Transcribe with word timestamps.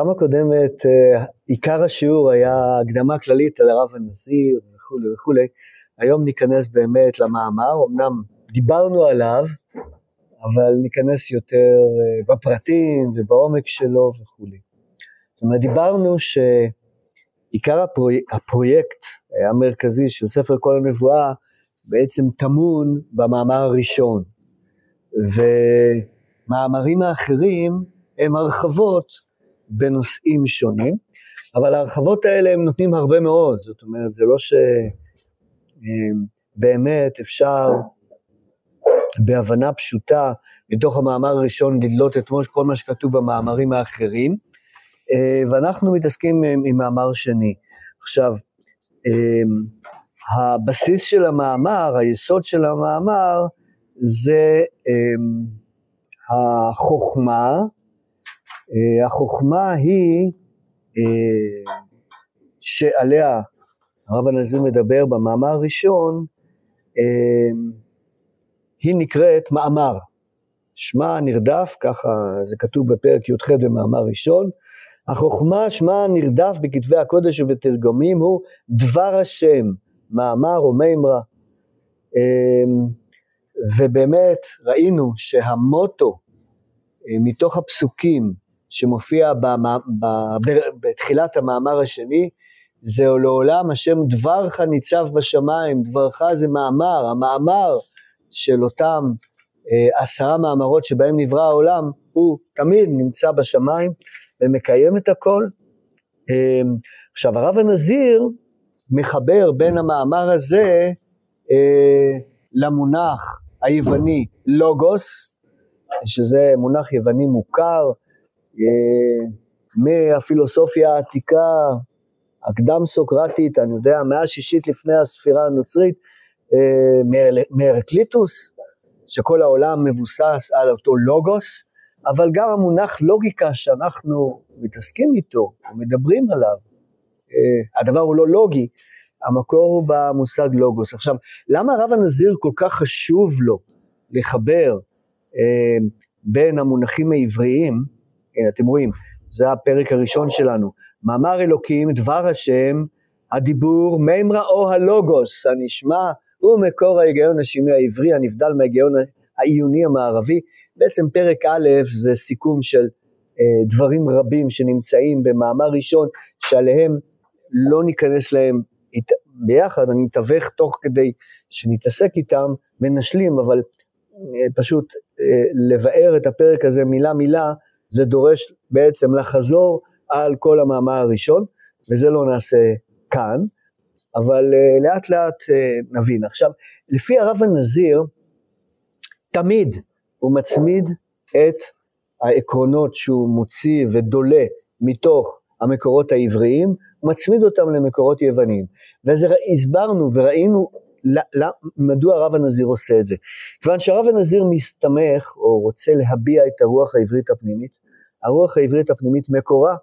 בפעם 0.00 0.10
הקודמת 0.10 0.86
אה, 0.86 1.24
עיקר 1.46 1.82
השיעור 1.82 2.30
היה 2.30 2.54
הקדמה 2.80 3.18
כללית 3.18 3.60
על 3.60 3.70
הרב 3.70 3.94
הנזיר 3.94 4.60
וכולי 4.74 5.12
וכולי. 5.14 5.46
היום 5.98 6.24
ניכנס 6.24 6.68
באמת 6.68 7.18
למאמר, 7.18 7.72
אמנם 7.88 8.22
דיברנו 8.52 9.04
עליו, 9.04 9.44
אבל 10.42 10.74
ניכנס 10.82 11.30
יותר 11.30 11.74
אה, 11.86 12.34
בפרטים 12.34 13.12
ובעומק 13.16 13.66
שלו 13.66 14.12
וכולי. 14.22 14.58
זאת 15.34 15.42
אומרת, 15.42 15.60
דיברנו 15.60 16.16
שעיקר 16.18 17.80
הפרויק, 17.80 18.34
הפרויקט 18.34 19.04
המרכזי 19.50 20.08
של 20.08 20.26
ספר 20.26 20.56
כל 20.60 20.76
הנבואה 20.76 21.32
בעצם 21.84 22.24
טמון 22.36 23.00
במאמר 23.12 23.62
הראשון, 23.62 24.22
ומאמרים 26.48 27.02
האחרים 27.02 27.72
הם 28.18 28.36
הרחבות 28.36 29.29
בנושאים 29.70 30.46
שונים, 30.46 30.96
אבל 31.54 31.74
ההרחבות 31.74 32.24
האלה 32.24 32.50
הם 32.50 32.64
נותנים 32.64 32.94
הרבה 32.94 33.20
מאוד, 33.20 33.60
זאת 33.60 33.82
אומרת, 33.82 34.10
זה 34.12 34.24
לא 34.24 34.38
שבאמת 36.58 37.12
אה, 37.18 37.22
אפשר 37.22 37.68
בהבנה 39.18 39.72
פשוטה 39.72 40.32
מתוך 40.70 40.96
המאמר 40.96 41.28
הראשון 41.28 41.82
לדלות 41.82 42.16
את 42.16 42.28
כל 42.50 42.64
מה 42.64 42.76
שכתוב 42.76 43.16
במאמרים 43.18 43.72
האחרים, 43.72 44.36
אה, 45.12 45.42
ואנחנו 45.50 45.92
מתעסקים 45.92 46.44
עם, 46.44 46.62
עם 46.66 46.76
מאמר 46.76 47.12
שני. 47.12 47.54
עכשיו, 48.02 48.32
אה, 49.06 49.42
הבסיס 50.36 51.02
של 51.02 51.24
המאמר, 51.26 51.96
היסוד 51.96 52.44
של 52.44 52.64
המאמר, 52.64 53.46
זה 54.00 54.62
החוכמה, 56.30 57.56
החוכמה 59.06 59.72
היא 59.72 60.30
אה, 60.98 61.72
שעליה 62.60 63.40
הרב 64.08 64.28
הנזיר 64.28 64.62
מדבר 64.62 65.06
במאמר 65.06 65.48
הראשון, 65.48 66.26
אה, 66.98 67.58
היא 68.82 68.94
נקראת 68.98 69.52
מאמר. 69.52 69.98
שמה 70.74 71.20
נרדף, 71.20 71.76
ככה 71.80 72.08
זה 72.44 72.56
כתוב 72.58 72.92
בפרק 72.92 73.28
י"ח 73.28 73.50
במאמר 73.50 74.02
ראשון, 74.08 74.50
החוכמה 75.08 75.70
שמה 75.70 76.06
נרדף 76.08 76.58
בכתבי 76.60 76.96
הקודש 76.96 77.40
ובתרגומים 77.40 78.18
הוא 78.18 78.40
דבר 78.70 79.14
השם, 79.14 79.66
מאמר 80.10 80.58
או 80.58 80.72
מימרה. 80.72 81.20
ובאמת 83.78 84.38
ראינו 84.66 85.12
שהמוטו 85.16 86.18
מתוך 87.24 87.56
הפסוקים 87.56 88.32
שמופיע 88.70 89.32
במה, 89.34 89.78
ב, 90.00 90.06
בתחילת 90.80 91.36
המאמר 91.36 91.80
השני, 91.80 92.30
זה 92.82 93.04
לעולם 93.04 93.70
השם 93.70 93.98
דברך 94.08 94.60
ניצב 94.60 95.06
בשמיים, 95.14 95.82
דברך 95.82 96.22
זה 96.32 96.48
מאמר, 96.48 97.06
המאמר 97.10 97.74
של 98.30 98.64
אותם 98.64 99.04
אה, 99.70 100.02
עשרה 100.02 100.38
מאמרות 100.38 100.84
שבהם 100.84 101.14
נברא 101.16 101.42
העולם, 101.42 101.90
הוא 102.12 102.38
תמיד 102.56 102.88
נמצא 102.92 103.32
בשמיים 103.32 103.92
ומקיים 104.40 104.96
את 104.96 105.08
הכל. 105.08 105.46
אה, 106.30 106.70
עכשיו 107.12 107.38
הרב 107.38 107.58
הנזיר 107.58 108.28
מחבר 108.90 109.52
בין 109.52 109.78
המאמר 109.78 110.32
הזה 110.32 110.92
אה, 111.50 112.18
למונח 112.52 113.40
היווני 113.62 114.26
לוגוס, 114.46 115.36
שזה 116.06 116.52
מונח 116.56 116.92
יווני 116.92 117.26
מוכר, 117.26 117.90
מהפילוסופיה 119.76 120.94
העתיקה, 120.94 121.36
הקדם 122.44 122.84
סוקרטית, 122.84 123.58
אני 123.58 123.74
יודע, 123.74 124.02
מאה 124.08 124.26
שישית 124.26 124.68
לפני 124.68 124.94
הספירה 124.94 125.46
הנוצרית, 125.46 125.94
אה, 126.54 127.22
מהרקליטוס, 127.50 128.56
שכל 129.06 129.42
העולם 129.42 129.84
מבוסס 129.84 130.52
על 130.54 130.70
אותו 130.70 130.96
לוגוס, 130.96 131.64
אבל 132.06 132.28
גם 132.34 132.48
המונח 132.50 133.00
לוגיקה 133.00 133.54
שאנחנו 133.54 134.42
מתעסקים 134.58 135.12
איתו, 135.16 135.52
מדברים 135.76 136.30
עליו, 136.30 136.56
אה, 137.32 137.80
הדבר 137.80 138.00
הוא 138.00 138.16
לא 138.16 138.28
לוגי, 138.28 138.68
המקור 139.24 139.74
הוא 139.74 139.88
במושג 139.88 140.48
לוגוס. 140.52 140.94
עכשיו, 140.94 141.14
למה 141.48 141.72
הרב 141.72 141.92
הנזיר 141.92 142.36
כל 142.40 142.52
כך 142.56 142.72
חשוב 142.72 143.42
לו 143.42 143.58
לחבר 144.10 144.78
בין 146.22 146.58
המונחים 146.58 147.12
העבריים, 147.12 147.84
הנה, 148.36 148.48
אתם 148.48 148.66
רואים, 148.66 148.90
זה 149.30 149.52
הפרק 149.52 149.92
הראשון 149.92 150.28
שלנו. 150.28 150.72
מאמר 151.04 151.40
אלוקים, 151.40 151.92
דבר 151.92 152.26
השם, 152.26 152.84
הדיבור, 153.32 154.00
מימרא 154.00 154.42
או 154.42 154.70
הלוגוס, 154.70 155.46
הנשמע, 155.46 156.12
הוא 156.38 156.60
מקור 156.60 157.00
ההיגיון 157.00 157.38
השמי 157.38 157.72
העברי, 157.72 158.12
הנבדל 158.14 158.52
מההיגיון 158.56 158.92
העיוני 159.38 159.84
המערבי. 159.84 160.40
בעצם 160.76 161.10
פרק 161.12 161.44
א' 161.44 161.68
זה 162.02 162.14
סיכום 162.14 162.62
של 162.62 162.88
אה, 163.40 163.64
דברים 163.66 164.08
רבים 164.08 164.48
שנמצאים 164.48 165.22
במאמר 165.22 165.68
ראשון, 165.70 166.08
שעליהם 166.38 166.98
לא 167.70 167.84
ניכנס 167.84 168.32
להם 168.32 168.62
ביחד, 169.46 169.90
אני 169.90 170.02
מתווך 170.02 170.48
תוך 170.48 170.78
כדי 170.82 171.12
שנתעסק 171.50 172.10
איתם 172.16 172.54
ונשלים, 172.80 173.38
אבל 173.38 173.58
אה, 173.58 174.46
פשוט 174.56 174.92
אה, 175.20 175.42
לבאר 175.68 176.16
את 176.16 176.26
הפרק 176.26 176.64
הזה 176.64 176.84
מילה 176.84 177.14
מילה, 177.14 177.52
זה 177.90 178.04
דורש 178.04 178.52
בעצם 178.70 179.14
לחזור 179.18 179.80
על 180.08 180.36
כל 180.38 180.60
המאמר 180.60 180.92
הראשון, 180.92 181.44
וזה 181.92 182.10
לא 182.10 182.32
נעשה 182.32 182.58
כאן, 183.10 183.40
אבל 184.16 184.44
uh, 184.44 184.82
לאט 184.82 185.10
לאט 185.10 185.34
uh, 185.42 185.98
נבין. 185.98 186.24
עכשיו, 186.24 186.50
לפי 186.88 187.18
הרב 187.18 187.42
הנזיר, 187.42 188.02
תמיד 189.32 189.76
הוא 190.18 190.34
מצמיד 190.34 190.84
את 191.30 191.56
העקרונות 192.22 192.94
שהוא 192.94 193.28
מוציא 193.28 193.86
ודולה 193.92 194.44
מתוך 194.80 195.40
המקורות 195.60 196.12
העבריים, 196.12 196.74
מצמיד 197.02 197.42
אותם 197.42 197.70
למקורות 197.70 198.22
יווניים. 198.22 198.64
וזה 199.04 199.28
הסברנו 199.52 200.10
וראינו 200.14 200.70
מדוע 201.76 202.16
הרב 202.16 202.34
הנזיר 202.34 202.66
עושה 202.66 202.98
את 202.98 203.04
זה. 203.04 203.16
כיוון 203.62 203.78
שהרב 203.78 204.06
הנזיר 204.08 204.44
מסתמך 204.50 205.36
או 205.36 205.60
רוצה 205.60 205.92
להביע 205.94 206.46
את 206.46 206.60
הרוח 206.60 206.94
העברית 206.94 207.30
הפנימית, 207.30 207.70
הרוח 208.22 208.56
העברית 208.58 208.90
הפנימית 208.90 209.24
מקורה 209.30 209.76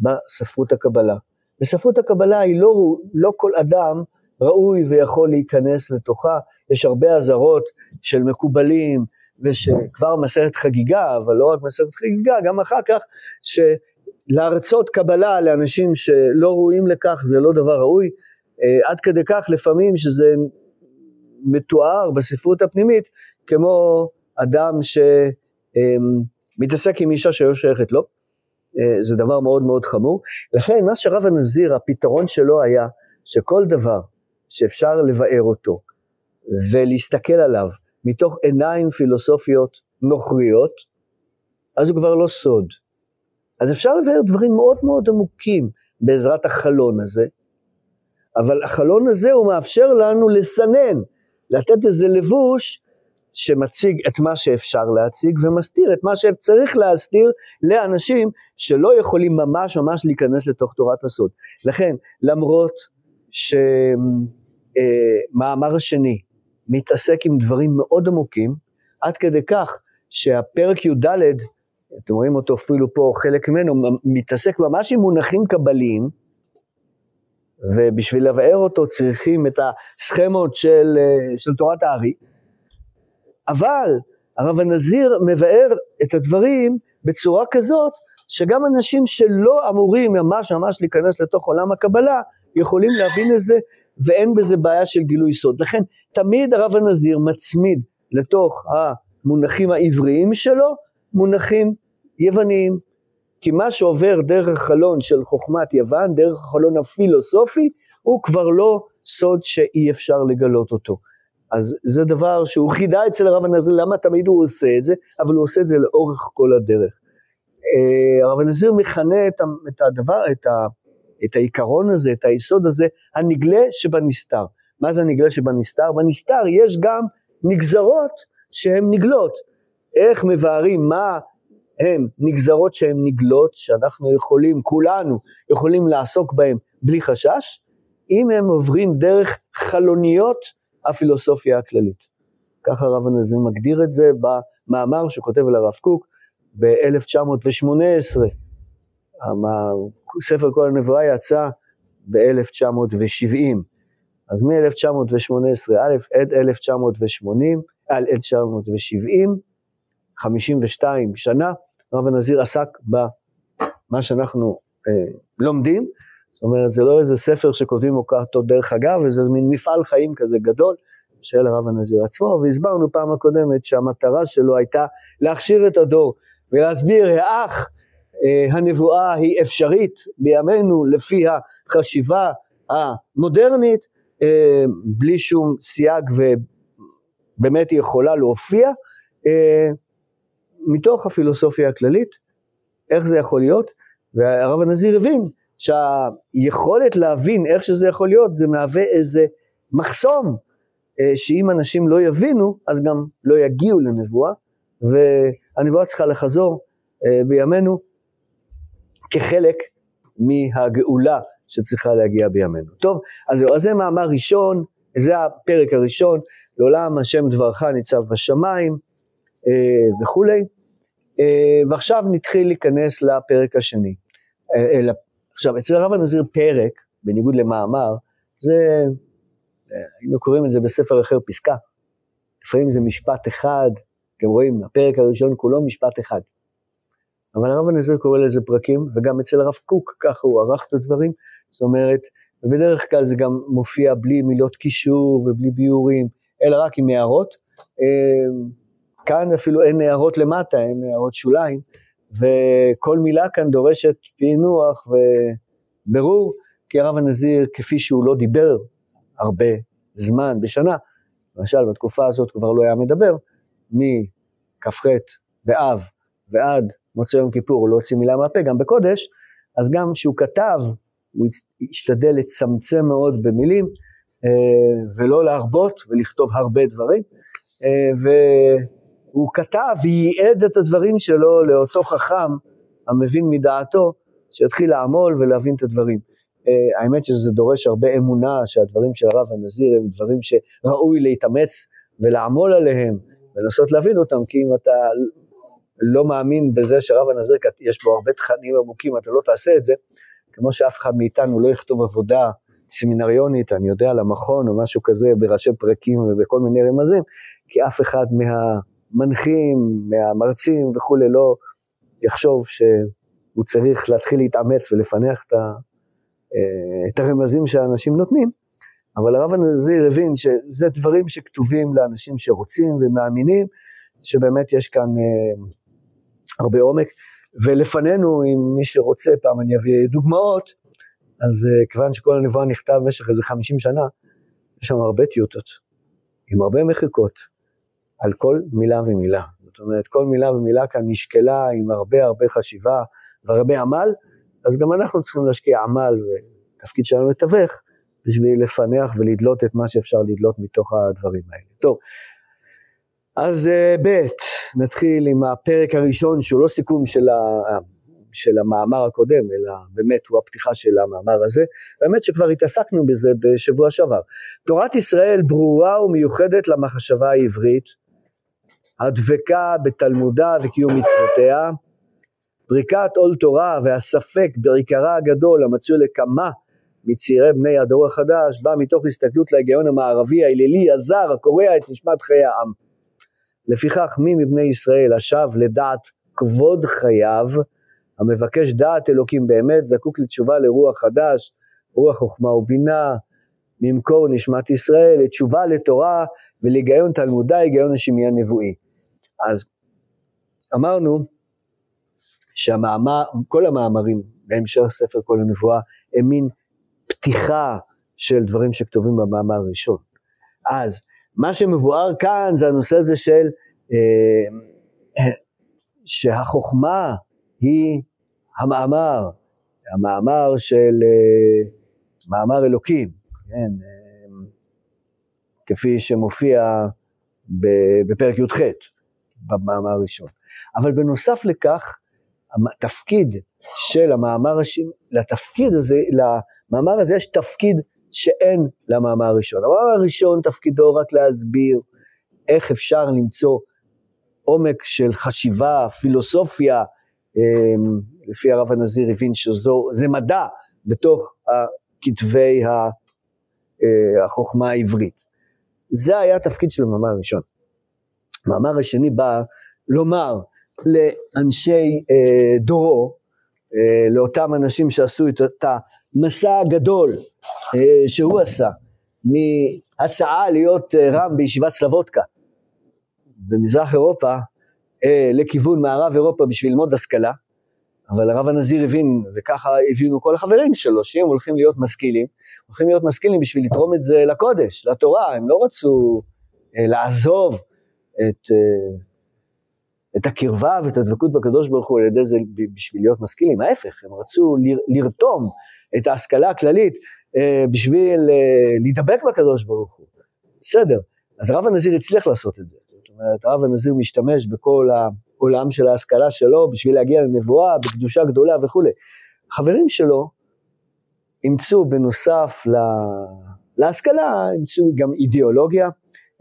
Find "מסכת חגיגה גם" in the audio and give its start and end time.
11.62-12.60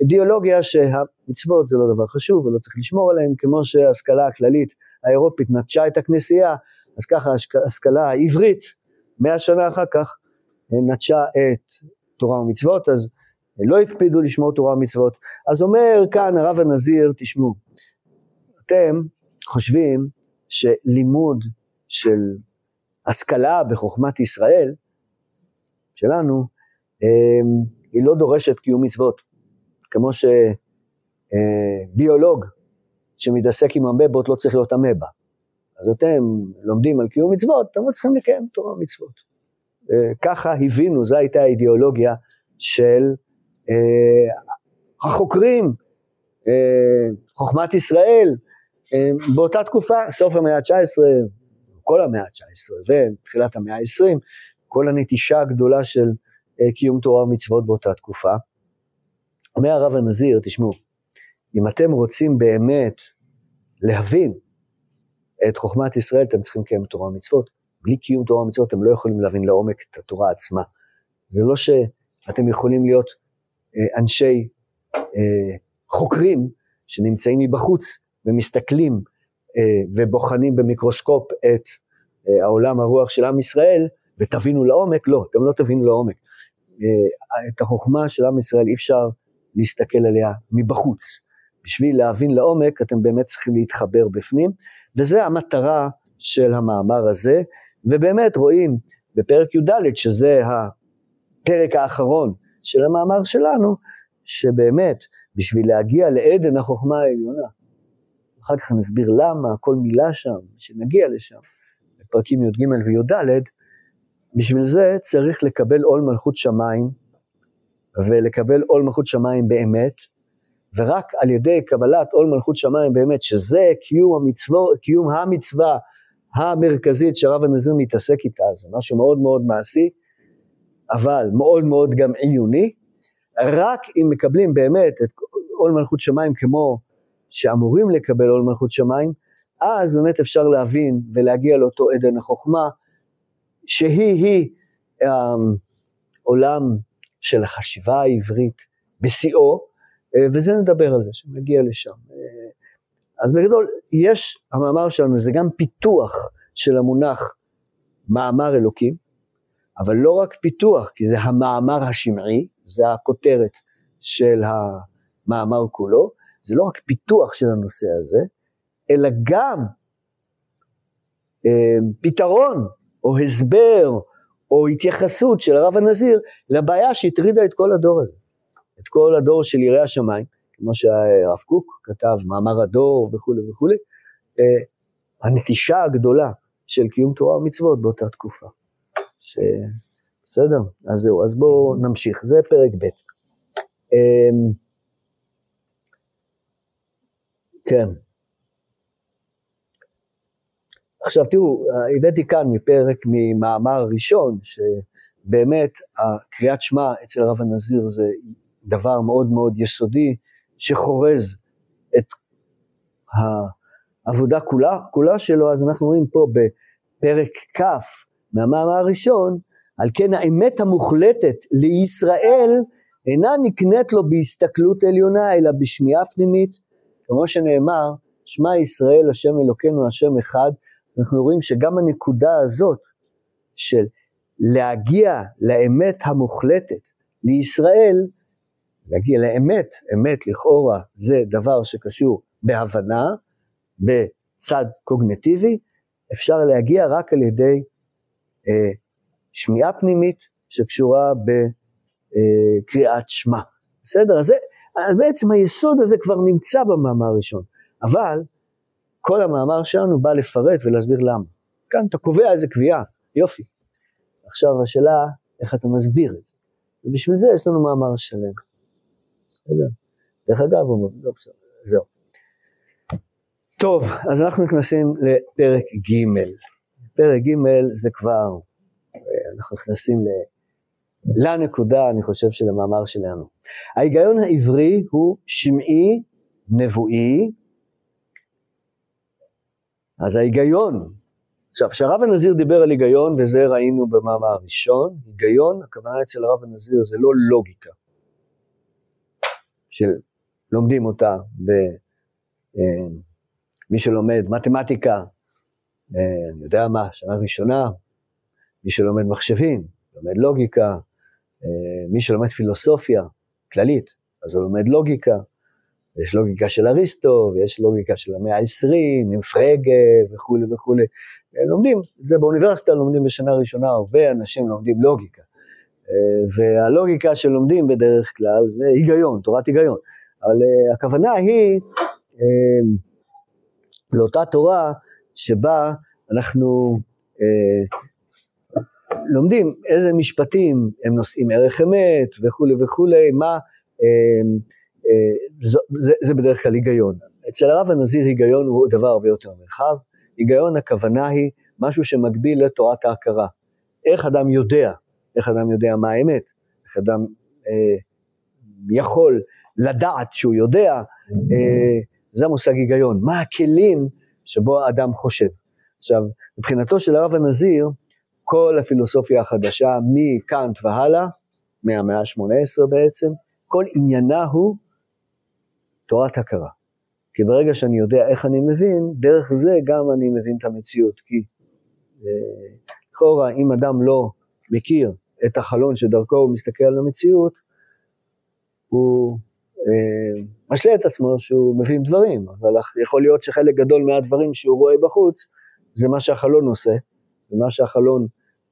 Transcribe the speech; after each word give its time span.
אידיאולוגיה 0.01 0.63
שהמצוות 0.63 1.67
זה 1.67 1.77
לא 1.77 1.93
דבר 1.93 2.07
חשוב 2.07 2.45
ולא 2.45 2.59
צריך 2.59 2.77
לשמור 2.77 3.11
עליהן, 3.11 3.33
כמו 3.37 3.65
שההשכלה 3.65 4.27
הכללית 4.27 4.73
האירופית 5.03 5.47
נטשה 5.49 5.87
את 5.87 5.97
הכנסייה, 5.97 6.55
אז 6.97 7.05
ככה 7.05 7.29
ההשכלה 7.63 8.09
העברית, 8.09 8.59
מאה 9.19 9.39
שנה 9.39 9.67
אחר 9.67 9.83
כך, 9.93 10.17
נטשה 10.89 11.23
את 11.23 11.87
תורה 12.17 12.39
ומצוות, 12.39 12.89
אז 12.89 13.09
לא 13.59 13.79
הקפידו 13.79 14.19
לשמור 14.19 14.53
תורה 14.53 14.73
ומצוות. 14.73 15.17
אז 15.51 15.61
אומר 15.61 16.03
כאן 16.11 16.37
הרב 16.37 16.59
הנזיר, 16.59 17.13
תשמעו, 17.17 17.55
אתם 18.65 19.01
חושבים 19.47 20.07
שלימוד 20.49 21.43
של 21.87 22.19
השכלה 23.07 23.63
בחוכמת 23.63 24.19
ישראל, 24.19 24.73
שלנו, 25.95 26.47
אמ, 27.03 27.65
היא 27.91 28.03
לא 28.05 28.15
דורשת 28.15 28.59
קיום 28.59 28.83
מצוות, 28.83 29.21
כמו 29.95 30.09
שביולוג 31.93 32.43
אה, 32.43 32.49
שמתעסק 33.17 33.75
עם 33.75 33.87
אמבות 33.87 34.29
לא 34.29 34.35
צריך 34.35 34.55
להיות 34.55 34.73
אמבה. 34.73 35.07
אז 35.79 35.89
אתם 35.89 36.23
לומדים 36.63 36.99
על 36.99 37.07
קיום 37.07 37.33
מצוות, 37.33 37.67
אתם 37.71 37.81
לא 37.87 37.91
צריכים 37.91 38.15
לקיים 38.15 38.47
תורה 38.53 38.73
ומצוות. 38.73 39.13
אה, 39.91 40.11
ככה 40.21 40.53
הבינו, 40.53 41.05
זו 41.05 41.17
הייתה 41.17 41.41
האידיאולוגיה 41.41 42.13
של 42.57 43.13
אה, 43.69 44.27
החוקרים, 45.03 45.73
חוכמת 47.37 47.73
ישראל, 47.73 48.35
באותה 49.35 49.63
תקופה, 49.63 50.11
סוף 50.11 50.35
המאה 50.35 50.55
ה-19, 50.55 51.29
כל 51.83 52.01
המאה 52.01 52.21
ה-19 52.21 52.73
ותחילת 52.81 53.55
המאה 53.55 53.75
ה-20, 53.75 54.19
כל 54.67 54.89
הנטישה 54.89 55.41
הגדולה 55.41 55.83
של 55.83 56.07
קיום 56.75 56.99
תורה 56.99 57.23
ומצוות 57.23 57.65
באותה 57.65 57.93
תקופה. 57.93 58.35
אומר 59.55 59.69
הרב 59.69 59.95
הנזיר, 59.95 60.39
תשמעו, 60.43 60.71
אם 61.55 61.67
אתם 61.67 61.91
רוצים 61.91 62.37
באמת 62.37 63.01
להבין 63.81 64.33
את 65.47 65.57
חוכמת 65.57 65.95
ישראל, 65.95 66.23
אתם 66.23 66.41
צריכים 66.41 66.61
לקיים 66.61 66.85
תורה 66.85 67.07
ומצוות. 67.07 67.49
בלי 67.81 67.97
קיום 67.97 68.23
תורה 68.25 68.43
ומצוות 68.43 68.67
אתם 68.67 68.83
לא 68.83 68.93
יכולים 68.93 69.19
להבין 69.19 69.43
לעומק 69.43 69.75
את 69.91 69.97
התורה 69.97 70.31
עצמה. 70.31 70.61
זה 71.29 71.43
לא 71.43 71.55
שאתם 71.55 72.47
יכולים 72.49 72.85
להיות 72.85 73.05
אה, 73.75 73.99
אנשי 73.99 74.47
אה, 74.95 75.01
חוקרים 75.89 76.49
שנמצאים 76.87 77.39
מבחוץ 77.39 78.03
ומסתכלים 78.25 79.01
אה, 79.57 79.87
ובוחנים 79.95 80.55
במיקרוסקופ 80.55 81.31
את 81.31 81.63
העולם 82.43 82.79
הרוח 82.79 83.09
של 83.09 83.25
עם 83.25 83.39
ישראל, 83.39 83.87
ותבינו 84.19 84.63
לעומק, 84.63 85.07
לא, 85.07 85.25
אתם 85.31 85.43
לא 85.43 85.53
תבינו 85.53 85.85
לעומק. 85.85 86.15
את 87.49 87.61
החוכמה 87.61 88.09
של 88.09 88.25
עם 88.25 88.37
ישראל 88.37 88.67
אי 88.67 88.73
אפשר 88.73 89.09
להסתכל 89.55 89.97
עליה 89.97 90.31
מבחוץ. 90.51 91.25
בשביל 91.63 91.97
להבין 91.97 92.31
לעומק, 92.31 92.81
אתם 92.81 93.01
באמת 93.01 93.25
צריכים 93.25 93.55
להתחבר 93.55 94.07
בפנים, 94.11 94.51
וזה 94.97 95.25
המטרה 95.25 95.89
של 96.19 96.53
המאמר 96.53 97.07
הזה, 97.07 97.41
ובאמת 97.85 98.37
רואים 98.37 98.77
בפרק 99.15 99.55
י"ד, 99.55 99.95
שזה 99.95 100.41
הפרק 100.45 101.75
האחרון 101.75 102.33
של 102.63 102.83
המאמר 102.83 103.23
שלנו, 103.23 103.75
שבאמת 104.23 104.97
בשביל 105.35 105.67
להגיע 105.67 106.09
לעדן 106.09 106.57
החוכמה 106.57 106.99
העליונה, 106.99 107.47
אחר 108.43 108.57
כך 108.57 108.71
נסביר 108.71 109.09
למה, 109.09 109.49
כל 109.59 109.75
מילה 109.75 110.13
שם, 110.13 110.39
שנגיע 110.57 111.07
לשם, 111.15 111.39
בפרקים 111.99 112.43
י"ג 112.43 112.59
וי"ד, 112.85 113.43
בשביל 114.35 114.61
זה 114.61 114.97
צריך 115.01 115.43
לקבל 115.43 115.81
עול 115.81 116.01
מלכות 116.01 116.35
שמיים, 116.35 116.89
ולקבל 117.97 118.61
עול 118.67 118.83
מלכות 118.83 119.05
שמיים 119.05 119.47
באמת, 119.47 119.93
ורק 120.75 121.05
על 121.21 121.29
ידי 121.29 121.65
קבלת 121.65 122.07
עול 122.13 122.27
מלכות 122.27 122.55
שמיים 122.55 122.93
באמת, 122.93 123.21
שזה 123.21 123.71
קיום, 123.81 124.15
המצוו, 124.15 124.67
קיום 124.81 125.09
המצווה 125.09 125.77
המרכזית 126.35 127.15
שהרב 127.15 127.43
הנזיר 127.43 127.73
מתעסק 127.77 128.17
איתה, 128.25 128.43
זה 128.53 128.69
משהו 128.71 128.97
מאוד 128.97 129.19
מאוד 129.19 129.41
מעשי, 129.45 129.89
אבל 130.91 131.29
מאוד 131.33 131.63
מאוד 131.63 131.89
גם 131.97 132.11
עיוני, 132.15 132.71
רק 133.39 133.79
אם 133.97 134.09
מקבלים 134.09 134.53
באמת 134.53 134.93
את 135.03 135.09
עול 135.57 135.71
מלכות 135.71 135.99
שמיים 135.99 136.33
כמו 136.35 136.79
שאמורים 137.27 137.89
לקבל 137.89 138.27
עול 138.27 138.41
מלכות 138.41 138.69
שמיים, 138.71 139.11
אז 139.61 139.93
באמת 139.93 140.19
אפשר 140.19 140.43
להבין 140.43 141.01
ולהגיע 141.13 141.57
לאותו 141.57 141.85
עדן 141.95 142.17
החוכמה, 142.17 142.69
שהיא-היא 143.65 144.49
אמ, 145.03 145.55
של 147.25 147.43
החשיבה 147.43 148.01
העברית 148.01 148.57
בשיאו, 149.01 149.61
אה, 150.15 150.27
וזה 150.33 150.53
נדבר 150.53 150.93
על 150.93 151.03
זה, 151.03 151.09
שנגיע 151.13 151.61
לשם. 151.69 151.91
אה, 152.11 152.15
אז 153.23 153.33
בגדול, 153.33 153.67
יש, 153.91 154.37
המאמר 154.53 154.89
שלנו 154.89 155.17
זה 155.17 155.31
גם 155.35 155.49
פיתוח 155.57 156.11
של 156.55 156.77
המונח 156.77 157.35
מאמר 158.09 158.55
אלוקים, 158.55 158.95
אבל 159.79 159.95
לא 159.95 160.11
רק 160.11 160.35
פיתוח, 160.41 160.91
כי 160.95 161.05
זה 161.05 161.19
המאמר 161.19 161.83
השמעי, 161.83 162.47
זה 162.65 162.93
הכותרת 162.93 163.51
של 163.99 164.41
המאמר 164.43 165.67
כולו, 165.71 166.11
זה 166.41 166.55
לא 166.55 166.63
רק 166.63 166.79
פיתוח 166.85 167.33
של 167.33 167.45
הנושא 167.49 167.87
הזה, 167.97 168.19
אלא 168.89 169.09
גם 169.23 169.65
אה, 171.45 171.77
פתרון 172.01 172.67
או 173.03 173.17
הסבר 173.17 173.99
או 174.51 174.67
התייחסות 174.67 175.39
של 175.39 175.55
הרב 175.57 175.77
הנזיר 175.77 176.19
לבעיה 176.49 176.93
שהטרידה 176.93 177.45
את 177.45 177.53
כל 177.53 177.71
הדור 177.71 178.01
הזה, 178.01 178.15
את 178.79 178.87
כל 178.87 179.15
הדור 179.17 179.43
של 179.43 179.59
יראי 179.59 179.81
השמיים, 179.81 180.25
כמו 180.53 180.71
שהרב 180.73 181.39
קוק 181.45 181.81
כתב, 181.83 182.17
מאמר 182.25 182.61
הדור 182.63 183.09
וכולי 183.13 183.49
וכולי, 183.49 183.75
אה, 184.39 184.65
הנטישה 185.23 185.83
הגדולה 185.83 186.31
של 186.67 186.87
קיום 186.87 187.13
תורה 187.13 187.37
ומצוות 187.37 187.81
באותה 187.81 188.09
תקופה. 188.09 188.47
ש... 189.19 189.39
בסדר? 190.25 190.61
אז 190.87 190.99
זהו, 190.99 191.23
אז 191.23 191.35
בואו 191.35 191.75
נמשיך, 191.75 192.19
זה 192.23 192.39
פרק 192.49 192.71
ב'. 192.77 192.85
אמ, 193.93 194.51
כן. 197.65 197.89
עכשיו 201.05 201.25
תראו, 201.25 201.59
הבאתי 201.97 202.27
כאן 202.27 202.47
מפרק 202.51 202.97
ממאמר 203.05 203.87
ראשון, 203.91 204.37
שבאמת 204.41 205.71
הקריאת 205.97 206.61
שמע 206.61 206.93
אצל 207.03 207.21
הרב 207.21 207.41
הנזיר 207.41 207.87
זה 207.87 208.03
דבר 208.63 209.01
מאוד 209.01 209.31
מאוד 209.31 209.53
יסודי, 209.59 210.15
שחורז 210.57 211.39
את 211.97 212.05
העבודה 214.07 214.39
כולה, 214.39 214.79
כולה 214.91 215.17
שלו, 215.17 215.51
אז 215.51 215.63
אנחנו 215.63 215.87
רואים 215.87 216.05
פה 216.07 216.27
בפרק 216.31 217.29
כ' 217.57 217.61
מהמאמר 218.33 218.71
הראשון, 218.71 219.37
על 219.77 219.89
כן 219.93 220.13
האמת 220.13 220.59
המוחלטת 220.59 221.35
לישראל 221.51 222.49
אינה 223.07 223.29
נקנית 223.43 223.93
לו 223.93 224.09
בהסתכלות 224.09 224.83
עליונה, 224.83 225.33
אלא 225.33 225.51
בשמיעה 225.59 226.05
פנימית, 226.15 226.51
כמו 227.07 227.27
שנאמר, 227.27 227.93
שמע 228.25 228.57
ישראל 228.57 229.09
השם 229.09 229.33
אלוקינו 229.45 229.87
השם 229.87 230.17
אחד, 230.19 230.51
אנחנו 230.99 231.23
רואים 231.23 231.41
שגם 231.41 231.77
הנקודה 231.77 232.31
הזאת 232.43 232.79
של 233.55 233.85
להגיע 234.39 235.21
לאמת 235.41 235.95
המוחלטת 236.05 236.89
לישראל, 237.23 237.95
להגיע 238.87 239.19
לאמת, 239.19 239.67
אמת 239.93 240.27
לכאורה 240.27 240.79
זה 240.95 241.15
דבר 241.29 241.63
שקשור 241.63 242.21
בהבנה, 242.43 243.05
בצד 243.79 244.65
קוגנטיבי, 244.83 245.59
אפשר 246.13 246.37
להגיע 246.37 246.87
רק 246.87 247.13
על 247.13 247.21
ידי 247.21 247.63
אה, 248.49 248.71
שמיעה 249.31 249.73
פנימית 249.73 250.19
שקשורה 250.49 251.13
בקריאת 251.13 253.03
שמע. 253.09 253.39
בסדר? 253.83 254.19
אז, 254.19 254.25
זה, 254.25 254.35
בעצם 254.97 255.31
היסוד 255.31 255.77
הזה 255.81 255.95
כבר 255.99 256.15
נמצא 256.25 256.63
במאמר 256.63 257.05
הראשון, 257.05 257.43
אבל 257.83 258.23
כל 259.07 259.21
המאמר 259.21 259.63
שלנו 259.63 259.99
בא 259.99 260.13
לפרט 260.13 260.59
ולהסביר 260.65 260.97
למה. 260.99 261.23
כאן 261.69 261.85
אתה 261.89 261.97
קובע 261.97 262.31
איזה 262.31 262.47
קביעה, 262.47 262.83
יופי. 263.15 263.43
עכשיו 264.25 264.61
השאלה, 264.63 265.05
איך 265.41 265.55
אתה 265.55 265.67
מסביר 265.67 266.15
את 266.19 266.25
זה. 266.25 266.33
ובשביל 266.83 267.15
זה 267.15 267.27
יש 267.33 267.47
לנו 267.47 267.63
מאמר 267.63 267.95
שלם. 267.95 268.33
בסדר? 269.29 269.67
דרך 270.27 270.41
אגב, 270.41 270.65
הוא 270.67 270.91
לא 271.01 271.11
בסדר, 271.15 271.33
זהו. 271.65 271.83
טוב, 273.59 273.83
אז 274.11 274.21
אנחנו 274.21 274.43
נכנסים 274.43 274.93
לפרק 274.97 275.63
ג'. 275.89 276.19
פרק 276.95 277.21
ג' 277.21 277.61
זה 277.69 277.89
כבר 277.93 278.39
אנחנו 279.35 279.55
נכנסים 279.55 279.99
ל... 279.99 280.07
לנקודה, 281.15 281.89
אני 281.89 282.03
חושב, 282.03 282.27
של 282.31 282.45
המאמר 282.49 282.85
שלנו. 282.85 283.29
ההיגיון 283.75 284.17
העברי 284.19 284.83
הוא 284.91 285.17
שמעי, 285.25 286.03
נבואי, 286.49 287.31
אז 289.99 290.15
ההיגיון, 290.15 290.93
עכשיו, 291.51 291.69
כשהרב 291.69 292.03
הנזיר 292.03 292.33
דיבר 292.33 292.61
על 292.61 292.71
היגיון, 292.71 293.21
וזה 293.21 293.47
ראינו 293.47 293.87
במאמר 293.87 294.27
הראשון, 294.27 294.97
היגיון, 295.05 295.63
הכוונה 295.63 296.01
אצל 296.01 296.23
הרב 296.23 296.43
הנזיר 296.43 296.81
זה 296.81 296.97
לא 296.99 297.09
לוגיקה, 297.29 297.69
שלומדים 299.69 300.85
אותה 300.85 301.17
במי 301.35 301.77
אה, 303.73 303.77
שלומד 303.77 304.25
מתמטיקה, 304.29 305.03
אה, 305.95 306.01
אני 306.33 306.43
יודע 306.43 306.67
מה, 306.67 306.89
שנה 306.91 307.15
ראשונה, 307.15 307.69
מי 308.63 308.71
שלומד 308.71 309.03
מחשבים, 309.03 309.63
לומד 309.95 310.17
לוגיקה, 310.17 310.77
אה, 311.43 311.87
מי 311.89 312.01
שלומד 312.01 312.29
פילוסופיה 312.29 313.03
כללית, 313.51 313.85
אז 314.25 314.35
הוא 314.35 314.43
לומד 314.43 314.67
לוגיקה, 314.67 315.15
יש 316.03 316.15
לוגיקה 316.15 316.49
של 316.49 316.67
אריסטו, 316.67 317.31
ויש 317.33 317.59
לוגיקה 317.59 317.97
של 317.97 318.15
המאה 318.15 318.37
ה-20, 318.37 319.13
עם 319.13 319.21
פרגה 319.21 320.13
וכולי 320.13 320.45
וכולי. 320.53 320.83
אה, 321.37 321.45
לומדים 321.45 321.79
את 322.01 322.07
זה 322.07 322.17
באוניברסיטה, 322.17 322.73
לומדים 322.73 323.03
בשנה 323.03 323.33
ראשונה, 323.33 323.67
הרבה 323.67 324.11
אנשים 324.11 324.49
לומדים 324.49 324.81
לוגיקה. 324.81 325.21
אה, 325.89 325.95
והלוגיקה 326.37 327.15
שלומדים 327.15 327.67
בדרך 327.67 328.11
כלל 328.17 328.43
זה 328.49 328.65
היגיון, 328.67 329.21
תורת 329.23 329.47
היגיון. 329.47 329.77
אבל 330.23 330.35
הכוונה 330.73 331.11
היא 331.11 331.59
לאותה 333.93 334.25
תורה 334.25 334.73
שבה 335.15 335.73
אנחנו 336.11 336.79
לומדים 339.09 339.53
איזה 339.69 339.93
משפטים 339.93 340.69
הם 340.85 340.95
נושאים 340.95 341.31
ערך 341.31 341.61
אמת 341.61 342.09
וכולי 342.23 342.55
וכולי, 342.63 343.11
מה, 343.11 343.37
אה, 344.85 344.91
אה, 344.91 345.27
זה, 345.79 345.93
זה, 346.01 346.13
בדרך 346.13 346.43
כלל 346.43 346.53
היגיון. 346.53 346.95
אצל 347.29 347.49
הרב 347.49 347.71
הנזיר 347.71 348.05
היגיון 348.05 348.47
הוא 348.47 348.67
דבר 348.69 348.87
הרבה 348.87 349.07
יותר 349.07 349.29
מרחב, 349.39 349.75
היגיון 350.17 350.57
הכוונה 350.57 351.07
היא 351.07 351.31
משהו 351.59 351.83
שמקביל 351.83 352.45
לתורת 352.45 352.85
ההכרה. 352.85 353.27
איך 353.85 354.05
אדם 354.05 354.29
יודע, 354.29 354.71
איך 355.15 355.29
אדם 355.29 355.51
יודע 355.51 355.75
מה 355.75 355.91
האמת, 355.91 356.23
איך 356.65 356.77
אדם 356.77 357.05
אה, 357.47 357.77
יכול 358.69 359.21
לדעת 359.57 360.13
שהוא 360.13 360.33
יודע, 360.33 360.73
אה, 361.31 361.79
זה 362.11 362.25
המושג 362.25 362.53
היגיון. 362.53 362.99
מה 363.01 363.21
הכלים 363.21 363.87
שבו 364.25 364.65
האדם 364.65 364.93
חושב. 364.93 365.29
עכשיו, 365.77 366.01
מבחינתו 366.37 366.79
של 366.79 366.95
הרב 366.95 367.15
הנזיר, 367.15 367.69
כל 368.23 368.57
הפילוסופיה 368.61 369.21
החדשה 369.21 369.77
מקאנט 369.93 370.57
והלאה, 370.63 371.07
מהמאה 371.63 371.99
ה-18 371.99 372.67
בעצם, 372.69 373.07
כל 373.47 373.65
עניינה 373.75 374.23
הוא 374.23 374.55
תורת 375.87 376.17
הכרה. 376.17 376.49
כי 377.13 377.23
ברגע 377.23 377.53
שאני 377.53 377.77
יודע 377.77 378.07
איך 378.07 378.25
אני 378.25 378.39
מבין, 378.39 378.93
דרך 378.99 379.33
זה 379.33 379.57
גם 379.63 379.91
אני 379.93 380.09
מבין 380.09 380.37
את 380.39 380.45
המציאות. 380.45 380.99
כי 381.05 381.15
אה, 382.01 382.55
לכאורה, 382.91 383.31
אם 383.31 383.51
אדם 383.51 383.81
לא 383.81 384.09
מכיר 384.51 384.91
את 385.25 385.37
החלון 385.37 385.75
שדרכו 385.75 386.15
הוא 386.15 386.31
מסתכל 386.31 386.63
על 386.63 386.77
המציאות, 386.77 387.33
הוא 388.67 389.17
אה, 389.59 390.23
משלה 390.49 390.75
את 390.75 390.85
עצמו 390.85 391.19
שהוא 391.19 391.59
מבין 391.59 391.83
דברים, 391.83 392.29
אבל 392.29 392.49
יכול 392.83 393.01
להיות 393.01 393.21
שחלק 393.21 393.55
גדול 393.55 393.83
מהדברים 393.83 394.33
שהוא 394.33 394.57
רואה 394.57 394.75
בחוץ, 394.81 395.27
זה 395.73 395.87
מה 395.87 395.99
שהחלון 395.99 396.47
עושה, 396.47 396.73
ומה 397.31 397.49
שהחלון 397.49 398.07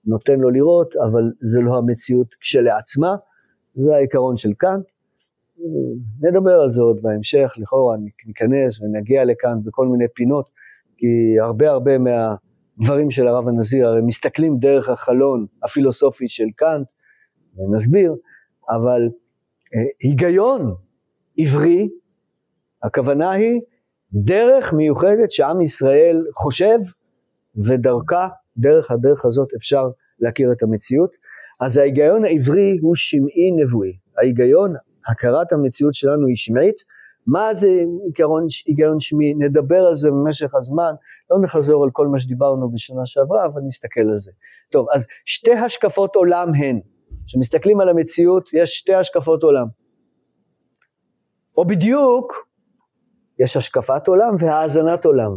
נותן 0.06 0.40
לו 0.40 0.50
לראות, 0.50 0.96
אבל 0.96 1.24
זה 1.42 1.62
לא 1.62 1.78
המציאות 1.78 2.28
כשלעצמה, 2.40 3.16
זה 3.76 3.96
העיקרון 3.96 4.38
של 4.38 4.54
כאן. 4.60 4.80
נדבר 6.22 6.60
על 6.62 6.72
זה 6.72 6.82
עוד 6.82 7.02
בהמשך, 7.02 7.54
לכאורה 7.58 7.96
ניכנס 8.28 8.82
ונגיע 8.82 9.26
לכאן 9.26 9.58
בכל 9.64 9.88
מיני 9.88 10.06
פינות, 10.16 10.50
כי 10.98 11.40
הרבה 11.42 11.70
הרבה 11.70 11.92
מהדברים 11.98 13.12
של 13.12 13.28
הרב 13.28 13.48
הנזיר 13.48 13.88
הרי 13.88 14.02
מסתכלים 14.02 14.58
דרך 14.58 14.90
החלון 14.90 15.46
הפילוסופי 15.64 16.28
של 16.28 16.48
קאנט, 16.56 16.88
ונסביר, 17.58 18.16
אבל 18.70 19.02
אה, 19.76 19.82
היגיון 20.00 20.76
עברי, 21.38 21.90
הכוונה 22.84 23.32
היא 23.32 23.62
דרך 24.14 24.74
מיוחדת 24.74 25.32
שעם 25.32 25.62
ישראל 25.62 26.26
חושב 26.36 26.78
ודרכה 27.58 28.28
דרך 28.58 28.92
הדרך 28.92 29.26
הזאת 29.26 29.48
אפשר 29.58 29.90
להכיר 30.20 30.52
את 30.52 30.64
המציאות. 30.64 31.16
אז 31.60 31.78
ההיגיון 31.78 32.26
העברי 32.26 32.78
הוא 32.82 32.96
שמעי 32.96 33.52
נבואי. 33.64 33.98
ההיגיון, 34.18 34.74
הכרת 35.08 35.52
המציאות 35.52 35.94
שלנו 35.94 36.28
היא 36.28 36.36
שמעית. 36.36 36.84
מה 37.28 37.54
זה 37.54 37.70
עיקרון, 38.06 38.46
היגיון 38.66 39.00
שמעי? 39.00 39.34
נדבר 39.34 39.86
על 39.86 39.96
זה 39.96 40.12
במשך 40.12 40.56
הזמן, 40.56 40.94
לא 41.32 41.38
נחזור 41.42 41.84
על 41.84 41.90
כל 41.92 42.08
מה 42.08 42.20
שדיברנו 42.20 42.72
בשנה 42.72 43.06
שעברה, 43.06 43.46
אבל 43.46 43.62
נסתכל 43.68 44.02
על 44.02 44.18
זה. 44.18 44.32
טוב, 44.72 44.88
אז 44.96 45.08
שתי 45.26 45.54
השקפות 45.54 46.16
עולם 46.16 46.54
הן, 46.54 46.80
כשמסתכלים 47.28 47.80
על 47.80 47.90
המציאות, 47.90 48.50
יש 48.54 48.78
שתי 48.78 48.94
השקפות 48.94 49.44
עולם. 49.44 49.66
או 51.58 51.66
בדיוק, 51.66 52.48
יש 53.40 53.58
השקפת 53.58 54.08
עולם 54.08 54.36
והאזנת 54.40 55.06
עולם, 55.06 55.32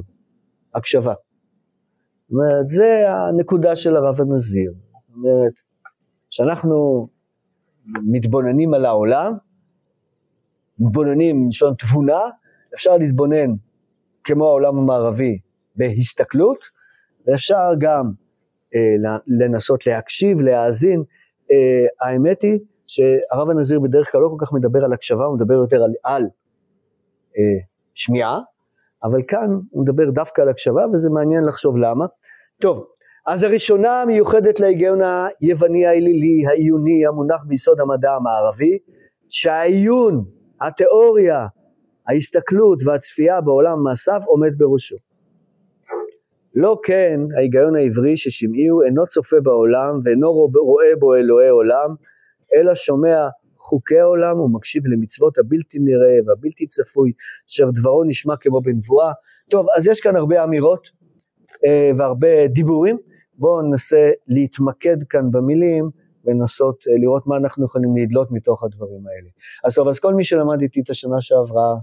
הקשבה. 0.75 1.15
זאת 2.29 2.31
אומרת, 2.31 2.69
זה 2.69 3.05
הנקודה 3.09 3.77
של 3.77 3.97
הרב 3.97 4.21
הנזיר. 4.21 4.73
זאת 4.73 5.17
אומרת, 5.17 5.53
כשאנחנו 6.31 7.09
מתבוננים 8.13 8.75
על 8.75 8.85
העולם, 8.85 9.33
מתבוננים 10.79 11.45
מלשון 11.45 11.75
תבונה, 11.79 12.21
אפשר 12.75 12.97
להתבונן 12.97 13.51
כמו 14.25 14.47
העולם 14.47 14.79
המערבי 14.79 15.39
בהסתכלות, 15.77 16.59
ואפשר 17.27 17.71
גם 17.79 18.11
אה, 18.75 19.19
לנסות 19.27 19.87
להקשיב, 19.87 20.41
להאזין. 20.41 21.03
אה, 21.53 22.09
האמת 22.09 22.43
היא 22.43 22.59
שהרב 22.87 23.51
הנזיר 23.51 23.81
בדרך 23.81 24.13
כלל 24.13 24.21
לא 24.21 24.29
כל 24.29 24.47
כך 24.47 24.53
מדבר 24.53 24.85
על 24.85 24.93
הקשבה, 24.93 25.25
הוא 25.25 25.37
מדבר 25.37 25.55
יותר 25.55 25.77
על, 25.77 25.93
על 26.05 26.23
אה, 27.39 27.59
שמיעה, 27.95 28.41
אבל 29.05 29.23
כאן 29.29 29.49
הוא 29.71 29.83
מדבר 29.83 30.11
דווקא 30.11 30.43
על 30.43 30.49
הקשבה, 30.49 30.87
וזה 30.93 31.11
מעניין 31.11 31.45
לחשוב 31.45 31.77
למה. 31.77 32.07
טוב, 32.61 32.87
אז 33.27 33.43
הראשונה 33.43 34.05
מיוחדת 34.07 34.61
להיגיון 34.61 34.99
היווני 35.41 35.87
האלילי, 35.87 36.47
העיוני, 36.47 37.07
המונח 37.07 37.45
ביסוד 37.47 37.81
המדע 37.81 38.13
המערבי, 38.13 38.79
שהעיון, 39.29 40.25
התיאוריה, 40.61 41.47
ההסתכלות 42.09 42.79
והצפייה 42.85 43.41
בעולם 43.41 43.85
מעשיו 43.85 44.21
עומד 44.27 44.59
בראשו. 44.59 44.97
לא 46.55 46.79
כן 46.83 47.21
ההיגיון 47.37 47.77
העברי 47.77 48.17
ששמעי 48.17 48.67
הוא 48.67 48.83
אינו 48.83 49.07
צופה 49.07 49.37
בעולם 49.43 50.01
ואינו 50.05 50.33
רואה 50.55 50.97
בו 50.99 51.15
אלוהי 51.15 51.49
עולם, 51.49 51.95
אלא 52.55 52.75
שומע 52.75 53.29
חוקי 53.57 53.99
העולם 53.99 54.41
ומקשיב 54.41 54.87
למצוות 54.87 55.39
הבלתי 55.39 55.79
נראה 55.79 56.19
והבלתי 56.27 56.67
צפוי, 56.67 57.13
אשר 57.49 57.71
דברו 57.71 58.05
נשמע 58.05 58.35
כמו 58.41 58.61
בנבואה. 58.61 59.13
טוב, 59.51 59.67
אז 59.77 59.87
יש 59.87 60.01
כאן 60.01 60.17
הרבה 60.17 60.45
אמירות 60.45 60.89
אה, 61.65 61.91
והרבה 61.99 62.47
דיבורים, 62.47 62.97
בואו 63.35 63.63
ננסה 63.63 64.11
להתמקד 64.29 64.97
כאן 65.11 65.31
במילים 65.31 65.91
ולנסות 66.27 66.85
אה, 66.89 66.93
לראות 67.01 67.27
מה 67.27 67.37
אנחנו 67.37 67.65
יכולים 67.65 67.97
לדלות 67.97 68.31
מתוך 68.31 68.65
הדברים 68.65 69.07
האלה. 69.07 69.29
אז 69.65 69.75
טוב, 69.75 69.89
אז 69.89 69.99
כל 69.99 70.15
מי 70.15 70.25
שלמד 70.25 70.61
איתי 70.63 70.81
את 70.81 70.91
השנה 70.91 71.21
שעברה, 71.21 71.75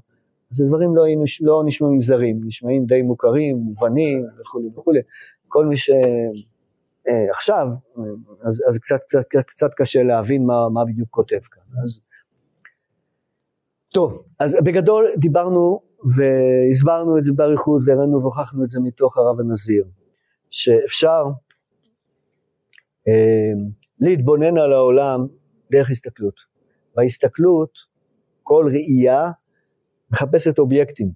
אז 0.52 0.62
הדברים 0.62 0.96
לא, 0.96 1.04
לא 1.42 1.64
נשמעים 1.66 2.02
זרים, 2.02 2.42
נשמעים 2.46 2.86
די 2.86 3.02
מוכרים, 3.02 3.58
מובנים 3.58 4.26
וכולי 4.40 4.70
וכולי. 4.76 5.00
כל 5.48 5.66
מי 5.66 5.76
שעכשיו, 5.78 7.68
אה, 7.98 8.04
אז, 8.42 8.64
אז 8.68 8.78
קצת, 8.78 9.00
קצת, 9.30 9.46
קצת 9.46 9.74
קשה 9.74 10.04
להבין 10.04 10.46
מה, 10.46 10.70
מה 10.70 10.86
בדיוק 10.86 11.10
כותב 11.10 11.40
כאן. 11.52 11.64
אז, 11.84 12.02
טוב, 13.94 14.24
אז 14.40 14.58
בגדול 14.64 15.08
דיברנו 15.18 15.82
והסברנו 16.18 17.18
את 17.18 17.24
זה 17.24 17.34
באריכות 17.34 17.82
והראינו 17.86 18.22
והוכחנו 18.22 18.64
את 18.64 18.70
זה 18.70 18.80
מתוך 18.80 19.18
הרב 19.18 19.40
הנזיר, 19.40 19.86
שאפשר 20.50 21.24
אה, 23.08 23.54
להתבונן 24.02 24.58
על 24.58 24.74
העולם 24.74 25.28
דרך 25.72 25.90
הסתכלות. 25.90 26.36
בהסתכלות, 26.96 27.70
כל 28.44 28.70
ראייה 28.72 29.32
מחפשת 30.12 30.60
אובייקטים. 30.60 31.12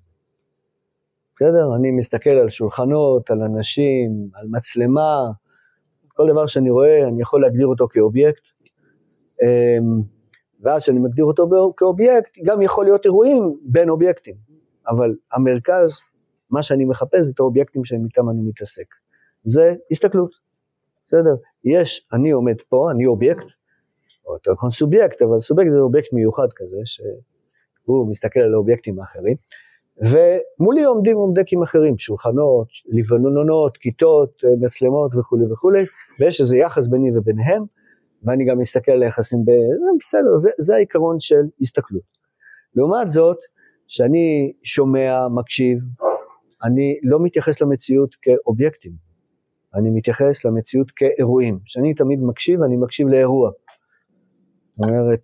בסדר? 1.36 1.76
אני 1.76 1.92
מסתכל 1.92 2.30
על 2.30 2.50
שולחנות, 2.50 3.32
על 3.32 3.42
אנשים, 3.42 4.30
על 4.34 4.48
מצלמה, 4.52 5.32
כל 6.08 6.28
דבר 6.32 6.48
שאני 6.48 6.70
רואה, 6.70 7.08
אני 7.08 7.22
יכול 7.22 7.42
להגדיר 7.42 7.68
אותו 7.68 7.88
כאובייקט. 7.88 8.44
אמ, 9.42 10.02
ואז 10.62 10.84
כשאני 10.84 11.00
מגדיר 11.00 11.26
אותו 11.26 11.50
כאובייקט, 11.78 12.38
גם 12.46 12.62
יכול 12.62 12.86
להיות 12.86 13.06
אירועים 13.06 13.58
בין 13.62 13.90
אובייקטים. 13.90 14.36
אבל 14.88 15.16
המרכז, 15.34 16.00
מה 16.52 16.64
שאני 16.64 16.86
מחפש 16.86 17.20
זה 17.22 17.32
את 17.36 17.40
האובייקטים 17.40 17.86
שאיתם 17.86 18.30
אני 18.30 18.42
מתעסק. 18.42 18.86
זה 19.44 19.74
הסתכלות, 19.92 20.32
בסדר? 21.08 21.36
יש, 21.66 22.08
אני 22.14 22.32
עומד 22.32 22.62
פה, 22.70 22.92
אני 22.92 23.06
אובייקט, 23.06 23.46
או 24.26 24.34
יותר 24.34 24.52
נכון 24.52 24.70
סובייקט, 24.70 25.22
אבל 25.22 25.40
סובייקט 25.40 25.72
זה 25.72 25.80
אובייקט 25.80 26.14
מיוחד 26.14 26.48
כזה, 26.56 26.78
שהוא 26.86 28.10
מסתכל 28.10 28.40
על 28.40 28.54
האובייקטים 28.54 29.00
האחרים, 29.00 29.36
ומולי 29.98 30.84
עומדים 30.84 31.18
אובייקטים 31.18 31.64
אחרים, 31.64 31.98
שולחנות, 31.98 32.68
לבנונות, 32.86 33.78
כיתות, 33.78 34.42
מצלמות 34.62 35.16
וכולי 35.16 35.46
וכולי, 35.52 35.84
ויש 36.20 36.42
איזה 36.42 36.58
יחס 36.58 36.88
ביני 36.88 37.18
וביניהם, 37.18 37.64
ואני 38.24 38.46
גם 38.46 38.60
מסתכל 38.60 38.92
על 38.92 39.04
היחסים, 39.04 39.40
ב... 39.46 39.52
בסדר, 40.00 40.38
זה, 40.38 40.50
זה 40.58 40.76
העיקרון 40.76 41.20
של 41.20 41.42
הסתכלות. 41.62 42.18
לעומת 42.76 43.08
זאת, 43.08 43.38
שאני 43.88 44.54
שומע, 44.64 45.28
מקשיב, 45.28 45.80
אני 46.64 47.00
לא 47.04 47.20
מתייחס 47.20 47.62
למציאות 47.62 48.16
כאובייקטים, 48.22 49.07
אני 49.76 49.90
מתייחס 49.90 50.46
למציאות 50.46 50.92
כאירועים. 50.92 51.60
כשאני 51.66 51.94
תמיד 51.94 52.20
מקשיב, 52.22 52.64
אני 52.64 52.78
מקשיב 52.78 53.08
לאירוע. 53.08 53.52
זאת 54.72 54.80
אומרת, 54.80 55.22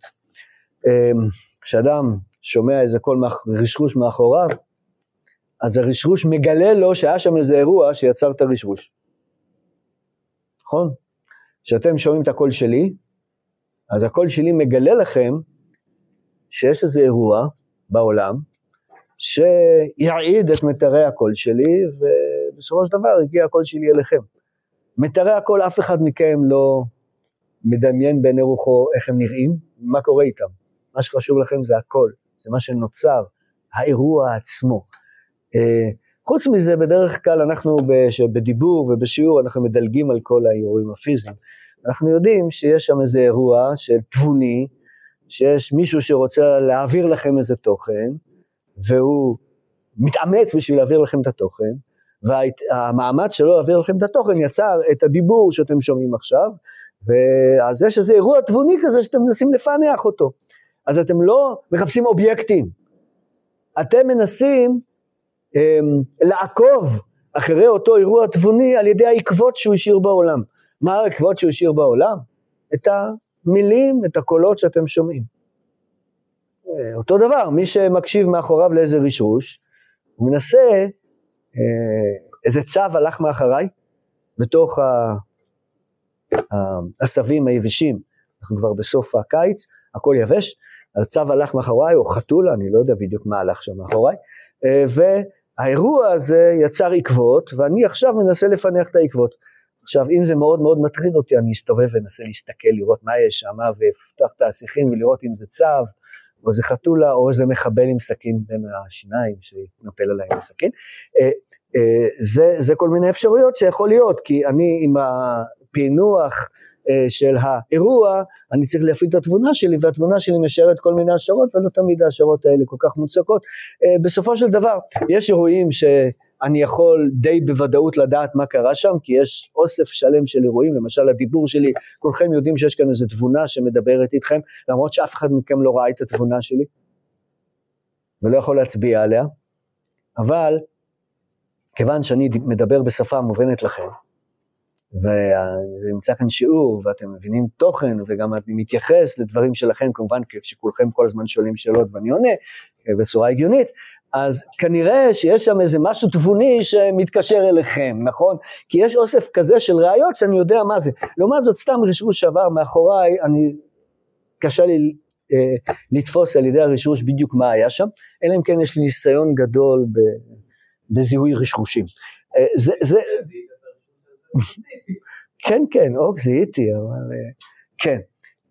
אמ, 0.88 1.28
כשאדם 1.62 2.18
שומע 2.42 2.82
איזה 2.82 3.00
קול 3.00 3.22
רשרוש 3.62 3.96
מאחוריו, 3.96 4.48
אז 5.62 5.78
הרשרוש 5.78 6.26
מגלה 6.26 6.74
לו 6.74 6.96
שהיה 6.96 7.20
שם 7.20 7.38
איזה 7.38 7.58
אירוע 7.58 7.94
שיצר 7.94 8.32
את 8.32 8.42
הרשרוש. 8.42 8.92
נכון? 10.66 10.94
כשאתם 11.64 11.98
שומעים 11.98 12.24
את 12.24 12.28
הקול 12.28 12.52
שלי, 12.52 12.94
אז 13.90 14.04
הקול 14.04 14.28
שלי 14.28 14.52
מגלה 14.52 14.94
לכם 14.94 15.34
שיש 16.50 16.84
איזה 16.84 17.02
אירוע 17.02 17.48
בעולם 17.90 18.36
שיעיד 19.18 20.50
את 20.50 20.64
מיתרי 20.64 21.04
הקול 21.04 21.34
שלי, 21.34 21.74
ובסופו 22.54 22.86
של 22.86 22.98
דבר 22.98 23.10
הגיע 23.24 23.46
הקול 23.46 23.64
שלי 23.64 23.92
אליכם. 23.96 24.20
מיתרי 24.98 25.32
הקול, 25.32 25.62
אף 25.62 25.80
אחד 25.80 25.98
מכם 26.04 26.40
לא 26.44 26.84
מדמיין 27.66 28.22
בעיני 28.22 28.42
רוחו 28.42 28.88
איך 28.96 29.10
הם 29.10 29.18
נראים, 29.18 29.56
מה 29.80 30.02
קורה 30.02 30.24
איתם. 30.24 30.46
מה 30.96 31.02
שחשוב 31.02 31.38
לכם 31.38 31.64
זה 31.64 31.78
הקול, 31.78 32.14
זה 32.38 32.52
מה 32.52 32.60
שנוצר, 32.60 33.24
האירוע 33.74 34.36
עצמו. 34.36 34.86
אה, 35.56 35.90
חוץ 36.28 36.48
מזה, 36.48 36.76
בדרך 36.76 37.24
כלל 37.24 37.42
אנחנו 37.42 37.78
בדיבור 38.34 38.86
ובשיעור, 38.86 39.42
אנחנו 39.42 39.64
מדלגים 39.64 40.12
על 40.12 40.20
כל 40.24 40.42
האירועים 40.46 40.92
הפיזיים. 40.92 41.36
אנחנו 41.88 42.10
יודעים 42.10 42.52
שיש 42.52 42.86
שם 42.86 43.02
איזה 43.02 43.20
אירוע 43.20 43.72
של 43.76 43.98
תבוני, 44.12 44.68
שיש 45.28 45.74
מישהו 45.74 46.02
שרוצה 46.02 46.60
להעביר 46.60 47.06
לכם 47.06 47.38
איזה 47.38 47.56
תוכן, 47.56 48.12
והוא 48.78 49.38
מתאמץ 49.98 50.56
בשביל 50.56 50.78
להעביר 50.78 50.98
לכם 50.98 51.22
את 51.22 51.28
התוכן, 51.28 51.74
והמאמץ 52.24 53.34
שלו 53.34 53.56
להעביר 53.56 53.78
לכם 53.78 53.98
את 53.98 54.04
התוכן 54.04 54.38
יצר 54.38 54.80
את 54.92 55.04
הדיבור 55.04 55.52
שאתם 55.52 55.82
שומעים 55.82 56.16
עכשיו, 56.16 56.52
ואז 57.08 57.84
יש 57.84 57.98
איזה 57.98 58.14
אירוע 58.14 58.42
תבוני 58.42 58.76
כזה 58.82 59.04
שאתם 59.04 59.22
מנסים 59.22 59.54
לפענח 59.54 60.06
אותו. 60.06 60.32
אז 60.88 61.00
אתם 61.00 61.22
לא 61.22 61.60
מחפשים 61.72 62.06
אובייקטים, 62.06 62.66
אתם 63.82 64.08
מנסים 64.08 64.80
הם, 65.56 65.86
לעקוב 66.22 67.00
אחרי 67.34 67.68
אותו 67.68 67.98
אירוע 67.98 68.28
תבוני 68.28 68.78
על 68.78 68.88
ידי 68.88 69.06
העקבות 69.06 69.56
שהוא 69.56 69.74
השאיר 69.74 70.00
בעולם. 70.00 70.42
מה 70.82 70.94
העקבות 70.94 71.38
שהוא 71.38 71.50
השאיר 71.50 71.72
בעולם? 71.72 72.18
את 72.74 72.88
המילים, 72.88 74.02
את 74.06 74.18
הקולות 74.18 74.60
שאתם 74.60 74.88
שומעים. 74.88 75.24
אותו 76.96 77.18
דבר, 77.18 77.50
מי 77.50 77.66
שמקשיב 77.66 78.28
מאחוריו 78.28 78.74
לאיזה 78.74 78.98
רשרוש, 78.98 79.62
הוא 80.16 80.32
מנסה, 80.32 80.86
איזה 82.46 82.62
צו 82.68 82.82
הלך 82.82 83.20
מאחריי, 83.22 83.68
בתוך 84.38 84.80
העשבים 87.02 87.48
היבשים, 87.48 88.00
אנחנו 88.42 88.58
כבר 88.58 88.74
בסוף 88.74 89.16
הקיץ, 89.16 89.68
הכל 89.96 90.16
יבש, 90.22 90.56
אז 90.96 91.10
צו 91.10 91.22
הלך 91.22 91.56
מאחוריי, 91.56 91.96
או 91.96 92.06
חתולה, 92.06 92.54
אני 92.54 92.72
לא 92.72 92.80
יודע 92.80 92.94
בדיוק 93.00 93.26
מה 93.26 93.40
הלך 93.40 93.64
שם 93.64 93.72
מאחוריי, 93.78 94.16
אה, 94.66 94.86
והאירוע 94.90 96.12
הזה 96.12 96.54
יצר 96.66 96.92
עקבות, 96.92 97.54
ואני 97.54 97.86
עכשיו 97.86 98.14
מנסה 98.14 98.48
לפענח 98.48 98.90
את 98.90 98.96
העקבות. 98.96 99.36
עכשיו, 99.82 100.06
אם 100.10 100.24
זה 100.24 100.36
מאוד 100.36 100.62
מאוד 100.62 100.80
מטריד 100.82 101.16
אותי, 101.16 101.38
אני 101.38 101.52
אסתובב 101.52 101.88
ואנסה 101.94 102.24
להסתכל, 102.24 102.68
לראות 102.74 103.04
מה 103.04 103.12
יש 103.28 103.40
שם, 103.40 103.58
ואפתח 103.58 104.36
את 104.38 104.42
השיחים 104.42 104.90
ולראות 104.90 105.24
אם 105.24 105.36
זה 105.36 105.48
צו, 105.48 105.66
או 106.46 106.52
זה 106.52 106.64
חתולה, 106.64 107.12
או 107.12 107.30
איזה 107.30 107.46
מחבל 107.46 107.84
עם 107.84 108.00
סכין 108.00 108.40
בין 108.48 108.64
השיניים 108.88 109.36
שיתנפל 109.42 110.12
עליי 110.12 110.28
עם 110.32 110.38
הסכין. 110.38 110.70
אה, 111.20 111.26
אה, 111.76 112.08
זה, 112.20 112.56
זה 112.60 112.76
כל 112.76 112.90
מיני 112.90 113.10
אפשרויות 113.10 113.56
שיכול 113.56 113.90
להיות, 113.90 114.20
כי 114.26 114.46
אני 114.46 114.80
עם 114.84 114.94
הפענוח 114.98 116.50
אה, 116.90 117.06
של 117.10 117.36
האירוע, 117.42 118.24
אני 118.52 118.66
צריך 118.66 118.84
להפעיל 118.84 119.10
את 119.10 119.16
התבונה 119.16 119.54
שלי, 119.54 119.78
והתבונה 119.82 120.20
שלי 120.20 120.36
משארת 120.40 120.80
כל 120.80 120.94
מיני 120.94 121.14
השערות, 121.14 121.56
ולא 121.56 121.70
תמיד 121.70 122.02
ההשערות 122.02 122.46
האלה 122.46 122.64
כל 122.66 122.78
כך 122.80 122.98
מוצקות. 122.98 123.42
בסופו 124.04 124.38
של 124.38 124.48
דבר, 124.48 124.78
יש 125.10 125.30
אירועים 125.30 125.72
ש... 125.72 125.84
אני 126.44 126.62
יכול 126.62 127.10
די 127.14 127.42
בוודאות 127.42 127.98
לדעת 127.98 128.36
מה 128.36 128.46
קרה 128.46 128.76
שם, 128.76 128.94
כי 129.04 129.14
יש 129.22 129.52
אוסף 129.56 129.88
שלם 129.88 130.26
של 130.26 130.44
אירועים, 130.44 130.74
למשל 130.74 131.10
הדיבור 131.10 131.48
שלי, 131.48 131.74
כולכם 132.00 132.34
יודעים 132.34 132.58
שיש 132.58 132.76
כאן 132.76 132.90
איזו 132.90 133.08
תבונה 133.08 133.48
שמדברת 133.48 134.14
איתכם, 134.14 134.40
למרות 134.70 134.94
שאף 134.94 135.14
אחד 135.14 135.28
מכם 135.32 135.62
לא 135.62 135.78
ראה 135.78 135.90
את 135.90 136.02
התבונה 136.02 136.42
שלי, 136.42 136.66
ולא 138.22 138.38
יכול 138.38 138.56
להצביע 138.56 139.04
עליה, 139.04 139.24
אבל 140.18 140.60
כיוון 141.76 142.04
שאני 142.04 142.30
מדבר 142.46 142.84
בשפה 142.84 143.22
מובנת 143.22 143.64
לכם, 143.64 143.88
ונמצא 144.94 146.14
כאן 146.16 146.30
שיעור, 146.30 146.82
ואתם 146.86 147.14
מבינים 147.14 147.46
תוכן, 147.58 147.98
וגם 148.08 148.34
אני 148.34 148.42
מתייחס 148.48 149.20
לדברים 149.20 149.54
שלכם, 149.54 149.92
כמובן 149.94 150.22
כשכולכם 150.30 150.92
כל 150.92 151.06
הזמן 151.06 151.28
שואלים 151.28 151.56
שאלות 151.56 151.88
ואני 151.92 152.10
עונה 152.10 152.30
בצורה 153.00 153.30
הגיונית, 153.30 153.68
אז 154.14 154.46
כנראה 154.58 155.14
שיש 155.14 155.46
שם 155.46 155.62
איזה 155.62 155.78
משהו 155.82 156.10
תבוני 156.10 156.64
שמתקשר 156.64 157.50
אליכם, 157.50 157.98
נכון? 158.04 158.38
כי 158.70 158.78
יש 158.86 158.96
אוסף 158.96 159.28
כזה 159.34 159.60
של 159.60 159.76
ראיות 159.76 160.16
שאני 160.16 160.38
יודע 160.38 160.64
מה 160.64 160.80
זה. 160.80 160.92
לעומת 161.18 161.44
זאת, 161.44 161.56
סתם 161.56 161.80
רשרוש 161.88 162.20
שעבר 162.20 162.50
מאחוריי, 162.50 163.22
אני, 163.22 163.56
קשה 164.40 164.66
לי 164.66 164.96
אה, 165.34 165.74
לתפוס 165.92 166.38
על 166.38 166.46
ידי 166.46 166.62
הרשרוש 166.62 167.04
בדיוק 167.04 167.34
מה 167.34 167.52
היה 167.52 167.70
שם, 167.70 167.88
אלא 168.24 168.36
אם 168.36 168.42
כן 168.42 168.60
יש 168.60 168.78
לי 168.78 168.84
ניסיון 168.84 169.36
גדול 169.36 169.86
ב, 169.92 169.98
בזיהוי 170.90 171.34
רשרושים. 171.34 171.86
אה, 172.38 172.46
זה, 172.56 172.74
זה... 172.82 173.00
כן, 175.46 175.62
כן, 175.72 175.96
אוק, 175.98 176.20
זיהיתי, 176.20 176.62
אבל 176.74 177.16
אה, 177.16 177.32
כן. 177.78 178.00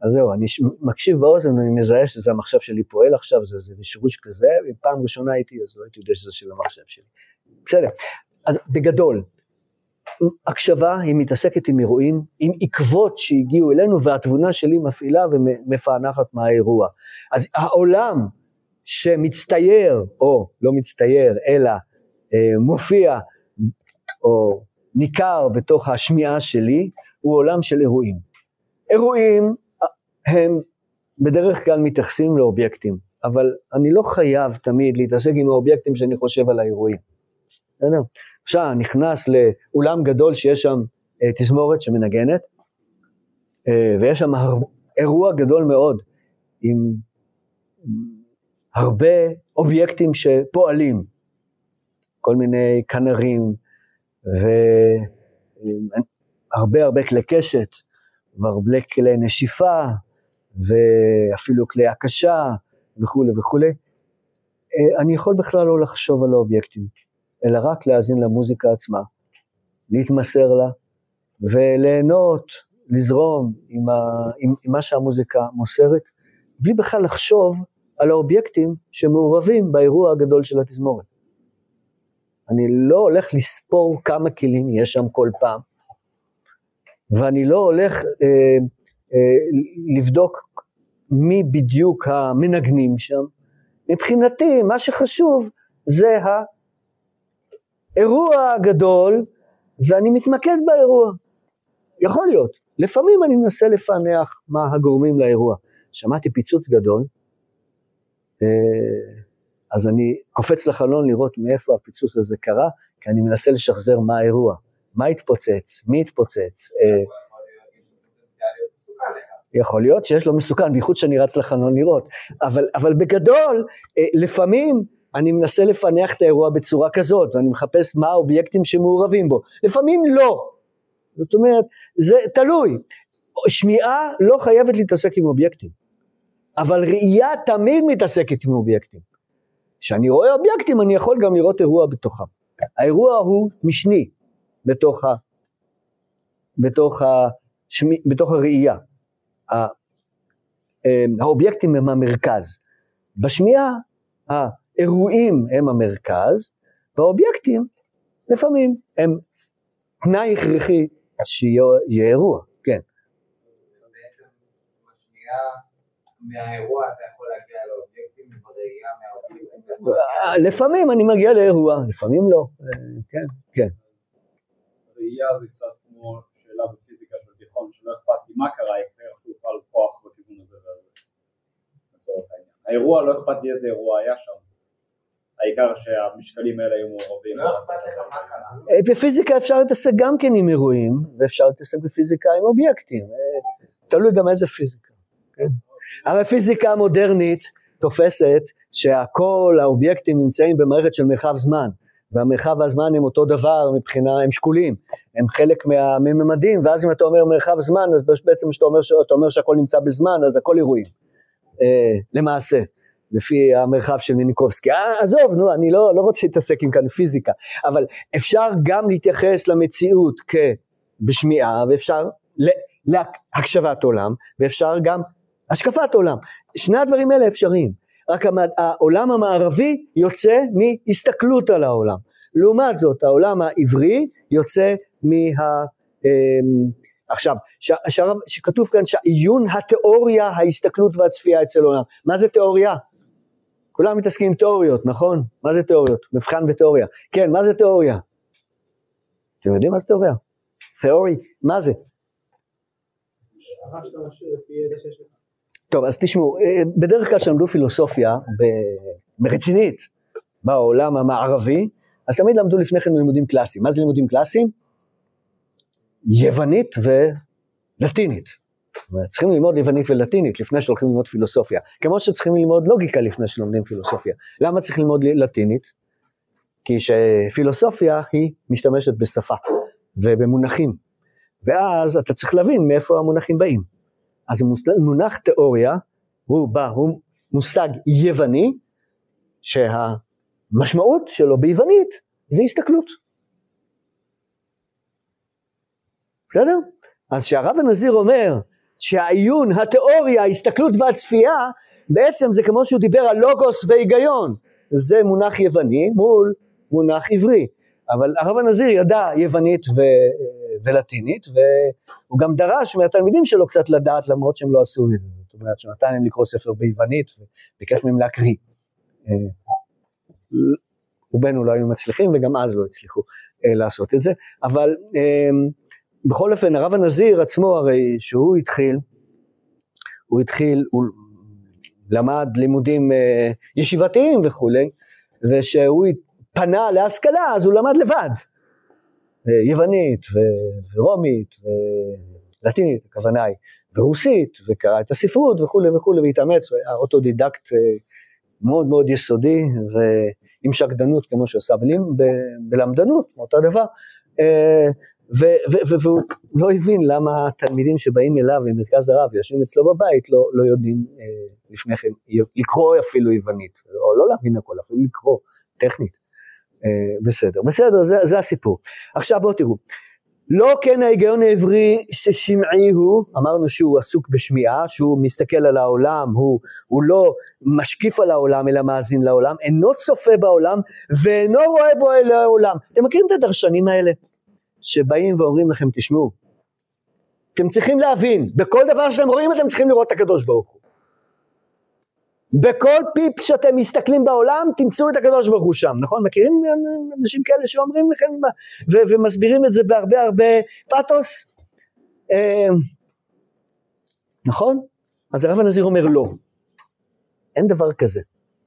אז 0.02 0.12
זהו, 0.12 0.32
אני 0.32 0.46
מקשיב 0.80 1.18
באוזן, 1.18 1.58
אני 1.58 1.70
מזהה 1.80 2.06
שזה 2.06 2.30
המחשב 2.30 2.60
שלי 2.60 2.82
פועל 2.82 3.14
עכשיו, 3.14 3.44
זה, 3.44 3.58
זה 3.58 3.74
רשרוש 3.78 4.20
כזה, 4.22 4.46
ואם 4.64 4.74
פעם 4.80 5.02
ראשונה 5.02 5.32
הייתי, 5.32 5.56
אז 5.62 5.78
לא 5.78 5.84
הייתי 5.84 6.00
יודע 6.00 6.12
שזה 6.14 6.32
של 6.32 6.52
המחשב 6.52 6.82
שלי. 6.86 7.04
בסדר, 7.66 7.88
אז 8.46 8.58
בגדול, 8.68 9.24
הקשבה 10.46 11.00
היא 11.00 11.14
מתעסקת 11.14 11.68
עם 11.68 11.80
אירועים, 11.80 12.22
עם 12.40 12.52
עקבות 12.60 13.18
שהגיעו 13.18 13.72
אלינו, 13.72 14.02
והתבונה 14.02 14.52
שלי 14.52 14.78
מפעילה 14.78 15.22
ומפענחת 15.32 16.34
מהאירוע. 16.34 16.88
אז 17.32 17.48
העולם 17.54 18.26
שמצטייר, 18.84 20.04
או 20.20 20.48
לא 20.62 20.72
מצטייר, 20.72 21.34
אלא 21.48 21.70
אה, 22.34 22.58
מופיע, 22.58 23.18
או 24.24 24.64
ניכר 24.94 25.48
בתוך 25.48 25.88
השמיעה 25.88 26.40
שלי, 26.40 26.90
הוא 27.20 27.36
עולם 27.36 27.62
של 27.62 27.80
אירועים. 27.80 28.16
אירועים 28.90 29.54
הם 30.26 30.58
בדרך 31.18 31.64
כלל 31.64 31.80
מתייחסים 31.80 32.36
לאובייקטים, 32.36 32.96
אבל 33.24 33.54
אני 33.74 33.90
לא 33.92 34.02
חייב 34.02 34.56
תמיד 34.56 34.96
להתעסק 34.96 35.32
עם 35.34 35.48
האובייקטים 35.48 35.96
שאני 35.96 36.16
חושב 36.16 36.50
על 36.50 36.60
האירועים. 36.60 36.96
בסדר? 37.76 38.00
עכשיו 38.42 38.74
נכנס 38.78 39.28
לאולם 39.28 40.02
גדול 40.02 40.34
שיש 40.34 40.62
שם 40.62 40.82
אה, 41.22 41.30
תזמורת 41.38 41.82
שמנגנת, 41.82 42.40
אה, 43.68 43.96
ויש 44.00 44.18
שם 44.18 44.34
הר... 44.34 44.58
אירוע 44.98 45.32
גדול 45.32 45.64
מאוד 45.64 46.02
עם 46.62 46.94
הרבה 48.74 49.28
אובייקטים 49.56 50.14
שפועלים, 50.14 51.02
כל 52.20 52.36
מיני 52.36 52.82
כנרים 52.88 53.54
והרבה 56.54 56.84
הרבה 56.84 57.02
כלי 57.06 57.22
קשת 57.22 57.68
והרבה 58.38 58.80
כלי 58.94 59.16
נשיפה 59.16 59.84
ואפילו 60.56 61.68
כלי 61.68 61.86
הקשה 61.86 62.44
וכולי 62.98 63.30
וכולי, 63.38 63.66
אה, 63.66 65.02
אני 65.02 65.14
יכול 65.14 65.34
בכלל 65.38 65.66
לא 65.66 65.80
לחשוב 65.80 66.24
על 66.24 66.32
האובייקטים, 66.32 66.86
אלא 67.44 67.58
רק 67.62 67.86
להאזין 67.86 68.20
למוזיקה 68.20 68.72
עצמה, 68.72 69.00
להתמסר 69.90 70.48
לה 70.54 70.70
וליהנות, 71.40 72.46
לזרום 72.88 73.52
עם, 73.68 73.88
ה, 73.88 73.94
עם, 74.38 74.54
עם 74.64 74.72
מה 74.72 74.82
שהמוזיקה 74.82 75.40
מוסרת, 75.52 76.02
בלי 76.58 76.74
בכלל 76.74 77.02
לחשוב 77.04 77.56
על 77.98 78.10
האובייקטים 78.10 78.74
שמעורבים 78.90 79.72
באירוע 79.72 80.12
הגדול 80.12 80.42
של 80.42 80.60
התזמורת. 80.60 81.04
אני 82.50 82.66
לא 82.70 82.98
הולך 82.98 83.34
לספור 83.34 84.00
כמה 84.04 84.30
כלים 84.30 84.68
יש 84.70 84.92
שם 84.92 85.08
כל 85.08 85.30
פעם, 85.40 85.60
ואני 87.10 87.44
לא 87.44 87.58
הולך 87.58 88.02
אה, 88.22 88.58
לבדוק 89.96 90.52
מי 91.10 91.42
בדיוק 91.42 92.08
המנגנים 92.08 92.98
שם. 92.98 93.22
מבחינתי, 93.88 94.62
מה 94.62 94.78
שחשוב 94.78 95.50
זה 95.86 96.18
האירוע 97.96 98.52
הגדול, 98.52 99.24
ואני 99.88 100.10
מתמקד 100.10 100.56
באירוע. 100.66 101.12
יכול 102.00 102.26
להיות. 102.26 102.50
לפעמים 102.78 103.24
אני 103.24 103.36
מנסה 103.36 103.68
לפענח 103.68 104.42
מה 104.48 104.74
הגורמים 104.74 105.20
לאירוע. 105.20 105.56
שמעתי 105.92 106.30
פיצוץ 106.30 106.68
גדול, 106.68 107.04
אה, 108.42 108.48
אז 109.72 109.88
אני 109.88 110.16
קופץ 110.32 110.66
לחלון 110.66 111.08
לראות 111.08 111.38
מאיפה 111.38 111.74
הפיצוץ 111.74 112.16
הזה 112.16 112.36
קרה, 112.40 112.68
כי 113.00 113.10
אני 113.10 113.20
מנסה 113.20 113.50
לשחזר 113.50 114.00
מה 114.00 114.18
האירוע, 114.18 114.56
מה 114.94 115.06
התפוצץ, 115.06 115.88
מי 115.88 116.00
התפוצץ. 116.00 116.70
יכול 119.54 119.82
להיות 119.82 120.04
שיש 120.04 120.26
לו 120.26 120.36
מסוכן, 120.36 120.72
בייחוד 120.72 120.96
שאני 120.96 121.18
רץ 121.18 121.36
לחלון 121.36 121.74
לראות, 121.74 122.08
אבל, 122.42 122.68
אבל 122.74 122.94
בגדול, 122.94 123.66
אה, 123.98 124.04
לפעמים 124.14 124.82
אני 125.14 125.32
מנסה 125.32 125.64
לפענח 125.64 126.14
את 126.14 126.22
האירוע 126.22 126.50
בצורה 126.50 126.90
כזאת, 126.92 127.34
ואני 127.34 127.48
מחפש 127.48 127.96
מה 127.96 128.06
האובייקטים 128.08 128.64
שמעורבים 128.64 129.28
בו, 129.28 129.42
לפעמים 129.62 130.02
לא, 130.06 130.48
זאת 131.16 131.34
אומרת, 131.34 131.64
זה 131.98 132.16
תלוי, 132.34 132.78
שמיעה 133.48 134.12
לא 134.20 134.38
חייבת 134.38 134.76
להתעסק 134.76 135.18
עם 135.18 135.24
אובייקטים, 135.26 135.70
אבל 136.58 136.84
ראייה 136.84 137.28
תמיד 137.46 137.84
מתעסקת 137.86 138.44
עם 138.44 138.52
אובייקטים. 138.52 139.00
כשאני 139.80 140.10
רואה 140.10 140.34
אובייקטים 140.34 140.80
אני 140.80 140.94
יכול 140.94 141.18
גם 141.22 141.34
לראות 141.34 141.60
אירוע 141.60 141.86
בתוכם. 141.86 142.24
האירוע 142.78 143.16
הוא 143.16 143.50
משני 143.64 144.08
בתוך, 144.64 145.04
ה, 145.04 145.14
בתוך, 146.58 147.02
ה, 147.02 147.28
שמי, 147.68 147.96
בתוך 148.06 148.32
הראייה. 148.32 148.76
האובייקטים 151.20 151.74
הם 151.74 151.88
המרכז. 151.88 152.60
בשמיעה 153.16 153.70
האירועים 154.28 155.46
הם 155.58 155.68
המרכז, 155.68 156.54
והאובייקטים 156.98 157.66
לפעמים 158.28 158.76
הם 158.98 159.18
תנאי 160.02 160.34
הכרחי 160.34 160.88
שיהיה 161.24 162.08
אירוע, 162.08 162.40
כן. 162.64 162.80
מהאירוע 166.28 166.82
אתה 166.88 167.04
יכול 167.14 167.26
להגיע 167.32 167.60
לאובייקטים 167.68 168.26
בראייה 168.42 168.90
מהאובייקטים? 169.00 170.48
לפעמים 170.48 170.90
אני 170.90 171.04
מגיע 171.04 171.32
לאירוע, 171.32 171.74
לפעמים 171.88 172.22
לא, 172.32 172.46
כן, 173.10 173.26
כן. 173.52 173.68
ראייה 174.96 175.26
זה 175.40 175.46
קצת 175.46 175.74
כמו 175.88 176.20
שאלה 176.32 176.64
בפיזיקה 176.72 177.16
של 177.24 177.32
תיכון, 177.38 177.68
שלא 177.72 177.92
אכפת 177.92 178.28
לי 178.28 178.34
מה 178.36 178.50
קרה, 178.56 178.76
איכשהו 179.22 179.34
פעל 179.42 179.60
כוח 179.70 180.02
בכיוון 180.04 180.40
הזה 180.42 180.56
והזה, 180.56 180.88
לצורך 181.96 182.24
העניין. 182.30 182.48
האירוע, 182.66 183.02
לא 183.02 183.12
אכפת 183.12 183.42
לי 183.42 183.50
איזה 183.50 183.68
אירוע 183.68 184.00
היה 184.00 184.14
שם. 184.16 184.32
העיקר 185.40 185.74
שהמשקלים 185.74 186.60
האלה 186.60 186.74
היו 186.74 186.88
מעורבים. 186.88 187.36
לא 187.38 187.58
אכפת 187.58 187.74
לך 187.86 187.98
מה 188.10 188.16
קרה. 188.28 188.80
בפיזיקה 188.90 189.36
אפשר 189.36 189.58
להתעסק 189.58 189.90
גם 189.96 190.18
כן 190.18 190.34
עם 190.34 190.48
אירועים, 190.48 190.92
ואפשר 191.18 191.46
להתעסק 191.46 191.78
בפיזיקה 191.78 192.28
עם 192.38 192.44
אובייקטים. 192.44 193.04
אה, 193.04 193.66
תלוי 193.88 194.12
גם 194.12 194.28
איזה 194.28 194.46
פיזיקה. 194.46 194.92
כן? 195.34 195.48
הרי 196.06 196.20
הפיזיקה 196.20 196.70
המודרנית 196.70 197.42
תופסת 197.80 198.42
שהכל, 198.72 199.58
האובייקטים 199.60 200.18
נמצאים 200.18 200.56
במערכת 200.56 200.94
של 200.94 201.04
מרחב 201.04 201.36
זמן. 201.36 201.68
והמרחב 202.12 202.56
והזמן 202.58 202.94
הם 202.96 203.04
אותו 203.04 203.24
דבר 203.24 203.70
מבחינה, 203.74 204.22
הם 204.22 204.30
שקולים, 204.30 204.74
הם 205.16 205.28
חלק 205.28 205.66
מהממדים, 205.66 206.60
ואז 206.64 206.84
אם 206.84 206.90
אתה 206.92 207.04
אומר 207.04 207.24
מרחב 207.24 207.60
זמן, 207.60 207.86
אז 207.94 208.02
בעצם 208.24 208.50
כשאתה 208.50 208.64
אומר, 208.64 208.80
אומר 209.10 209.30
שהכל 209.30 209.56
נמצא 209.56 209.80
בזמן, 209.80 210.20
אז 210.26 210.36
הכל 210.36 210.56
אירועים, 210.56 210.84
אה, 211.62 211.98
למעשה, 212.14 212.62
לפי 213.12 213.54
המרחב 213.54 213.98
של 213.98 214.14
מיניקובסקי. 214.14 214.70
אה, 214.70 215.00
עזוב, 215.00 215.34
נו, 215.36 215.52
אני 215.52 215.70
לא, 215.70 215.92
לא 215.96 216.00
רוצה 216.00 216.26
להתעסק 216.26 216.62
עם 216.62 216.70
כאן 216.70 216.88
פיזיקה, 216.88 217.32
אבל 217.64 217.86
אפשר 218.16 218.48
גם 218.62 218.90
להתייחס 218.90 219.48
למציאות 219.48 220.14
כבשמיעה, 221.00 221.64
ואפשר 221.70 222.08
להקשבת 222.86 223.84
עולם, 223.84 224.14
ואפשר 224.40 224.74
גם 224.82 225.00
השקפת 225.50 225.94
עולם. 225.94 226.16
שני 226.56 226.78
הדברים 226.78 227.10
האלה 227.10 227.28
אפשריים. 227.28 227.81
רק 228.10 228.24
העולם 228.58 229.10
המערבי 229.10 229.86
יוצא 229.96 230.38
מהסתכלות 230.54 231.50
על 231.50 231.64
העולם. 231.64 231.96
לעומת 232.34 232.76
זאת, 232.76 233.02
העולם 233.02 233.42
העברי 233.42 234.08
יוצא 234.30 234.74
מה... 235.02 235.64
אמ, 236.04 236.82
עכשיו, 237.08 237.36
שכתוב 238.26 238.68
כאן 238.68 238.86
שעיון 238.86 239.46
התיאוריה, 239.50 240.28
ההסתכלות 240.28 240.96
והצפייה 240.96 241.42
אצל 241.42 241.60
העולם. 241.60 241.82
מה 242.04 242.16
זה 242.18 242.28
תיאוריה? 242.28 242.76
כולם 243.72 243.98
מתעסקים 243.98 244.26
עם 244.26 244.34
תיאוריות, 244.34 244.86
נכון? 244.86 245.22
מה 245.44 245.52
זה 245.52 245.62
תיאוריות? 245.62 246.00
מבחן 246.12 246.46
בתיאוריה. 246.46 246.86
כן, 247.12 247.30
מה 247.30 247.44
זה 247.44 247.54
תיאוריה? 247.54 247.98
אתם 249.40 249.54
יודעים 249.54 249.72
מה 249.72 249.78
זה 249.78 249.86
תיאוריה? 249.86 250.12
תיאורי, 250.80 251.16
מה 251.42 251.60
זה? 251.60 251.72
טוב, 255.72 255.84
אז 255.84 255.98
תשמעו, 255.98 256.36
אה, 256.38 256.62
בדרך 256.76 257.08
כלל 257.08 257.18
כשלמדו 257.18 257.46
פילוסופיה 257.46 258.16
רצינית 259.24 259.80
בעולם 260.44 260.96
המערבי, 260.96 261.68
אז 262.08 262.16
תמיד 262.16 262.36
למדו 262.36 262.58
לפני 262.58 262.80
כן 262.80 262.90
לימודים 262.94 263.26
קלאסיים. 263.26 263.62
מה 263.62 263.72
זה 263.72 263.80
לימודים 263.80 264.06
קלאסיים? 264.06 264.48
יוונית 266.06 266.74
ולטינית. 266.82 268.24
צריכים 269.08 269.30
ללמוד 269.30 269.56
יוונית 269.56 269.90
ולטינית 269.90 270.40
לפני 270.40 270.62
שהולכים 270.62 270.88
ללמוד 270.88 271.08
פילוסופיה, 271.08 271.60
כמו 271.80 272.00
שצריכים 272.00 272.36
ללמוד 272.36 272.68
לוגיקה 272.68 273.00
לפני 273.00 273.28
שלומדים 273.28 273.64
פילוסופיה. 273.64 274.14
למה 274.40 274.60
צריך 274.60 274.78
ללמוד 274.78 275.04
לטינית? 275.04 275.62
כי 276.64 276.76
שפילוסופיה 276.80 278.02
היא 278.12 278.32
משתמשת 278.50 278.92
בשפה 278.98 279.34
ובמונחים, 279.96 280.70
ואז 281.44 281.96
אתה 281.96 282.14
צריך 282.14 282.34
להבין 282.34 282.68
מאיפה 282.68 282.98
המונחים 282.98 283.38
באים. 283.38 283.71
אז 284.32 284.42
מונח 284.78 285.16
תיאוריה 285.16 285.76
הוא 286.24 286.48
בא, 286.48 286.68
הוא 286.68 287.00
מושג 287.32 287.68
יווני, 287.86 288.52
שהמשמעות 289.40 291.08
שלו 291.08 291.40
ביוונית 291.40 292.00
זה 292.28 292.42
הסתכלות. 292.42 292.84
בסדר? 296.30 296.58
אז 297.10 297.24
כשהרב 297.24 297.56
הנזיר 297.58 297.92
אומר 297.92 298.32
שהעיון, 298.78 299.52
התיאוריה, 299.52 300.22
ההסתכלות 300.22 300.72
והצפייה, 300.78 301.50
בעצם 301.88 302.32
זה 302.32 302.42
כמו 302.42 302.64
שהוא 302.64 302.80
דיבר 302.80 303.00
על 303.00 303.16
לוגוס 303.16 303.64
והיגיון. 303.68 304.34
זה 304.70 305.04
מונח 305.04 305.40
יווני 305.40 305.90
מול 305.94 306.32
מונח 306.70 307.06
עברי. 307.10 307.46
אבל 307.90 308.14
הרב 308.18 308.38
הנזיר 308.38 308.68
ידע 308.68 309.08
יוונית 309.16 309.68
ו, 309.68 309.80
ולטינית, 310.64 311.26
והוא 311.28 312.18
גם 312.18 312.34
דרש 312.36 312.76
מהתלמידים 312.76 313.24
שלו 313.24 313.46
קצת 313.46 313.68
לדעת 313.68 314.08
למרות 314.08 314.36
שהם 314.36 314.52
לא 314.52 314.60
עשו 314.60 314.86
את 314.94 315.00
זה. 315.00 315.08
זאת 315.32 315.40
אומרת 315.40 315.58
שנתן 315.58 315.92
להם 315.92 316.04
לקרוא 316.04 316.24
ספר 316.24 316.52
ביוונית 316.52 317.06
וביקש 317.18 317.84
מהם 317.84 317.98
להקריא. 317.98 318.34
אה, 319.08 319.14
רובנו 321.12 321.44
לא 321.44 321.52
היו 321.52 321.68
מצליחים 321.68 322.10
וגם 322.14 322.36
אז 322.36 322.56
לא 322.56 322.64
הצליחו 322.64 323.02
אה, 323.44 323.54
לעשות 323.54 323.94
את 323.94 324.02
זה, 324.02 324.12
אבל 324.44 324.76
אה, 324.96 325.30
בכל 326.04 326.32
אופן 326.32 326.56
הרב 326.56 326.74
הנזיר 326.74 327.20
עצמו 327.20 327.56
הרי 327.56 327.96
שהוא 327.98 328.36
התחיל, 328.36 328.76
הוא 330.06 330.20
התחיל, 330.20 330.64
הוא 330.70 330.84
למד 331.90 332.28
לימודים 332.34 332.90
ישיבתיים 333.56 334.20
וכולי, 334.24 334.70
ושהוא 335.30 335.86
פנה 336.32 336.70
להשכלה 336.70 337.34
אז 337.36 337.46
הוא 337.46 337.54
למד 337.54 337.76
לבד, 337.80 338.10
יוונית 339.50 340.00
ורומית 340.76 341.28
ולטינית 342.42 342.86
הכוונה 342.86 343.24
היא, 343.24 343.36
ורוסית, 343.76 344.32
וקרא 344.48 344.80
את 344.80 344.90
הספרות 344.90 345.40
וכולי 345.40 345.68
וכולי, 345.68 346.00
והתאמץ, 346.00 346.52
הוא 346.52 346.58
היה 346.58 346.76
אוטודידקט 346.76 347.48
מאוד 348.42 348.66
מאוד 348.66 348.90
יסודי 348.90 349.42
ועם 349.42 350.52
שקדנות 350.52 351.06
כמו 351.06 351.26
שהוא 351.26 351.38
עשה 351.38 351.54
בלמדנות, 352.48 353.06
אותו 353.18 353.40
דבר, 353.40 353.64
אה, 354.20 354.68
והוא 355.82 356.00
לא 356.34 356.50
הבין 356.50 356.80
למה 356.82 357.28
התלמידים 357.28 357.78
שבאים 357.78 358.14
אליו 358.18 358.40
למרכז 358.46 358.90
הרב 358.90 359.10
ויושבים 359.12 359.42
אצלו 359.42 359.64
בבית 359.64 360.10
לא, 360.10 360.30
לא 360.32 360.44
יודעים 360.50 360.86
אה, 360.98 361.04
לפני 361.50 361.76
כן 361.76 361.88
לקרוא 362.36 362.76
אפילו 362.78 363.12
יוונית, 363.12 363.52
או 363.66 363.96
לא 363.96 364.04
להבין 364.08 364.36
הכל, 364.36 364.54
אפילו 364.64 364.80
לקרוא 364.84 365.18
טכנית. 365.58 366.01
אה, 366.64 366.70
בסדר, 367.02 367.42
בסדר, 367.42 367.82
זה, 367.82 367.96
זה 368.02 368.18
הסיפור. 368.18 368.58
עכשיו 368.94 369.20
בואו 369.20 369.32
תראו, 369.32 369.56
לא 370.30 370.54
כן 370.62 370.82
ההיגיון 370.82 371.22
העברי 371.22 371.84
ששמעי 371.92 372.70
הוא, 372.70 373.04
אמרנו 373.18 373.48
שהוא 373.48 373.78
עסוק 373.78 374.08
בשמיעה, 374.10 374.68
שהוא 374.68 375.02
מסתכל 375.02 375.46
על 375.46 375.56
העולם, 375.56 376.08
הוא, 376.14 376.40
הוא 376.66 376.82
לא 376.82 377.14
משקיף 377.42 378.00
על 378.00 378.10
העולם 378.10 378.48
אלא 378.48 378.62
מאזין 378.62 379.02
לעולם, 379.02 379.36
אינו 379.42 379.74
צופה 379.74 380.16
בעולם 380.20 380.58
ואינו 381.04 381.40
רואה 381.50 381.74
בו 381.78 381.92
אל 381.92 382.12
העולם. 382.12 382.56
אתם 382.72 382.84
מכירים 382.84 383.06
את 383.06 383.12
הדרשנים 383.12 383.68
האלה? 383.68 383.90
שבאים 384.60 385.20
ואומרים 385.20 385.50
לכם, 385.50 385.68
תשמעו, 385.74 386.10
אתם 387.34 387.48
צריכים 387.48 387.78
להבין, 387.78 388.30
בכל 388.36 388.62
דבר 388.72 388.90
שאתם 388.90 389.08
רואים 389.08 389.32
אתם 389.32 389.46
צריכים 389.46 389.68
לראות 389.68 389.86
את 389.86 389.92
הקדוש 389.92 390.24
ברוך 390.24 390.50
הוא. 390.50 390.61
בכל 392.32 392.82
פיפס 392.94 393.24
שאתם 393.24 393.56
מסתכלים 393.56 394.04
בעולם, 394.04 394.48
תמצאו 394.56 394.90
את 394.90 394.96
הקדוש 394.96 395.28
ברוך 395.28 395.44
הוא 395.44 395.54
שם, 395.54 395.72
נכון? 395.80 396.02
מכירים 396.06 396.42
אנשים 397.00 397.22
כאלה 397.24 397.46
שאומרים 397.46 397.92
לכם 397.92 398.06
ו- 398.72 398.88
ומסבירים 398.88 399.44
את 399.46 399.52
זה 399.52 399.62
בהרבה 399.66 400.02
הרבה 400.02 400.24
פתוס? 400.70 401.36
אה, 402.12 402.48
נכון? 404.26 404.60
אז 405.14 405.24
הרב 405.24 405.40
הנזיר 405.40 405.64
אומר 405.64 405.86
לא, 405.86 406.06
אין 407.36 407.46
דבר 407.46 407.72
כזה. 407.72 408.00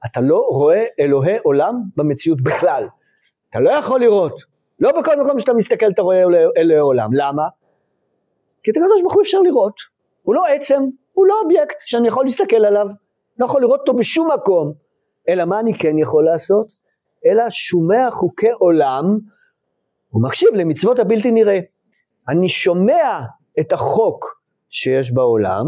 אתה 0.06 0.20
לא 0.20 0.46
רואה 0.50 0.84
אלוהי 1.00 1.38
עולם 1.42 1.74
במציאות 1.96 2.40
בכלל. 2.40 2.88
אתה 3.50 3.60
לא 3.60 3.70
יכול 3.70 4.00
לראות. 4.00 4.40
לא 4.80 5.00
בכל 5.00 5.20
מקום 5.24 5.40
שאתה 5.40 5.52
מסתכל 5.52 5.90
אתה 5.90 6.02
רואה 6.02 6.22
אלוהי 6.56 6.80
עולם. 6.80 7.10
למה? 7.12 7.42
כי 8.62 8.70
את 8.70 8.76
הקדוש 8.76 9.00
ברוך 9.02 9.14
הוא 9.14 9.22
אפשר 9.22 9.40
לראות. 9.40 9.80
הוא 10.22 10.34
לא 10.34 10.46
עצם, 10.46 10.82
הוא 11.12 11.26
לא 11.26 11.40
אובייקט 11.42 11.76
שאני 11.80 12.08
יכול 12.08 12.24
להסתכל 12.24 12.64
עליו. 12.64 12.86
לא 13.38 13.46
יכול 13.46 13.62
לראות 13.62 13.80
אותו 13.80 13.94
בשום 13.94 14.28
מקום, 14.34 14.72
אלא 15.28 15.44
מה 15.44 15.60
אני 15.60 15.74
כן 15.78 15.98
יכול 15.98 16.24
לעשות? 16.24 16.72
אלא 17.26 17.44
שומע 17.48 18.10
חוקי 18.10 18.50
עולם 18.58 19.18
ומקשיב 20.12 20.48
למצוות 20.54 20.98
הבלתי 20.98 21.30
נראה. 21.30 21.58
אני 22.28 22.48
שומע 22.48 23.20
את 23.60 23.72
החוק 23.72 24.40
שיש 24.70 25.12
בעולם, 25.12 25.64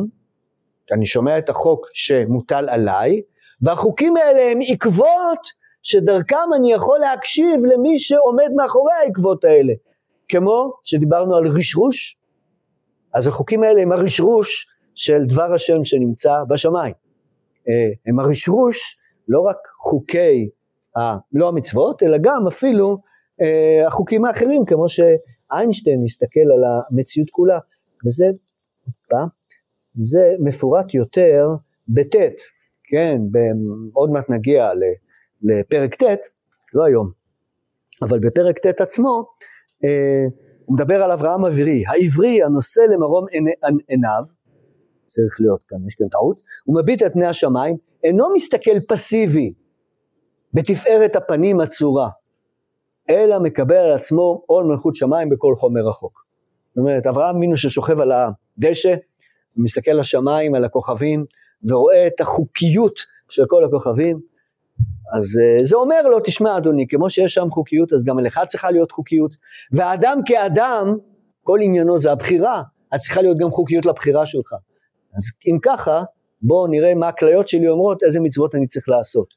אני 0.93 1.07
שומע 1.07 1.39
את 1.39 1.49
החוק 1.49 1.87
שמוטל 1.93 2.69
עליי, 2.69 3.23
והחוקים 3.63 4.17
האלה 4.17 4.51
הם 4.51 4.59
עקבות 4.69 5.39
שדרכם 5.83 6.55
אני 6.57 6.73
יכול 6.73 6.99
להקשיב 6.99 7.61
למי 7.73 7.99
שעומד 7.99 8.51
מאחורי 8.57 8.93
העקבות 8.93 9.45
האלה. 9.45 9.73
כמו 10.29 10.73
שדיברנו 10.85 11.37
על 11.37 11.47
רשרוש, 11.47 12.21
אז 13.15 13.27
החוקים 13.27 13.63
האלה 13.63 13.83
הם 13.83 13.93
הרשרוש 13.93 14.67
של 14.95 15.25
דבר 15.29 15.55
השם 15.55 15.85
שנמצא 15.85 16.33
בשמיים. 16.49 16.95
אה, 17.69 17.93
הם 18.07 18.21
הרשרוש 18.21 18.99
לא 19.29 19.41
רק 19.41 19.57
חוקי, 19.79 20.49
ה, 20.97 21.01
לא 21.33 21.49
המצוות, 21.49 22.03
אלא 22.03 22.19
גם 22.21 22.47
אפילו 22.49 22.99
אה, 23.41 23.87
החוקים 23.87 24.25
האחרים, 24.25 24.65
כמו 24.67 24.87
שאיינשטיין 24.89 26.03
הסתכל 26.05 26.41
על 26.41 26.63
המציאות 26.65 27.31
כולה, 27.31 27.59
וזה, 28.07 28.27
זה 29.99 30.35
מפורט 30.41 30.95
יותר 30.95 31.47
בט', 31.89 32.17
כן, 32.85 33.19
עוד 33.93 34.11
מעט 34.11 34.31
נגיע 34.31 34.71
לפרק 35.43 35.95
ט', 35.95 36.19
לא 36.75 36.85
היום, 36.85 37.11
אבל 38.03 38.19
בפרק 38.19 38.59
ט' 38.59 38.81
עצמו, 38.81 39.25
אה, 39.85 40.25
הוא 40.65 40.77
מדבר 40.77 41.03
על 41.03 41.13
אברהם 41.13 41.45
אווירי, 41.45 41.83
העברי 41.89 42.43
הנושא 42.43 42.81
למרום 42.81 43.27
עיניו, 43.89 44.23
צריך 45.09 45.41
להיות 45.41 45.65
כאן, 45.69 45.79
יש 45.87 45.95
כאן 45.95 46.09
טעות, 46.09 46.41
הוא 46.65 46.77
מביט 46.81 47.03
על 47.03 47.11
פני 47.11 47.27
השמיים, 47.27 47.77
אינו 48.05 48.35
מסתכל 48.35 48.81
פסיבי 48.89 49.53
בתפארת 50.55 51.17
הפנים 51.17 51.61
הצורה, 51.61 52.09
אלא 53.11 53.39
מקבל 53.39 53.77
על 53.77 53.93
עצמו 53.93 54.43
עול 54.47 54.65
מלכות 54.65 54.95
שמיים 54.95 55.29
בכל 55.29 55.55
חומר 55.57 55.89
רחוק. 55.89 56.25
זאת 56.69 56.77
אומרת, 56.79 57.07
אברהם 57.07 57.37
אבינו 57.37 57.57
ששוכב 57.57 58.01
על 58.01 58.13
הדשא, 58.13 58.95
מסתכל 59.57 59.91
לשמיים, 59.91 60.55
על 60.55 60.65
הכוכבים, 60.65 61.25
ורואה 61.65 62.07
את 62.07 62.21
החוקיות 62.21 63.01
של 63.29 63.43
כל 63.49 63.65
הכוכבים, 63.65 64.21
אז 65.17 65.25
uh, 65.25 65.65
זה 65.65 65.77
אומר 65.77 66.03
לו, 66.03 66.21
תשמע 66.21 66.57
אדוני, 66.57 66.89
כמו 66.89 67.11
שיש 67.11 67.35
שם 67.35 67.51
חוקיות, 67.51 67.93
אז 67.93 68.05
גם 68.05 68.19
לך 68.19 68.41
צריכה 68.49 68.71
להיות 68.71 68.93
חוקיות, 68.93 69.37
והאדם 69.73 70.21
כאדם, 70.27 70.97
כל 71.43 71.59
עניינו 71.63 71.99
זה 71.99 72.13
הבחירה, 72.13 72.63
אז 72.93 73.01
צריכה 73.01 73.23
להיות 73.23 73.39
גם 73.39 73.51
חוקיות 73.51 73.87
לבחירה 73.87 74.27
שלך. 74.27 74.55
אז 75.19 75.25
אם 75.47 75.59
ככה, 75.63 76.03
בואו 76.43 76.67
נראה 76.67 76.95
מה 76.95 77.09
הכליות 77.09 77.49
שלי 77.49 77.69
אומרות, 77.69 78.03
איזה 78.03 78.21
מצוות 78.21 78.55
אני 78.55 78.67
צריך 78.67 78.89
לעשות. 78.89 79.35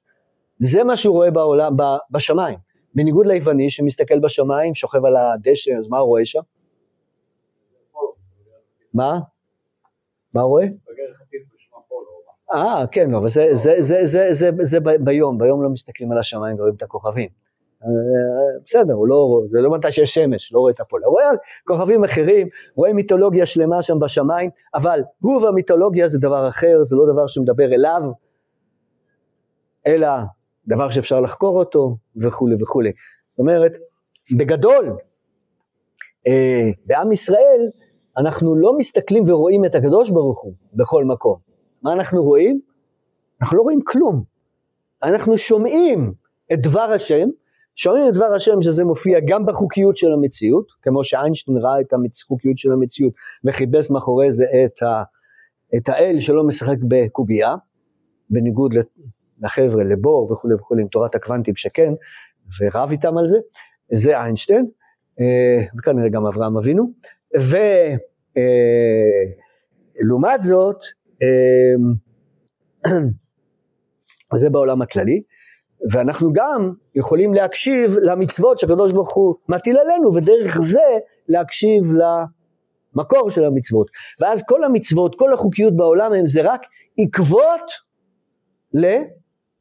זה 0.60 0.84
מה 0.84 0.96
שהוא 0.96 1.16
רואה 1.16 1.32
בעולם, 1.32 1.76
בשמיים. 2.12 2.58
בניגוד 2.96 3.26
ליווני 3.28 3.70
שמסתכל 3.70 4.20
בשמיים, 4.20 4.76
שוכב 4.76 5.06
על 5.06 5.16
הדשא, 5.18 5.72
אז 5.80 5.88
מה 5.88 5.98
הוא 5.98 6.08
רואה 6.08 6.26
שם? 6.26 6.42
מה? 8.94 9.20
מה 10.34 10.42
הוא 10.42 10.50
רואה? 10.50 10.66
אה, 12.54 12.88
כן, 12.92 13.14
אבל 13.14 13.28
זה, 13.28 13.48
זה, 13.54 14.46
זה 14.62 14.80
ביום, 15.04 15.38
ביום 15.38 15.64
לא 15.64 15.70
מסתכלים 15.70 16.12
על 16.12 16.18
השמיים 16.18 16.56
ורואים 16.56 16.76
את 16.76 16.82
הכוכבים. 16.82 17.30
בסדר, 18.66 18.94
הוא 18.94 19.08
לא, 19.08 19.42
זה 19.48 19.60
לא 19.62 19.72
מתי 19.72 19.92
שיש 19.92 20.14
שמש, 20.14 20.54
לא 20.54 20.60
רואה 20.60 20.72
את 20.72 20.80
הפועל, 20.80 21.04
רואה 21.04 21.26
כוכבים 21.68 22.04
אחרים, 22.04 22.48
רואה 22.76 22.94
מיתולוגיה 22.94 23.46
שלמה 23.46 23.82
שם 23.82 24.00
בשמיים, 24.00 24.50
אבל 24.74 25.02
הוא 25.20 25.44
והמיתולוגיה 25.44 26.08
זה 26.08 26.20
דבר 26.20 26.50
אחר, 26.50 26.84
זה 26.84 26.96
לא 26.96 27.14
דבר 27.14 27.28
שמדבר 27.28 27.74
אליו, 27.74 28.02
אלא 29.88 30.08
דבר 30.68 30.90
שאפשר 30.90 31.22
לחקור 31.22 31.60
אותו 31.60 31.98
וכולי 32.22 32.56
וכולי. 32.64 32.92
זאת 33.30 33.40
אומרת, 33.40 33.72
בגדול, 34.38 34.98
אה, 36.28 36.70
בעם 36.86 37.12
ישראל 37.12 37.70
אנחנו 38.18 38.56
לא 38.56 38.78
מסתכלים 38.78 39.24
ורואים 39.28 39.66
את 39.66 39.76
הקדוש 39.76 40.10
ברוך 40.10 40.44
הוא 40.44 40.54
בכל 40.74 41.06
מקום. 41.06 41.38
מה 41.84 41.94
אנחנו 41.94 42.24
רואים? 42.24 42.62
אנחנו 43.42 43.58
לא 43.58 43.62
רואים 43.62 43.80
כלום. 43.86 44.24
אנחנו 45.04 45.38
שומעים 45.38 46.14
את 46.54 46.62
דבר 46.62 46.92
השם, 46.92 47.30
שומעים 47.84 48.10
את 48.10 48.14
דבר 48.14 48.34
השם 48.36 48.62
שזה 48.62 48.86
מופיע 48.86 49.20
גם 49.28 49.46
בחוקיות 49.46 49.96
של 49.98 50.12
המציאות, 50.14 50.72
כמו 50.82 51.04
שאיינשטיין 51.04 51.58
ראה 51.58 51.82
את 51.82 51.94
החוקיות 51.94 52.58
של 52.58 52.72
המציאות 52.72 53.14
וחיפש 53.44 53.92
מאחורי 53.92 54.32
זה 54.32 54.46
את 54.66 54.84
את 55.76 55.90
האל 55.90 56.20
שלא 56.20 56.44
משחק 56.44 56.78
בקובייה, 56.88 57.56
בניגוד 58.30 58.74
לחבר'ה, 59.42 59.84
לבור 59.84 60.32
וכולי 60.32 60.56
וכולי, 60.56 60.82
עם 60.82 60.88
תורת 60.88 61.16
הקוונטים 61.16 61.56
שכן, 61.56 61.94
ורב 62.62 62.92
איתם 62.92 63.18
על 63.18 63.28
זה, 63.28 63.38
זה 63.94 64.18
איינשטיין, 64.18 64.66
אה, 65.20 65.66
וכנראה 65.78 66.10
גם 66.10 66.26
אברהם 66.26 66.58
אבינו, 66.58 66.92
ולעומת 70.06 70.42
זאת, 70.42 70.78
אה, 71.24 71.76
זה 74.42 74.50
בעולם 74.50 74.82
הכללי, 74.82 75.22
ואנחנו 75.90 76.34
גם 76.34 76.74
יכולים 76.96 77.34
להקשיב 77.34 77.92
למצוות 78.02 78.58
שהקדוש 78.58 78.94
ברוך 78.94 79.16
הוא 79.16 79.36
מטיל 79.50 79.78
עלינו, 79.78 80.16
ודרך 80.16 80.58
זה 80.62 80.98
להקשיב 81.28 81.84
למקור 82.96 83.30
של 83.30 83.46
המצוות. 83.46 83.88
ואז 84.20 84.44
כל 84.48 84.64
המצוות, 84.64 85.16
כל 85.20 85.34
החוקיות 85.34 85.76
בעולם 85.76 86.14
הם 86.14 86.28
זה 86.28 86.42
רק 86.44 86.62
עקבות 87.00 87.72
ל, 88.74 88.86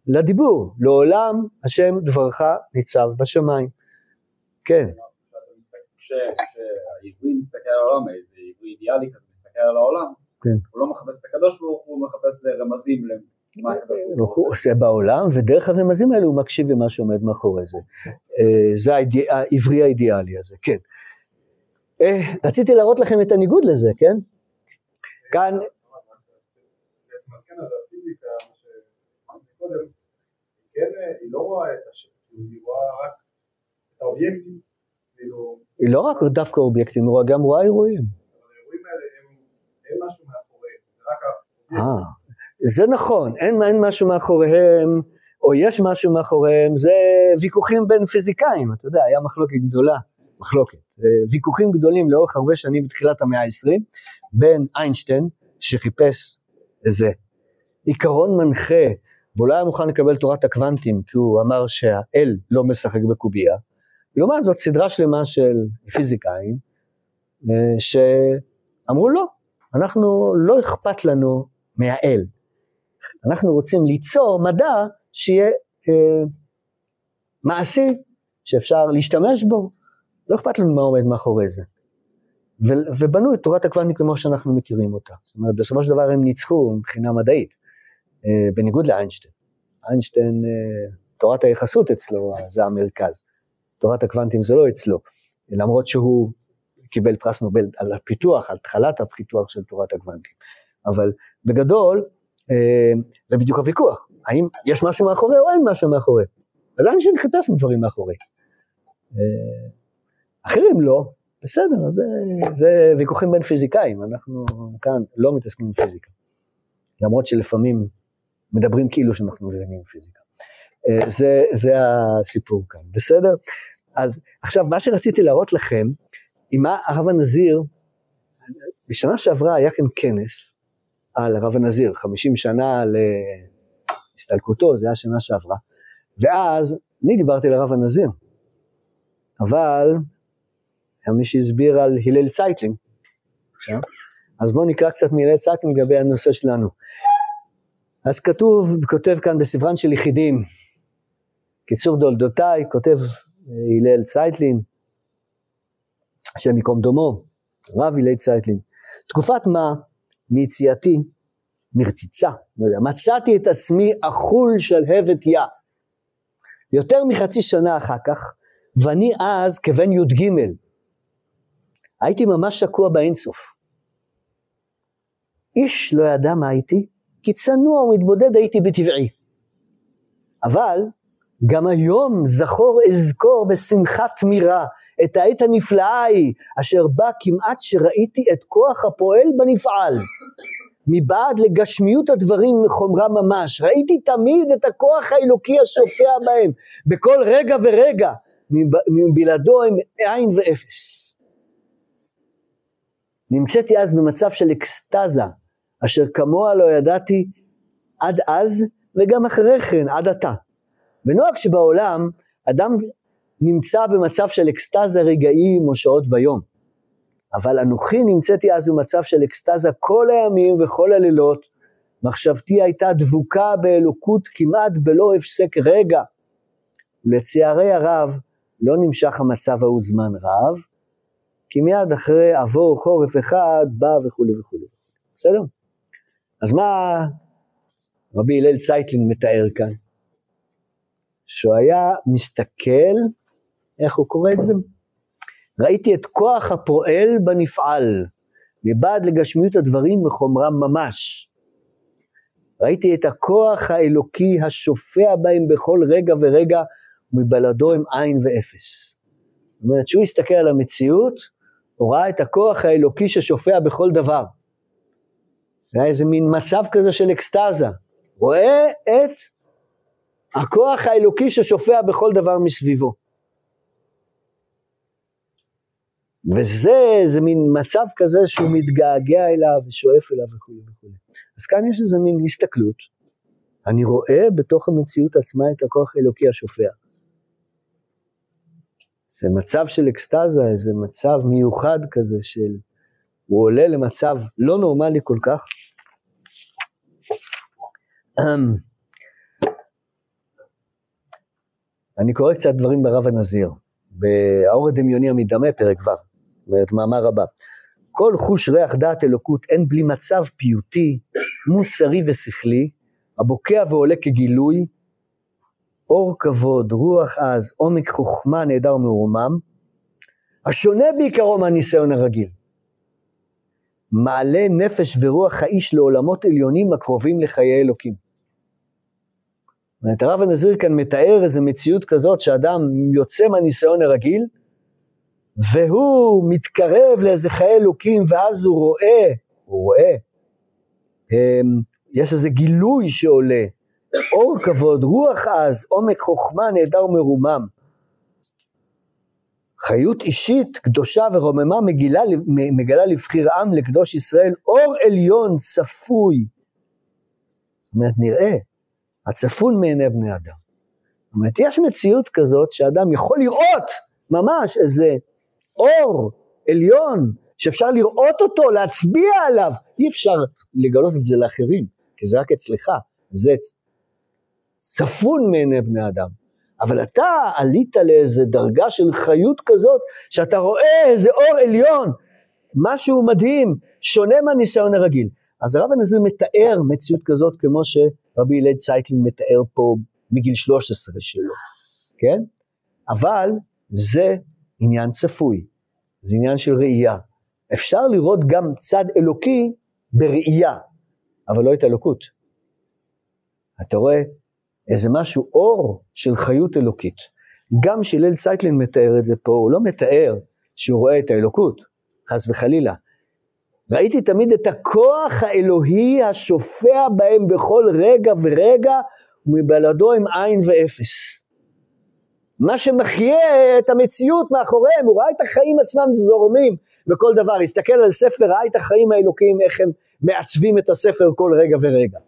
לדיבור, 0.07 0.75
לעולם 0.81 1.35
השם 1.65 1.95
דברך 2.05 2.41
ניצב 2.75 3.09
בשמיים. 3.19 3.69
כן. 4.65 4.89
כשהעברי 5.97 7.35
מסתכל 7.39 7.69
על 7.69 7.79
העולם, 7.79 8.09
איזה 8.09 8.37
עברי 8.37 8.71
אידיאלי 8.73 9.11
כזה 9.15 9.27
מסתכל 9.31 9.61
על 9.61 9.77
העולם, 9.77 10.13
כן. 10.43 10.59
הוא 10.71 10.81
לא 10.81 10.91
מחפש 10.91 11.21
את 11.21 11.25
הקדוש 11.25 11.59
ברוך 11.61 11.83
הוא, 11.85 11.95
הוא 11.97 12.07
מחפס 12.07 12.47
רמזים 12.61 13.03
הוא 13.57 14.51
עושה 14.51 14.75
בעולם, 14.75 15.27
ודרך 15.35 15.69
הרמזים 15.69 16.13
האלה 16.13 16.27
הוא 16.27 16.37
מקשיב 16.37 16.71
למה 16.71 16.89
שעומד 16.89 17.23
מאחורי 17.23 17.67
זה. 17.67 17.79
אה, 18.07 18.71
זה 18.75 18.95
העברי 19.31 19.83
האידיאלי 19.83 20.39
הזה, 20.39 20.57
כן. 20.63 20.77
אה, 22.01 22.21
רציתי 22.45 22.75
להראות 22.75 23.01
לכם 23.01 23.21
את 23.21 23.33
הניגוד 23.33 23.65
לזה, 23.65 23.91
כן? 23.97 24.17
כאן... 25.33 25.59
היא 31.21 31.33
לא 31.33 31.39
רואה 31.39 31.75
את 31.75 31.89
השם, 31.91 32.09
היא 32.31 32.61
רואה 32.65 32.87
רק 33.05 33.13
את 33.97 34.03
האובייקטים. 34.03 34.61
היא 35.79 35.93
לא 35.93 36.01
רק 36.01 36.17
דווקא 36.23 36.61
אובייקטים, 36.61 37.09
היא 37.09 37.27
גם 37.27 37.41
רואה 37.43 37.63
אירועים. 37.63 38.03
אבל 38.03 38.55
האירועים 38.57 38.87
האלה, 38.87 39.03
הם, 39.21 39.37
אין 39.85 39.99
משהו 40.07 40.27
מאחוריהם, 40.27 40.81
זה 40.97 41.03
רק 41.11 41.21
אה, 41.73 42.20
זה 42.65 42.87
נכון, 42.87 43.37
אין, 43.37 43.63
אין 43.63 43.81
משהו 43.81 44.09
מאחוריהם, 44.09 45.01
או 45.43 45.55
יש 45.55 45.81
משהו 45.81 46.13
מאחוריהם, 46.13 46.77
זה 46.77 46.91
ויכוחים 47.41 47.89
בין 47.89 48.05
פיזיקאים, 48.05 48.73
אתה 48.73 48.87
יודע, 48.87 49.05
היה 49.05 49.21
מחלוקת 49.21 49.57
גדולה, 49.69 49.99
מחלוקת, 50.41 50.79
ויכוחים 51.31 51.71
גדולים 51.71 52.11
לאורך 52.11 52.37
הרבה 52.37 52.57
שנים 52.57 52.85
בתחילת 52.85 53.23
המאה 53.23 53.41
ה-20, 53.41 53.81
בין 54.33 54.67
איינשטיין, 54.77 55.29
שחיפש 55.61 56.39
איזה 56.87 57.11
עיקרון 57.85 58.37
מנחה, 58.37 58.85
והוא 59.37 59.49
לא 59.49 59.55
היה 59.55 59.65
מוכן 59.65 59.89
לקבל 59.89 60.17
תורת 60.17 60.45
הקוונטים, 60.45 61.03
כי 61.07 61.17
הוא 61.17 61.41
אמר 61.41 61.67
שהאל 61.67 62.37
לא 62.51 62.65
משחק 62.65 63.01
בקובייה, 63.11 63.57
לעומת 64.17 64.45
זאת 64.45 64.59
סדרה 64.59 64.91
שלמה 64.91 65.25
של 65.25 65.55
פיזיקאים, 65.93 66.57
אה, 67.51 67.75
שאמרו 67.79 69.09
לא, 69.09 69.27
אנחנו, 69.75 70.35
לא 70.37 70.61
אכפת 70.61 71.05
לנו 71.05 71.47
מהאל, 71.77 72.25
אנחנו 73.31 73.53
רוצים 73.53 73.85
ליצור 73.85 74.41
מדע 74.43 74.87
שיהיה 75.13 75.47
אה, 75.89 76.25
מעשי, 77.45 77.89
שאפשר 78.45 78.87
להשתמש 78.87 79.45
בו, 79.45 79.71
לא 80.29 80.37
אכפת 80.37 80.59
לנו 80.59 80.75
מה 80.75 80.83
עומד 80.83 81.05
מאחורי 81.05 81.49
זה. 81.49 81.63
ו- 82.69 82.93
ובנו 82.99 83.35
את 83.35 83.43
תורת 83.43 83.65
הקוונטים 83.65 83.95
כמו 83.95 84.17
שאנחנו 84.17 84.57
מכירים 84.57 84.95
אותה. 84.95 85.15
זאת 85.25 85.37
אומרת, 85.37 85.55
בסופו 85.55 85.85
של 85.85 85.93
דבר 85.93 86.03
הם 86.03 86.25
ניצחו 86.25 86.75
מבחינה 86.79 87.13
מדעית, 87.13 87.51
אה, 88.25 88.49
בניגוד 88.55 88.87
לאיינשטיין. 88.87 89.35
איינשטיין, 89.89 90.43
אה, 90.45 90.97
תורת 91.21 91.45
היחסות 91.45 91.91
אצלו 91.91 92.35
זה 92.49 92.65
המרכז, 92.65 93.23
תורת 93.79 94.03
הקוונטים 94.03 94.43
זה 94.43 94.55
לא 94.55 94.69
אצלו, 94.69 95.01
למרות 95.49 95.87
שהוא 95.87 96.33
קיבל 96.91 97.17
פרס 97.17 97.43
נובל 97.43 97.65
על 97.77 97.93
הפיתוח, 97.93 98.51
על 98.51 98.57
התחלת 98.57 99.01
הפיתוח 99.01 99.49
של 99.49 99.63
תורת 99.63 99.93
הקוונטים. 99.93 100.33
אבל 100.87 101.13
בגדול, 101.45 102.05
זה 103.27 103.37
בדיוק 103.37 103.59
הוויכוח, 103.59 104.09
האם 104.27 104.47
יש 104.67 104.83
משהו 104.83 105.07
מאחורי 105.07 105.39
או 105.39 105.51
אין 105.51 105.61
משהו 105.71 105.91
מאחורי. 105.91 106.25
אז 106.79 106.87
אנשים 106.87 107.15
חיפש 107.19 107.51
דברים 107.59 107.81
מאחורי. 107.81 108.15
אה, 109.13 109.69
אחרים 110.43 110.81
לא, 110.81 111.13
בסדר, 111.43 111.91
זה, 111.91 112.03
זה 112.55 112.95
ויכוחים 112.99 113.31
בין 113.31 113.43
פיזיקאים, 113.43 114.03
אנחנו 114.03 114.47
כאן 114.83 115.03
לא 115.17 115.37
מתעסקים 115.37 115.67
עם 115.67 115.73
פיזיקה. 115.73 116.11
למרות 117.01 117.27
שלפעמים 117.27 117.87
מדברים 118.53 118.89
כאילו 118.91 119.15
שאנחנו 119.15 119.49
מבינים 119.49 119.83
פיזיקה. 119.85 120.21
אה, 120.89 121.11
זה, 121.11 121.43
זה 121.53 121.73
הסיפור 122.21 122.65
כאן, 122.69 122.81
בסדר? 122.91 123.35
אז 123.95 124.23
עכשיו, 124.43 124.65
מה 124.65 124.81
שרציתי 124.81 125.23
להראות 125.23 125.53
לכם, 125.53 125.87
עם 126.51 126.63
מה 126.63 126.79
הרב 126.87 127.09
הנזיר, 127.09 127.63
בשנה 128.89 129.19
שעברה 129.19 129.55
היה 129.55 129.71
כאן 129.71 129.85
כנס, 129.97 130.57
על 131.15 131.37
הרב 131.37 131.57
הנזיר, 131.57 131.93
50 131.95 132.37
שנה 132.37 132.85
להסתלקותו, 134.15 134.77
זה 134.77 134.87
היה 134.87 134.95
שנה 134.95 135.21
שעברה. 135.21 135.57
ואז 136.19 136.79
אני 137.05 137.17
דיברתי 137.17 137.49
על 137.49 137.55
הרב 137.55 137.73
הנזיר, 137.73 138.11
אבל 139.41 139.95
היה 141.07 141.15
מי 141.17 141.25
שהסביר 141.25 141.81
על 141.81 141.99
הלל 142.07 142.29
צייטלין. 142.29 142.75
אז 144.41 144.53
בואו 144.53 144.65
נקרא 144.65 144.91
קצת 144.91 145.13
מהלל 145.13 145.37
צייטלין 145.37 145.73
לגבי 145.77 145.99
הנושא 145.99 146.33
שלנו. 146.33 146.69
אז 148.05 148.21
כתוב, 148.21 148.85
כותב 148.87 149.19
כאן 149.23 149.39
בספרן 149.39 149.77
של 149.77 149.93
יחידים, 149.93 150.45
קיצור 151.67 151.99
דולדותיי, 151.99 152.65
כותב 152.71 152.97
אה, 153.49 153.55
הלל 153.81 154.03
צייטלין, 154.03 154.61
השם 156.37 156.57
ייקום 156.57 156.81
דומו, 156.81 157.23
רב 157.77 157.95
הלל 157.95 158.15
צייטלין. 158.15 158.59
תקופת 159.09 159.47
מה 159.47 159.75
מיציאתי 160.31 160.97
מרציצה, 161.75 162.31
לא 162.59 162.67
יודע, 162.67 162.79
מצאתי 162.91 163.37
את 163.37 163.47
עצמי 163.47 163.93
אכול 164.03 164.59
של 164.59 164.83
הבט 164.89 165.27
יה. 165.27 165.45
יותר 166.73 167.05
מחצי 167.05 167.43
שנה 167.43 167.77
אחר 167.77 167.97
כך, 168.07 168.33
ואני 168.85 169.13
אז 169.21 169.59
כבן 169.59 169.93
י"ג, 169.93 170.31
הייתי 172.01 172.27
ממש 172.27 172.61
שקוע 172.61 172.89
באינסוף. 172.89 173.37
איש 175.57 175.95
לא 175.95 176.05
ידע 176.05 176.35
מה 176.35 176.49
הייתי, 176.49 176.87
כי 177.23 177.33
צנוע 177.33 177.85
ומתבודד 177.85 178.37
הייתי 178.37 178.61
בטבעי. 178.61 179.09
אבל 180.45 180.79
גם 181.47 181.67
היום 181.67 182.27
זכור 182.27 182.81
אזכור 182.89 183.47
בשמחת 183.49 184.11
תמירה 184.21 184.65
את 185.05 185.17
העת 185.17 185.43
הנפלאה 185.43 186.03
ההיא, 186.03 186.33
אשר 186.61 186.87
בה 186.87 187.11
כמעט 187.21 187.61
שראיתי 187.61 188.25
את 188.33 188.45
כוח 188.45 188.85
הפועל 188.85 189.29
בנפעל. 189.37 189.95
מבעד 190.87 191.41
לגשמיות 191.41 192.11
הדברים 192.11 192.63
מחומרה 192.65 193.09
ממש, 193.09 193.61
ראיתי 193.61 194.01
תמיד 194.01 194.51
את 194.53 194.65
הכוח 194.65 195.13
האלוקי 195.13 195.61
השופע 195.61 196.13
בהם, 196.27 196.51
בכל 196.87 197.23
רגע 197.27 197.57
ורגע, 197.63 198.13
מבלעדו 198.91 199.63
הם 199.63 199.77
עין 199.99 200.31
ואפס. 200.37 201.17
נמצאתי 203.31 203.79
אז 203.79 203.93
במצב 203.93 204.31
של 204.31 204.51
אקסטזה, 204.53 205.23
אשר 205.85 206.05
כמוה 206.15 206.55
לא 206.55 206.73
ידעתי 206.73 207.27
עד 208.01 208.21
אז 208.29 208.65
וגם 208.97 209.27
אחרי 209.27 209.61
כן, 209.61 209.89
עד 209.89 210.09
עתה. 210.09 210.33
ונוהג 211.07 211.37
שבעולם 211.37 212.11
אדם 212.51 212.77
נמצא 213.41 213.87
במצב 213.87 214.29
של 214.29 214.49
אקסטזה 214.49 215.03
רגעים 215.03 215.69
או 215.69 215.75
שעות 215.75 216.09
ביום. 216.09 216.41
אבל 217.35 217.59
אנוכי 217.59 218.05
נמצאתי 218.05 218.53
אז 218.53 218.69
במצב 218.69 219.03
של 219.03 219.17
אקסטזה 219.25 219.71
כל 219.79 220.07
הימים 220.11 220.63
וכל 220.63 220.93
הלילות, 220.93 221.47
מחשבתי 222.03 222.63
הייתה 222.63 222.93
דבוקה 222.93 223.57
באלוקות 223.57 224.29
כמעט 224.35 224.73
בלא 224.83 225.15
הפסק 225.17 225.57
רגע. 225.57 226.03
לצערי 227.05 227.73
הרב, 227.73 228.11
לא 228.61 228.77
נמשך 228.81 229.21
המצב 229.21 229.63
ההוא 229.63 229.81
זמן 229.81 230.13
רב, 230.23 230.61
כי 231.51 231.61
מיד 231.61 231.93
אחרי 231.95 232.35
עבור 232.35 232.83
חורף 232.83 233.17
אחד 233.17 233.67
בא 233.71 234.07
וכולי 234.07 234.39
וכולי. 234.39 234.67
בסדר? 235.17 235.43
אז 236.43 236.53
מה 236.53 237.01
רבי 238.15 238.39
הלל 238.39 238.59
צייטלין 238.59 239.09
מתאר 239.09 239.47
כאן? 239.55 239.73
שהוא 241.27 241.55
היה 241.55 241.91
מסתכל, 242.07 242.97
איך 243.85 243.97
הוא 243.97 244.07
קורא 244.09 244.33
את 244.33 244.43
זה? 244.43 244.55
ראיתי 245.61 245.95
את 245.95 246.07
כוח 246.07 246.53
הפועל 246.53 247.09
בנפעל, 247.25 248.07
מבעד 248.65 249.07
לגשמיות 249.07 249.57
הדברים 249.57 250.07
וחומרם 250.07 250.61
ממש. 250.61 251.29
ראיתי 252.61 252.95
את 252.95 253.05
הכוח 253.05 253.71
האלוקי 253.71 254.41
השופע 254.47 255.17
בהם 255.17 255.49
בכל 255.49 255.81
רגע 255.91 256.15
ורגע, 256.21 256.63
מבלדו 257.13 257.73
הם 257.73 257.83
עין 257.93 258.17
ואפס. 258.17 258.99
זאת 259.55 259.65
אומרת, 259.65 259.89
שהוא 259.89 260.03
הסתכל 260.03 260.35
על 260.35 260.49
המציאות, 260.49 261.15
הוא 261.77 261.95
ראה 261.95 262.09
את 262.09 262.21
הכוח 262.21 262.65
האלוקי 262.65 263.09
ששופע 263.09 263.61
בכל 263.61 263.91
דבר. 263.95 264.25
זה 265.73 265.81
היה 265.81 265.89
איזה 265.89 266.05
מין 266.05 266.25
מצב 266.37 266.63
כזה 266.73 266.93
של 266.93 267.11
אקסטזה. 267.11 267.67
רואה 268.19 268.71
את 268.71 269.17
הכוח 270.35 270.87
האלוקי 270.87 271.31
ששופע 271.31 271.83
בכל 271.83 272.11
דבר 272.15 272.39
מסביבו. 272.39 273.00
וזה 276.25 276.77
איזה 277.03 277.21
מין 277.21 277.39
מצב 277.61 277.85
כזה 277.97 278.19
שהוא 278.27 278.49
מתגעגע 278.53 279.27
אליו 279.27 279.61
ושואף 279.67 280.13
אליו 280.13 280.27
וכו' 280.37 280.53
וכו'. 280.69 280.89
אז 281.39 281.47
כאן 281.47 281.59
יש 281.71 281.81
איזה 281.81 281.99
מין 281.99 282.17
הסתכלות. 282.25 282.77
אני 283.67 283.85
רואה 283.85 284.31
בתוך 284.35 284.69
המציאות 284.69 285.17
עצמה 285.17 285.45
את 285.57 285.63
הכוח 285.63 285.97
האלוקי 285.97 286.29
השופע. 286.29 286.69
זה 289.07 289.29
מצב 289.35 289.67
של 289.67 289.89
אקסטזה, 289.89 290.43
איזה 290.51 290.73
מצב 290.75 291.19
מיוחד 291.25 291.79
כזה 291.91 292.17
של... 292.23 292.57
הוא 293.27 293.45
עולה 293.45 293.69
למצב 293.69 294.17
לא 294.39 294.59
נורמלי 294.59 295.01
כל 295.03 295.19
כך. 295.23 295.45
אמ, 298.21 298.55
אני 301.99 302.13
קורא 302.13 302.35
קצת 302.35 302.55
דברים 302.55 302.83
ברב 302.83 303.07
הנזיר, 303.07 303.51
באור 303.91 304.69
הדמיוני 304.69 305.11
המדמה, 305.11 305.53
פרק 305.53 305.79
ו', 305.87 306.10
אומרת 306.51 306.73
מאמר 306.73 307.03
רבה. 307.03 307.25
כל 307.93 308.13
חוש 308.17 308.49
ריח 308.49 308.75
דעת 308.75 309.05
אלוקות 309.05 309.47
אין 309.51 309.69
בלי 309.69 309.83
מצב 309.83 310.23
פיוטי, 310.37 310.99
מוסרי 311.47 312.03
ושכלי, 312.07 312.71
הבוקע 313.19 313.65
ועולה 313.69 313.95
כגילוי, 314.03 314.67
אור 315.91 316.17
כבוד, 316.19 316.73
רוח 316.73 317.19
עז, 317.19 317.55
עומק 317.57 317.91
חוכמה 317.91 318.45
נהדר 318.45 318.75
ומרומם, 318.75 319.39
השונה 320.47 320.85
בעיקרו 320.99 321.39
מהניסיון 321.39 321.93
הרגיל. 321.93 322.29
מעלה 323.93 324.49
נפש 324.51 324.97
ורוח 325.01 325.43
האיש 325.43 325.75
לעולמות 325.75 326.25
עליונים 326.25 326.73
הקרובים 326.73 327.21
לחיי 327.21 327.61
אלוקים. 327.61 327.95
זאת 329.83 330.03
הרב 330.03 330.23
הנזיר 330.23 330.57
כאן 330.59 330.73
מתאר 330.73 331.21
איזו 331.23 331.43
מציאות 331.43 331.85
כזאת 331.85 332.21
שאדם 332.21 332.61
יוצא 332.95 333.29
מהניסיון 333.29 333.83
הרגיל, 333.83 334.27
והוא 335.53 336.25
מתקרב 336.29 336.99
לאיזה 337.03 337.31
חיי 337.31 337.57
אלוקים, 337.57 338.05
ואז 338.09 338.45
הוא 338.45 338.59
רואה, 338.59 339.13
הוא 339.45 339.65
רואה, 339.65 339.97
אמ, 341.13 341.61
יש 341.93 342.13
איזה 342.13 342.29
גילוי 342.29 342.89
שעולה, 342.89 343.45
אור 344.13 344.39
כבוד, 344.43 344.85
רוח 344.85 345.27
עז, 345.27 345.67
עומק 345.69 346.01
חוכמה 346.01 346.51
נהדר 346.55 346.85
ומרומם. 346.85 347.47
חיות 349.59 350.03
אישית 350.03 350.57
קדושה 350.57 351.07
ורוממה 351.13 351.61
מגילה, 351.61 352.01
מגלה 352.57 352.87
לבחיר 352.87 353.29
עם 353.41 353.53
לקדוש 353.53 353.95
ישראל, 353.95 354.33
אור 354.47 354.75
עליון 354.87 355.39
צפוי. 355.39 356.27
זאת 357.65 357.75
אומרת, 357.75 357.95
נראה, 357.99 358.37
הצפון 359.07 359.61
מעיני 359.61 359.89
בני 359.89 360.11
אדם. 360.11 360.39
זאת 361.07 361.15
אומרת, 361.15 361.33
יש 361.39 361.59
מציאות 361.59 362.09
כזאת 362.09 362.53
שאדם 362.53 362.93
יכול 362.93 363.19
לראות 363.19 363.71
ממש 364.11 364.59
איזה 364.63 364.97
אור 365.57 366.11
עליון, 366.51 367.13
שאפשר 367.37 367.71
לראות 367.71 368.21
אותו, 368.21 368.51
להצביע 368.51 369.11
עליו. 369.29 369.53
אי 369.79 369.89
אפשר 369.89 370.15
לגלות 370.55 370.93
את 370.97 371.05
זה 371.05 371.17
לאחרים, 371.17 371.65
כי 371.97 372.07
זה 372.07 372.21
רק 372.21 372.33
אצלך, 372.33 372.69
זה 373.11 373.33
צפון 374.57 375.31
מעיני 375.31 375.61
בני 375.61 375.89
אדם. 375.89 376.09
אבל 376.61 376.83
אתה 376.83 377.31
עלית 377.37 377.77
לאיזה 377.77 378.25
דרגה 378.25 378.71
של 378.71 378.93
חיות 378.93 379.41
כזאת, 379.47 379.81
שאתה 380.11 380.39
רואה 380.39 380.85
איזה 380.87 381.11
אור 381.11 381.39
עליון, 381.43 381.93
משהו 382.55 383.03
מדהים, 383.03 383.55
שונה 383.81 384.23
מהניסיון 384.25 384.75
הרגיל. 384.75 385.09
אז 385.43 385.57
הרב 385.57 385.73
הנזיר 385.73 386.01
מתאר 386.01 386.63
מציאות 386.69 387.01
כזאת 387.05 387.35
כמו 387.39 387.61
שרבי 387.65 388.41
הלל 388.41 388.55
צייקלין 388.55 389.03
מתאר 389.03 389.43
פה 389.55 389.77
מגיל 390.11 390.35
13 390.35 390.95
שלו, 390.99 391.33
כן? 391.99 392.23
אבל 392.89 393.31
זה 393.69 394.17
עניין 394.61 394.91
צפוי, 394.91 395.47
זה 396.03 396.17
עניין 396.17 396.37
של 396.37 396.55
ראייה. 396.55 396.97
אפשר 397.53 397.87
לראות 397.87 398.21
גם 398.27 398.45
צד 398.59 398.85
אלוקי 398.97 399.53
בראייה, 399.93 400.57
אבל 401.29 401.45
לא 401.45 401.55
את 401.55 401.63
האלוקות. 401.63 401.99
אתה 403.63 403.77
רואה 403.77 404.03
איזה 404.71 404.89
משהו, 404.93 405.29
אור 405.35 405.83
של 405.95 406.17
חיות 406.17 406.57
אלוקית. 406.57 406.97
גם 407.65 407.83
שהלל 407.83 408.15
צייטלין 408.15 408.55
מתאר 408.57 408.99
את 408.99 409.05
זה 409.05 409.15
פה, 409.23 409.33
הוא 409.33 409.51
לא 409.51 409.59
מתאר 409.63 410.19
שהוא 410.57 410.81
רואה 410.81 410.99
את 410.99 411.11
האלוקות, 411.11 411.61
חס 412.11 412.29
וחלילה. 412.29 412.75
ראיתי 413.73 414.01
תמיד 414.01 414.33
את 414.33 414.47
הכוח 414.47 415.23
האלוהי 415.23 416.03
השופע 416.03 416.89
בהם 416.97 417.27
בכל 417.29 417.65
רגע 417.75 418.13
ורגע, 418.23 418.81
ומבלעדו 419.27 419.93
הם 419.93 420.05
עין 420.07 420.41
ואפס. 420.47 421.27
מה 422.41 422.59
שמחיה 422.59 423.59
את 423.59 423.71
המציאות 423.71 424.31
מאחוריהם, 424.31 424.87
הוא 424.87 425.01
ראה 425.01 425.11
את 425.11 425.21
החיים 425.21 425.57
עצמם 425.59 425.93
זורמים 425.93 426.57
בכל 426.87 427.13
דבר, 427.17 427.41
הסתכל 427.43 427.73
על 427.73 427.93
ספר, 427.93 428.25
ראה 428.25 428.47
את 428.47 428.57
החיים 428.57 428.93
האלוקיים, 428.93 429.41
איך 429.41 429.61
הם 429.61 429.71
מעצבים 430.03 430.59
את 430.59 430.71
הספר 430.71 431.05
כל 431.17 431.33
רגע 431.41 431.57
ורגע. 431.61 431.99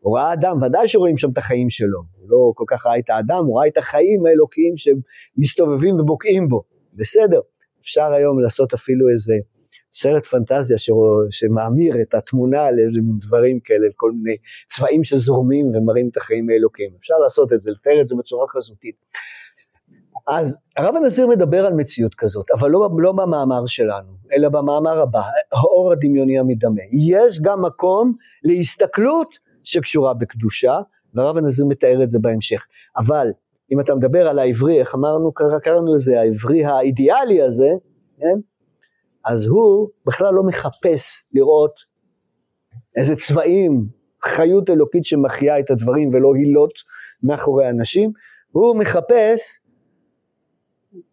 הוא 0.00 0.18
ראה 0.18 0.32
אדם, 0.32 0.62
ודאי 0.62 0.88
שרואים 0.88 1.18
שם 1.18 1.30
את 1.30 1.38
החיים 1.38 1.70
שלו, 1.70 1.98
הוא 2.18 2.30
לא 2.30 2.52
כל 2.54 2.64
כך 2.66 2.86
ראה 2.86 2.98
את 2.98 3.10
האדם, 3.10 3.44
הוא 3.46 3.60
ראה 3.60 3.68
את 3.68 3.76
החיים 3.76 4.26
האלוקיים 4.26 4.74
שמסתובבים 4.76 6.00
ובוקעים 6.00 6.48
בו, 6.48 6.62
בסדר, 6.94 7.40
אפשר 7.80 8.12
היום 8.12 8.40
לעשות 8.40 8.74
אפילו 8.74 9.08
איזה 9.08 9.34
סרט 10.00 10.26
פנטזיה 10.26 10.78
ש... 10.78 10.90
שמאמיר 11.30 11.94
את 12.02 12.14
התמונה 12.14 12.70
לאיזה 12.70 13.00
מין 13.00 13.18
דברים 13.18 13.60
כאלה, 13.60 13.86
כל 13.96 14.12
מיני 14.12 14.36
צבעים 14.68 15.04
שזורמים 15.04 15.66
ומראים 15.66 16.08
את 16.12 16.16
החיים 16.16 16.50
האלוקיים, 16.50 16.90
אפשר 17.00 17.14
לעשות 17.22 17.52
את 17.52 17.62
זה, 17.62 17.70
לתאר 17.70 18.00
את 18.00 18.08
זה 18.08 18.14
בצורה 18.18 18.48
חזותית. 18.48 18.94
אז 20.26 20.58
הרב 20.76 20.96
הנזיר 20.96 21.26
מדבר 21.26 21.66
על 21.66 21.72
מציאות 21.72 22.14
כזאת, 22.14 22.46
אבל 22.58 22.70
לא, 22.70 22.88
לא 22.98 23.12
במאמר 23.12 23.66
שלנו, 23.66 24.12
אלא 24.32 24.48
במאמר 24.48 25.00
הבא, 25.00 25.22
האור 25.52 25.92
הדמיוני 25.92 26.38
המדמה. 26.38 26.82
יש 26.92 27.40
גם 27.40 27.62
מקום 27.62 28.12
להסתכלות 28.42 29.38
שקשורה 29.64 30.14
בקדושה, 30.14 30.78
והרב 31.14 31.36
הנזיר 31.36 31.66
מתאר 31.66 32.02
את 32.02 32.10
זה 32.10 32.18
בהמשך. 32.18 32.66
אבל 32.96 33.28
אם 33.72 33.80
אתה 33.80 33.94
מדבר 33.94 34.28
על 34.28 34.38
העברי, 34.38 34.80
איך 34.80 34.94
אמרנו, 34.94 35.32
קראנו 35.32 35.94
לזה 35.94 36.20
העברי 36.20 36.64
האידיאלי 36.64 37.42
הזה, 37.42 37.70
כן? 38.18 38.38
אז 39.24 39.46
הוא 39.46 39.88
בכלל 40.06 40.34
לא 40.34 40.42
מחפש 40.42 41.28
לראות 41.32 41.72
איזה 42.96 43.14
צבעים, 43.16 43.88
חיות 44.22 44.70
אלוקית 44.70 45.04
שמחיה 45.04 45.58
את 45.58 45.70
הדברים 45.70 46.08
ולא 46.12 46.34
הילות 46.34 46.72
מאחורי 47.22 47.70
אנשים, 47.70 48.12
הוא 48.52 48.76
מחפש 48.76 49.60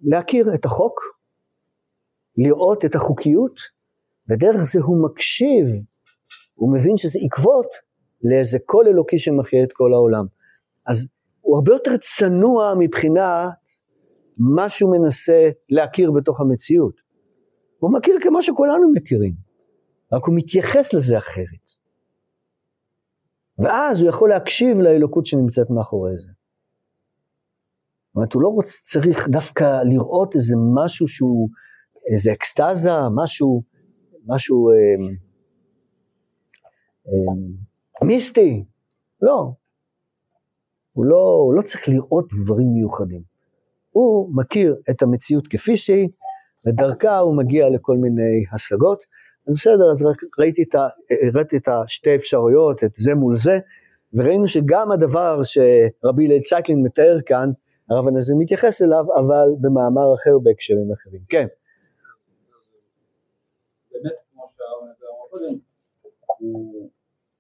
להכיר 0.01 0.53
את 0.55 0.65
החוק, 0.65 1.01
לראות 2.37 2.85
את 2.85 2.95
החוקיות, 2.95 3.59
ודרך 4.29 4.63
זה 4.63 4.79
הוא 4.81 5.03
מקשיב, 5.03 5.65
הוא 6.55 6.73
מבין 6.73 6.95
שזה 6.95 7.19
עקבות 7.25 7.67
לאיזה 8.23 8.59
קול 8.65 8.87
אלוקי 8.87 9.17
שמחיה 9.17 9.63
את 9.63 9.73
כל 9.73 9.93
העולם. 9.93 10.25
אז 10.87 11.07
הוא 11.41 11.55
הרבה 11.55 11.73
יותר 11.73 11.97
צנוע 12.01 12.73
מבחינה 12.79 13.49
מה 14.37 14.69
שהוא 14.69 14.91
מנסה 14.91 15.49
להכיר 15.69 16.11
בתוך 16.11 16.41
המציאות. 16.41 17.04
הוא 17.85 17.93
מכיר 17.93 18.15
כמו 18.21 18.41
שכולנו 18.41 18.91
מכירים, 18.93 19.33
רק 20.13 20.25
הוא 20.25 20.35
מתייחס 20.35 20.93
לזה 20.93 21.17
אחרת. 21.17 21.65
ואז 23.59 24.01
הוא 24.01 24.09
יכול 24.09 24.29
להקשיב 24.29 24.77
לאלוקות 24.79 25.25
שנמצאת 25.25 25.69
מאחורי 25.69 26.17
זה. 26.17 26.27
זאת 26.27 28.15
אומרת, 28.15 28.33
הוא 28.33 28.41
לא 28.41 28.47
רוצה, 28.47 28.77
צריך 28.83 29.27
דווקא 29.27 29.81
לראות 29.83 30.35
איזה 30.35 30.55
משהו 30.83 31.07
שהוא, 31.07 31.49
איזה 32.11 32.33
אקסטזה, 32.33 32.91
משהו, 33.15 33.63
משהו 34.27 34.69
אה, 34.69 34.75
אה, 37.07 38.07
מיסטי, 38.07 38.65
לא. 39.21 39.51
הוא 40.93 41.05
לא, 41.05 41.41
הוא 41.45 41.53
לא 41.53 41.61
צריך 41.61 41.89
לראות 41.89 42.33
דברים 42.43 42.67
מיוחדים. 42.73 43.21
הוא 43.91 44.35
מכיר 44.35 44.75
את 44.89 45.01
המציאות 45.01 45.47
כפי 45.47 45.77
שהיא, 45.77 46.09
ודרכה 46.65 47.17
הוא 47.17 47.37
מגיע 47.37 47.69
לכל 47.69 47.97
מיני 47.97 48.45
השגות. 48.53 49.03
אז 49.47 49.53
בסדר, 49.53 49.91
אז 49.91 50.05
רק 50.05 50.17
ראיתי 50.39 50.63
את, 50.63 50.75
ה, 50.75 50.87
הראיתי 51.27 51.57
את 51.57 51.67
השתי 51.67 52.15
אפשרויות, 52.15 52.83
את 52.83 52.91
זה 52.97 53.13
מול 53.13 53.35
זה, 53.35 53.59
וראינו 54.13 54.47
שגם 54.47 54.91
הדבר 54.91 55.39
שרבי 55.43 56.25
הלל 56.25 56.39
צייקלין 56.39 56.83
מתאר 56.83 57.17
כאן, 57.25 57.49
הרב 57.89 58.07
הנזיר 58.07 58.35
מתייחס 58.39 58.81
אליו, 58.81 59.05
אבל 59.15 59.47
במאמר 59.61 60.13
אחר 60.15 60.39
בהקשרים 60.43 60.91
אחרים. 60.91 61.21
כן. 61.29 61.47
באמת, 63.91 64.13
כמו 64.33 64.43
שהרב 64.49 64.89
הנזיר 64.89 65.07
אמר 65.07 65.27
קודם, 65.29 65.57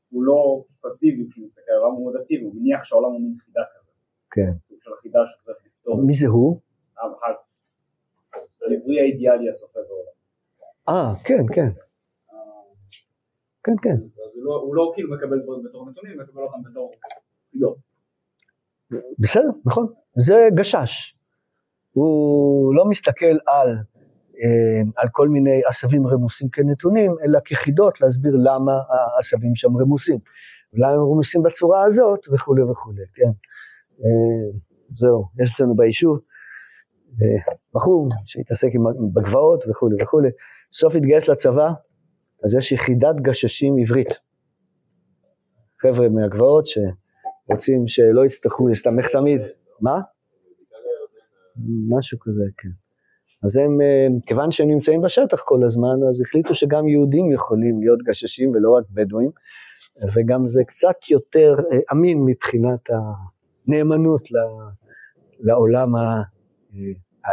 הוא 0.09 0.23
לא 0.23 0.63
פסיבי 0.81 1.27
כשהוא 1.29 1.45
מסתכל 1.45 1.71
על 1.71 1.77
העולם, 1.77 1.95
הוא 1.95 2.03
מאוד 2.03 2.21
אקטיבי, 2.21 2.43
הוא 2.45 2.53
מניח 2.55 2.83
שהעולם 2.83 3.11
הוא 3.11 3.21
מין 3.21 3.35
חידה 3.37 3.61
כזה. 3.73 3.91
כן. 4.31 4.51
סוג 4.69 4.77
של 4.81 4.91
חידה 5.01 5.19
שצריך 5.25 5.57
לפתור. 5.65 6.01
מי 6.01 6.13
זה 6.13 6.27
הוא? 6.27 6.59
העברי 8.71 8.99
האידיאלי 9.01 9.49
הצופה 9.49 9.79
בעולם. 9.87 10.15
אה, 10.89 11.13
כן, 11.23 11.43
כן. 11.55 11.69
כן, 13.63 13.75
כן. 13.81 13.95
אז 14.03 14.37
הוא 14.37 14.45
לא- 14.45 14.61
הוא 14.65 14.75
לא 14.75 14.91
כאילו 14.95 15.11
מקבל 15.15 15.39
דברים 15.43 15.63
בתור 15.63 15.89
נתונים, 15.89 16.13
הוא 16.19 16.23
מקבל 16.27 16.41
אותם 16.41 16.69
בתור 16.71 16.91
חידות. 17.51 17.77
בסדר, 19.19 19.49
נכון. 19.65 19.87
זה 20.17 20.47
גשש. 20.55 21.17
הוא 21.91 22.75
לא 22.75 22.85
מסתכל 22.85 23.25
על, 23.47 23.69
אה, 24.43 24.81
על 24.95 25.07
כל 25.11 25.27
מיני 25.29 25.61
עשבים 25.67 26.07
רמוסים 26.07 26.49
כנתונים, 26.49 27.15
אלא 27.23 27.39
כחידות 27.45 28.01
להסביר 28.01 28.33
למה 28.43 28.71
העשבים 28.89 29.55
שם 29.55 29.77
רמוסים. 29.77 30.17
למה 30.73 30.91
הם 30.91 30.99
רמוסים 31.01 31.43
בצורה 31.43 31.83
הזאת 31.85 32.19
וכולי 32.33 32.63
וכולי, 32.63 33.01
כן. 33.13 33.31
אה, 34.03 34.59
זהו, 34.89 35.23
יש 35.43 35.51
אצלנו 35.53 35.75
ביישוב 35.75 36.19
בחור 37.75 38.09
שהתעסק 38.25 38.69
בגבעות 39.13 39.63
וכולי 39.69 40.03
וכולי. 40.03 40.29
סוף 40.73 40.95
התגייס 40.95 41.27
לצבא, 41.27 41.71
אז 42.43 42.55
יש 42.55 42.71
יחידת 42.71 43.15
גששים 43.21 43.75
עברית. 43.81 44.09
חבר'ה 45.81 46.09
מהגבעות 46.09 46.65
שרוצים 46.67 47.87
שלא 47.87 48.25
יצטרכו 48.25 48.67
להסתמך 48.67 49.07
תמיד. 49.07 49.41
מה? 49.81 49.99
משהו 51.89 52.17
כזה, 52.21 52.43
כן. 52.57 52.69
אז 53.43 53.57
הם, 53.57 53.81
אה, 53.81 54.07
כיוון 54.25 54.51
שהם 54.51 54.67
נמצאים 54.67 55.01
בשטח 55.01 55.43
כל 55.45 55.63
הזמן, 55.63 56.07
אז 56.09 56.21
החליטו 56.21 56.53
שגם 56.53 56.87
יהודים 56.87 57.31
יכולים 57.31 57.79
להיות 57.79 57.99
גששים 58.03 58.49
ולא 58.49 58.71
רק 58.77 58.83
בדואים, 58.91 59.31
וגם 60.15 60.47
זה 60.47 60.63
קצת 60.67 61.09
יותר 61.11 61.55
אה, 61.71 61.77
אמין 61.91 62.17
מבחינת 62.25 62.89
הנאמנות 62.89 64.21
לעולם 65.39 65.95
אה, 65.95 66.21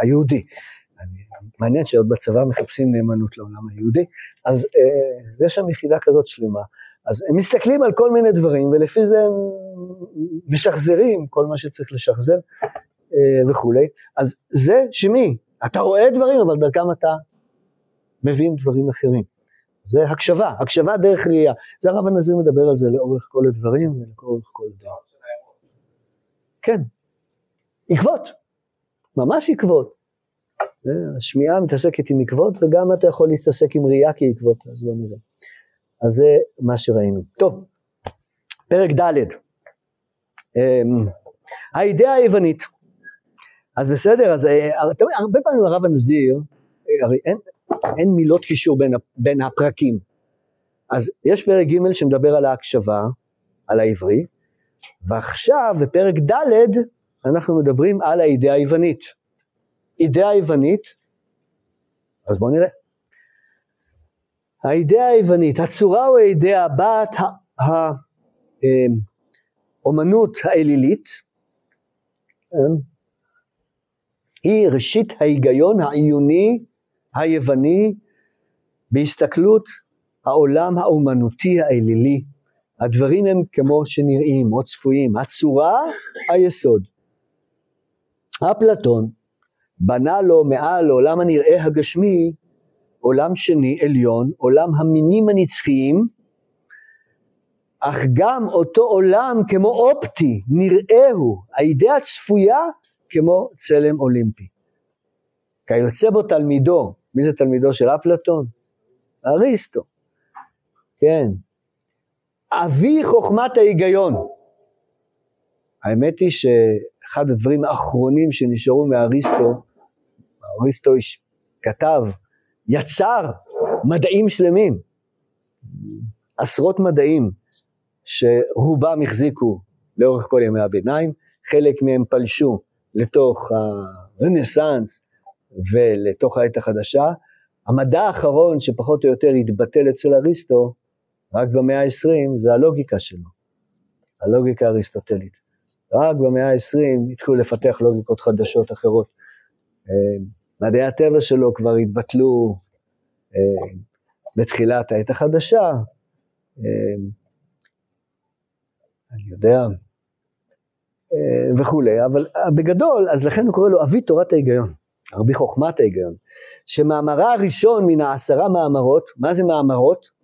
היהודי. 0.01 0.43
מעניין 1.59 1.85
שעוד 1.85 2.09
בצבא 2.09 2.43
מחפשים 2.43 2.91
נאמנות 2.91 3.37
לעולם 3.37 3.69
היהודי, 3.69 4.05
אז 4.45 4.65
אה, 4.65 5.45
יש 5.45 5.55
שם 5.55 5.69
יחידה 5.69 5.97
כזאת 6.01 6.27
שלמה. 6.27 6.61
אז 7.05 7.23
הם 7.29 7.35
מסתכלים 7.35 7.83
על 7.83 7.91
כל 7.91 8.11
מיני 8.11 8.31
דברים, 8.31 8.67
ולפי 8.67 9.05
זה 9.05 9.19
הם 9.19 9.31
משחזרים 10.47 11.27
כל 11.27 11.45
מה 11.45 11.57
שצריך 11.57 11.91
לשחזר 11.91 12.37
אה, 13.13 13.49
וכולי. 13.49 13.87
אז 14.17 14.35
זה 14.49 14.85
שמי, 14.91 15.37
אתה 15.65 15.79
רואה 15.79 16.11
דברים, 16.11 16.39
אבל 16.39 16.57
דרכם 16.57 16.91
אתה 16.91 17.15
מבין 18.23 18.55
דברים 18.61 18.89
אחרים. 18.89 19.23
זה 19.83 20.03
הקשבה, 20.09 20.53
הקשבה 20.59 20.97
דרך 20.97 21.27
ראייה. 21.27 21.53
זה 21.79 21.89
הרב 21.91 22.07
הנזיר 22.07 22.37
מדבר 22.37 22.69
על 22.69 22.77
זה 22.77 22.89
לאורך 22.89 23.27
כל 23.31 23.47
הדברים 23.47 23.91
ולאורך 23.91 24.49
כל 24.53 24.65
דבר. 24.79 24.95
כן, 26.61 26.81
עקבות, 27.89 28.29
ממש 29.17 29.49
עקבות. 29.49 29.93
זה, 30.83 30.91
השמיעה 31.17 31.61
מתעסקת 31.61 32.09
עם 32.09 32.21
עקבות, 32.21 32.53
וגם 32.63 32.87
אתה 32.93 33.07
יכול 33.07 33.29
להתעסק 33.29 33.75
עם 33.75 33.85
ראייה 33.85 34.13
כעקבות, 34.13 34.57
אז 34.71 34.83
בוא 34.83 34.93
נראה. 34.95 35.17
אז 36.05 36.11
זה 36.11 36.37
מה 36.61 36.77
שראינו. 36.77 37.21
טוב, 37.39 37.65
פרק 38.69 38.89
ד' 38.99 39.43
אמ, 40.57 41.07
האידאה 41.75 42.13
היוונית. 42.13 42.63
אז 43.77 43.89
בסדר, 43.89 44.33
אז 44.33 44.45
אה, 44.45 44.69
הרבה 45.19 45.39
פעמים 45.43 45.65
הרב 45.65 45.85
הנזיר, 45.85 46.35
אה, 46.89 47.05
הרי 47.05 47.17
אין, 47.25 47.37
אין 47.97 48.09
מילות 48.15 48.45
קישור 48.45 48.77
בין, 48.77 48.93
בין 49.17 49.41
הפרקים. 49.41 49.99
אז 50.91 51.11
יש 51.25 51.45
פרק 51.45 51.67
ג' 51.67 51.91
שמדבר 51.91 52.35
על 52.35 52.45
ההקשבה, 52.45 53.01
על 53.67 53.79
העברי, 53.79 54.25
ועכשיו 55.07 55.75
בפרק 55.81 56.15
ד' 56.15 56.77
אנחנו 57.25 57.59
מדברים 57.59 58.01
על 58.01 58.21
האידאה 58.21 58.53
היוונית. 58.53 58.99
אידאה 59.99 60.29
היוונית, 60.29 60.81
אז 62.27 62.39
בואו 62.39 62.51
נראה. 62.51 62.67
האידאה 64.63 65.07
היוונית, 65.07 65.59
הצורה 65.59 66.07
או 66.07 66.17
האידאה 66.17 66.67
בת 66.67 67.15
האומנות 69.85 70.37
האלילית, 70.43 71.05
כן? 72.51 72.73
היא 74.43 74.67
ראשית 74.67 75.13
ההיגיון 75.19 75.79
העיוני 75.79 76.65
היווני 77.15 77.93
בהסתכלות 78.91 79.65
העולם 80.25 80.77
האומנותי 80.77 81.61
האלילי. 81.61 82.23
הדברים 82.79 83.25
הם 83.25 83.37
כמו 83.51 83.85
שנראים 83.85 84.53
או 84.53 84.63
צפויים, 84.63 85.17
הצורה 85.17 85.81
היסוד. 86.29 86.92
אפלטון 88.51 89.09
בנה 89.79 90.21
לו 90.21 90.43
מעל 90.43 90.85
לעולם 90.85 91.19
הנראה 91.19 91.63
הגשמי 91.63 92.33
עולם 92.99 93.35
שני 93.35 93.79
עליון, 93.81 94.31
עולם 94.37 94.69
המינים 94.75 95.29
הנצחיים, 95.29 96.07
אך 97.79 97.97
גם 98.13 98.43
אותו 98.47 98.81
עולם 98.81 99.37
כמו 99.47 99.69
אופטי, 99.69 100.41
נראהו, 100.47 101.41
האידאה 101.53 102.01
צפויה 102.01 102.59
כמו 103.09 103.49
צלם 103.57 103.99
אולימפי. 103.99 104.47
כיוצא 105.67 106.09
בו 106.09 106.23
תלמידו, 106.23 106.93
מי 107.15 107.23
זה 107.23 107.33
תלמידו 107.33 107.73
של 107.73 107.89
אפלטון? 107.89 108.45
אריסטו, 109.25 109.81
כן. 110.97 111.27
אבי 112.51 113.03
חוכמת 113.03 113.57
ההיגיון. 113.57 114.13
האמת 115.83 116.19
היא 116.19 116.29
שאחד 117.13 117.29
הדברים 117.29 117.63
האחרונים 117.63 118.31
שנשארו 118.31 118.85
מאריסטו, 118.85 119.63
אריסטו 120.61 120.91
כתב, 121.61 122.01
יצר 122.67 123.31
מדעים 123.83 124.29
שלמים, 124.29 124.79
עשרות 126.37 126.79
מדעים 126.79 127.31
שרובם 128.05 129.01
החזיקו 129.03 129.59
לאורך 129.97 130.27
כל 130.29 130.41
ימי 130.45 130.61
הביניים, 130.61 131.13
חלק 131.49 131.75
מהם 131.81 132.03
פלשו 132.09 132.59
לתוך 132.95 133.51
הרנסאנס 134.21 135.05
ולתוך 135.73 136.37
העת 136.37 136.57
החדשה. 136.57 137.05
המדע 137.67 138.01
האחרון 138.01 138.59
שפחות 138.59 139.05
או 139.05 139.09
יותר 139.09 139.27
התבטל 139.27 139.89
אצל 139.89 140.13
אריסטו, 140.13 140.73
רק 141.33 141.47
במאה 141.51 141.81
ה-20, 141.81 142.35
זה 142.35 142.53
הלוגיקה 142.53 142.99
שלו, 142.99 143.29
הלוגיקה 144.21 144.65
האריסטוטלית. 144.65 145.42
רק 145.93 146.15
במאה 146.15 146.49
ה-20 146.49 147.11
התחילו 147.11 147.35
לפתח 147.35 147.81
לוגיקות 147.81 148.19
חדשות 148.19 148.71
אחרות. 148.71 149.07
אה, 149.89 150.23
מדעי 150.61 150.83
הטבע 150.83 151.21
שלו 151.21 151.53
כבר 151.53 151.75
התבטלו 151.75 152.57
אה, 153.35 153.73
בתחילת 154.35 154.91
העת 154.91 155.09
החדשה, 155.09 155.71
אה, 156.59 156.95
אני 159.11 159.23
יודע, 159.31 159.61
וכולי, 161.59 162.05
אבל 162.05 162.27
בגדול, 162.55 163.09
אז 163.09 163.25
לכן 163.25 163.45
הוא 163.45 163.53
קורא 163.53 163.69
לו 163.69 163.83
אבי 163.83 164.01
תורת 164.01 164.33
ההיגיון, 164.33 164.73
רבי 165.13 165.33
חוכמת 165.33 165.79
ההיגיון, 165.79 166.13
שמאמרה 166.65 167.33
הראשון 167.33 167.85
מן 167.85 168.01
העשרה 168.01 168.49
מאמרות, 168.49 169.03
מה 169.17 169.33
זה 169.33 169.43
מאמרות? 169.43 170.22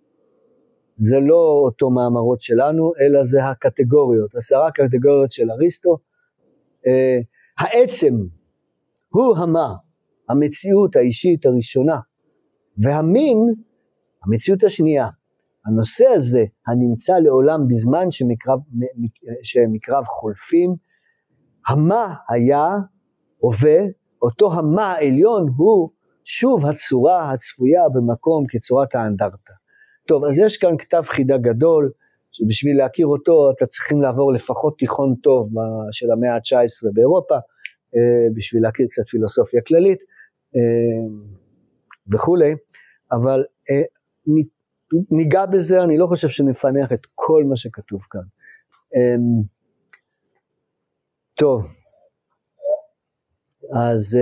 זה 0.99 1.19
לא 1.19 1.61
אותו 1.65 1.89
מאמרות 1.89 2.41
שלנו, 2.41 2.91
אלא 3.01 3.23
זה 3.23 3.45
הקטגוריות, 3.45 4.35
עשרה 4.35 4.71
קטגוריות 4.71 5.31
של 5.31 5.51
אריסטו. 5.51 5.97
אה, 6.87 7.19
העצם 7.59 8.13
הוא 9.09 9.37
המה, 9.37 9.75
המציאות 10.29 10.95
האישית 10.95 11.45
הראשונה, 11.45 11.99
והמין, 12.83 13.37
המציאות 14.25 14.63
השנייה. 14.63 15.07
הנושא 15.65 16.05
הזה, 16.15 16.43
הנמצא 16.67 17.13
לעולם 17.13 17.67
בזמן 17.67 18.11
שמקרב, 18.11 18.59
שמקרב 19.43 20.03
חולפים, 20.05 20.75
המה 21.67 22.15
היה, 22.29 22.65
הווה, 23.37 23.79
אותו 24.21 24.53
המה 24.53 24.91
העליון 24.91 25.47
הוא 25.57 25.89
שוב 26.23 26.65
הצורה 26.65 27.31
הצפויה 27.31 27.81
במקום 27.93 28.45
כצורת 28.49 28.95
האנדרטה. 28.95 29.58
טוב, 30.09 30.25
אז 30.25 30.39
יש 30.39 30.57
כאן 30.57 30.77
כתב 30.77 31.03
חידה 31.05 31.37
גדול, 31.37 31.91
שבשביל 32.31 32.77
להכיר 32.77 33.07
אותו 33.07 33.51
אתה 33.57 33.65
צריכים 33.65 34.01
לעבור 34.01 34.33
לפחות 34.33 34.77
תיכון 34.77 35.15
טוב 35.23 35.49
של 35.91 36.11
המאה 36.11 36.35
ה-19 36.35 36.93
באירופה, 36.93 37.35
אה, 37.95 38.27
בשביל 38.35 38.63
להכיר 38.63 38.85
קצת 38.89 39.07
פילוסופיה 39.09 39.61
כללית 39.67 39.99
אה, 40.55 40.61
וכולי, 42.13 42.55
אבל 43.11 43.43
אה, 43.71 43.81
ניגע 45.11 45.45
בזה, 45.45 45.83
אני 45.83 45.97
לא 45.97 46.07
חושב 46.07 46.27
שנפענח 46.27 46.91
את 46.91 47.05
כל 47.15 47.43
מה 47.49 47.55
שכתוב 47.55 48.01
כאן. 48.09 48.21
טוב, 51.35 51.67
אז 53.73 54.17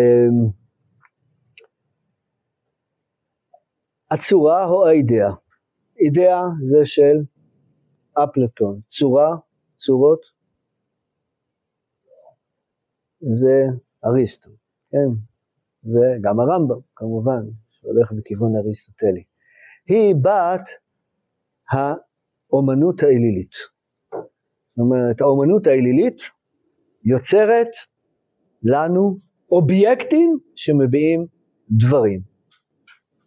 הצורה 4.11 4.65
או 4.65 4.87
האידאה? 4.87 5.46
אידאה 5.99 6.43
זה 6.61 6.77
של 6.83 7.17
אפלטון, 8.13 8.79
צורה, 8.87 9.35
צורות, 9.77 10.21
זה 13.29 13.65
אריסטו, 14.05 14.49
כן, 14.91 15.09
זה 15.83 16.05
גם 16.21 16.39
הרמב"ם 16.39 16.79
כמובן, 16.95 17.41
שהולך 17.71 18.11
בכיוון 18.11 18.55
אריסטוטלי. 18.55 19.23
היא 19.87 20.15
בת 20.15 20.69
האומנות 21.71 23.03
האלילית. 23.03 23.53
זאת 24.67 24.77
אומרת, 24.77 25.21
האומנות 25.21 25.67
האלילית 25.67 26.21
יוצרת 27.03 27.67
לנו 28.63 29.19
אובייקטים 29.51 30.37
שמביעים 30.55 31.25
דברים. 31.71 32.21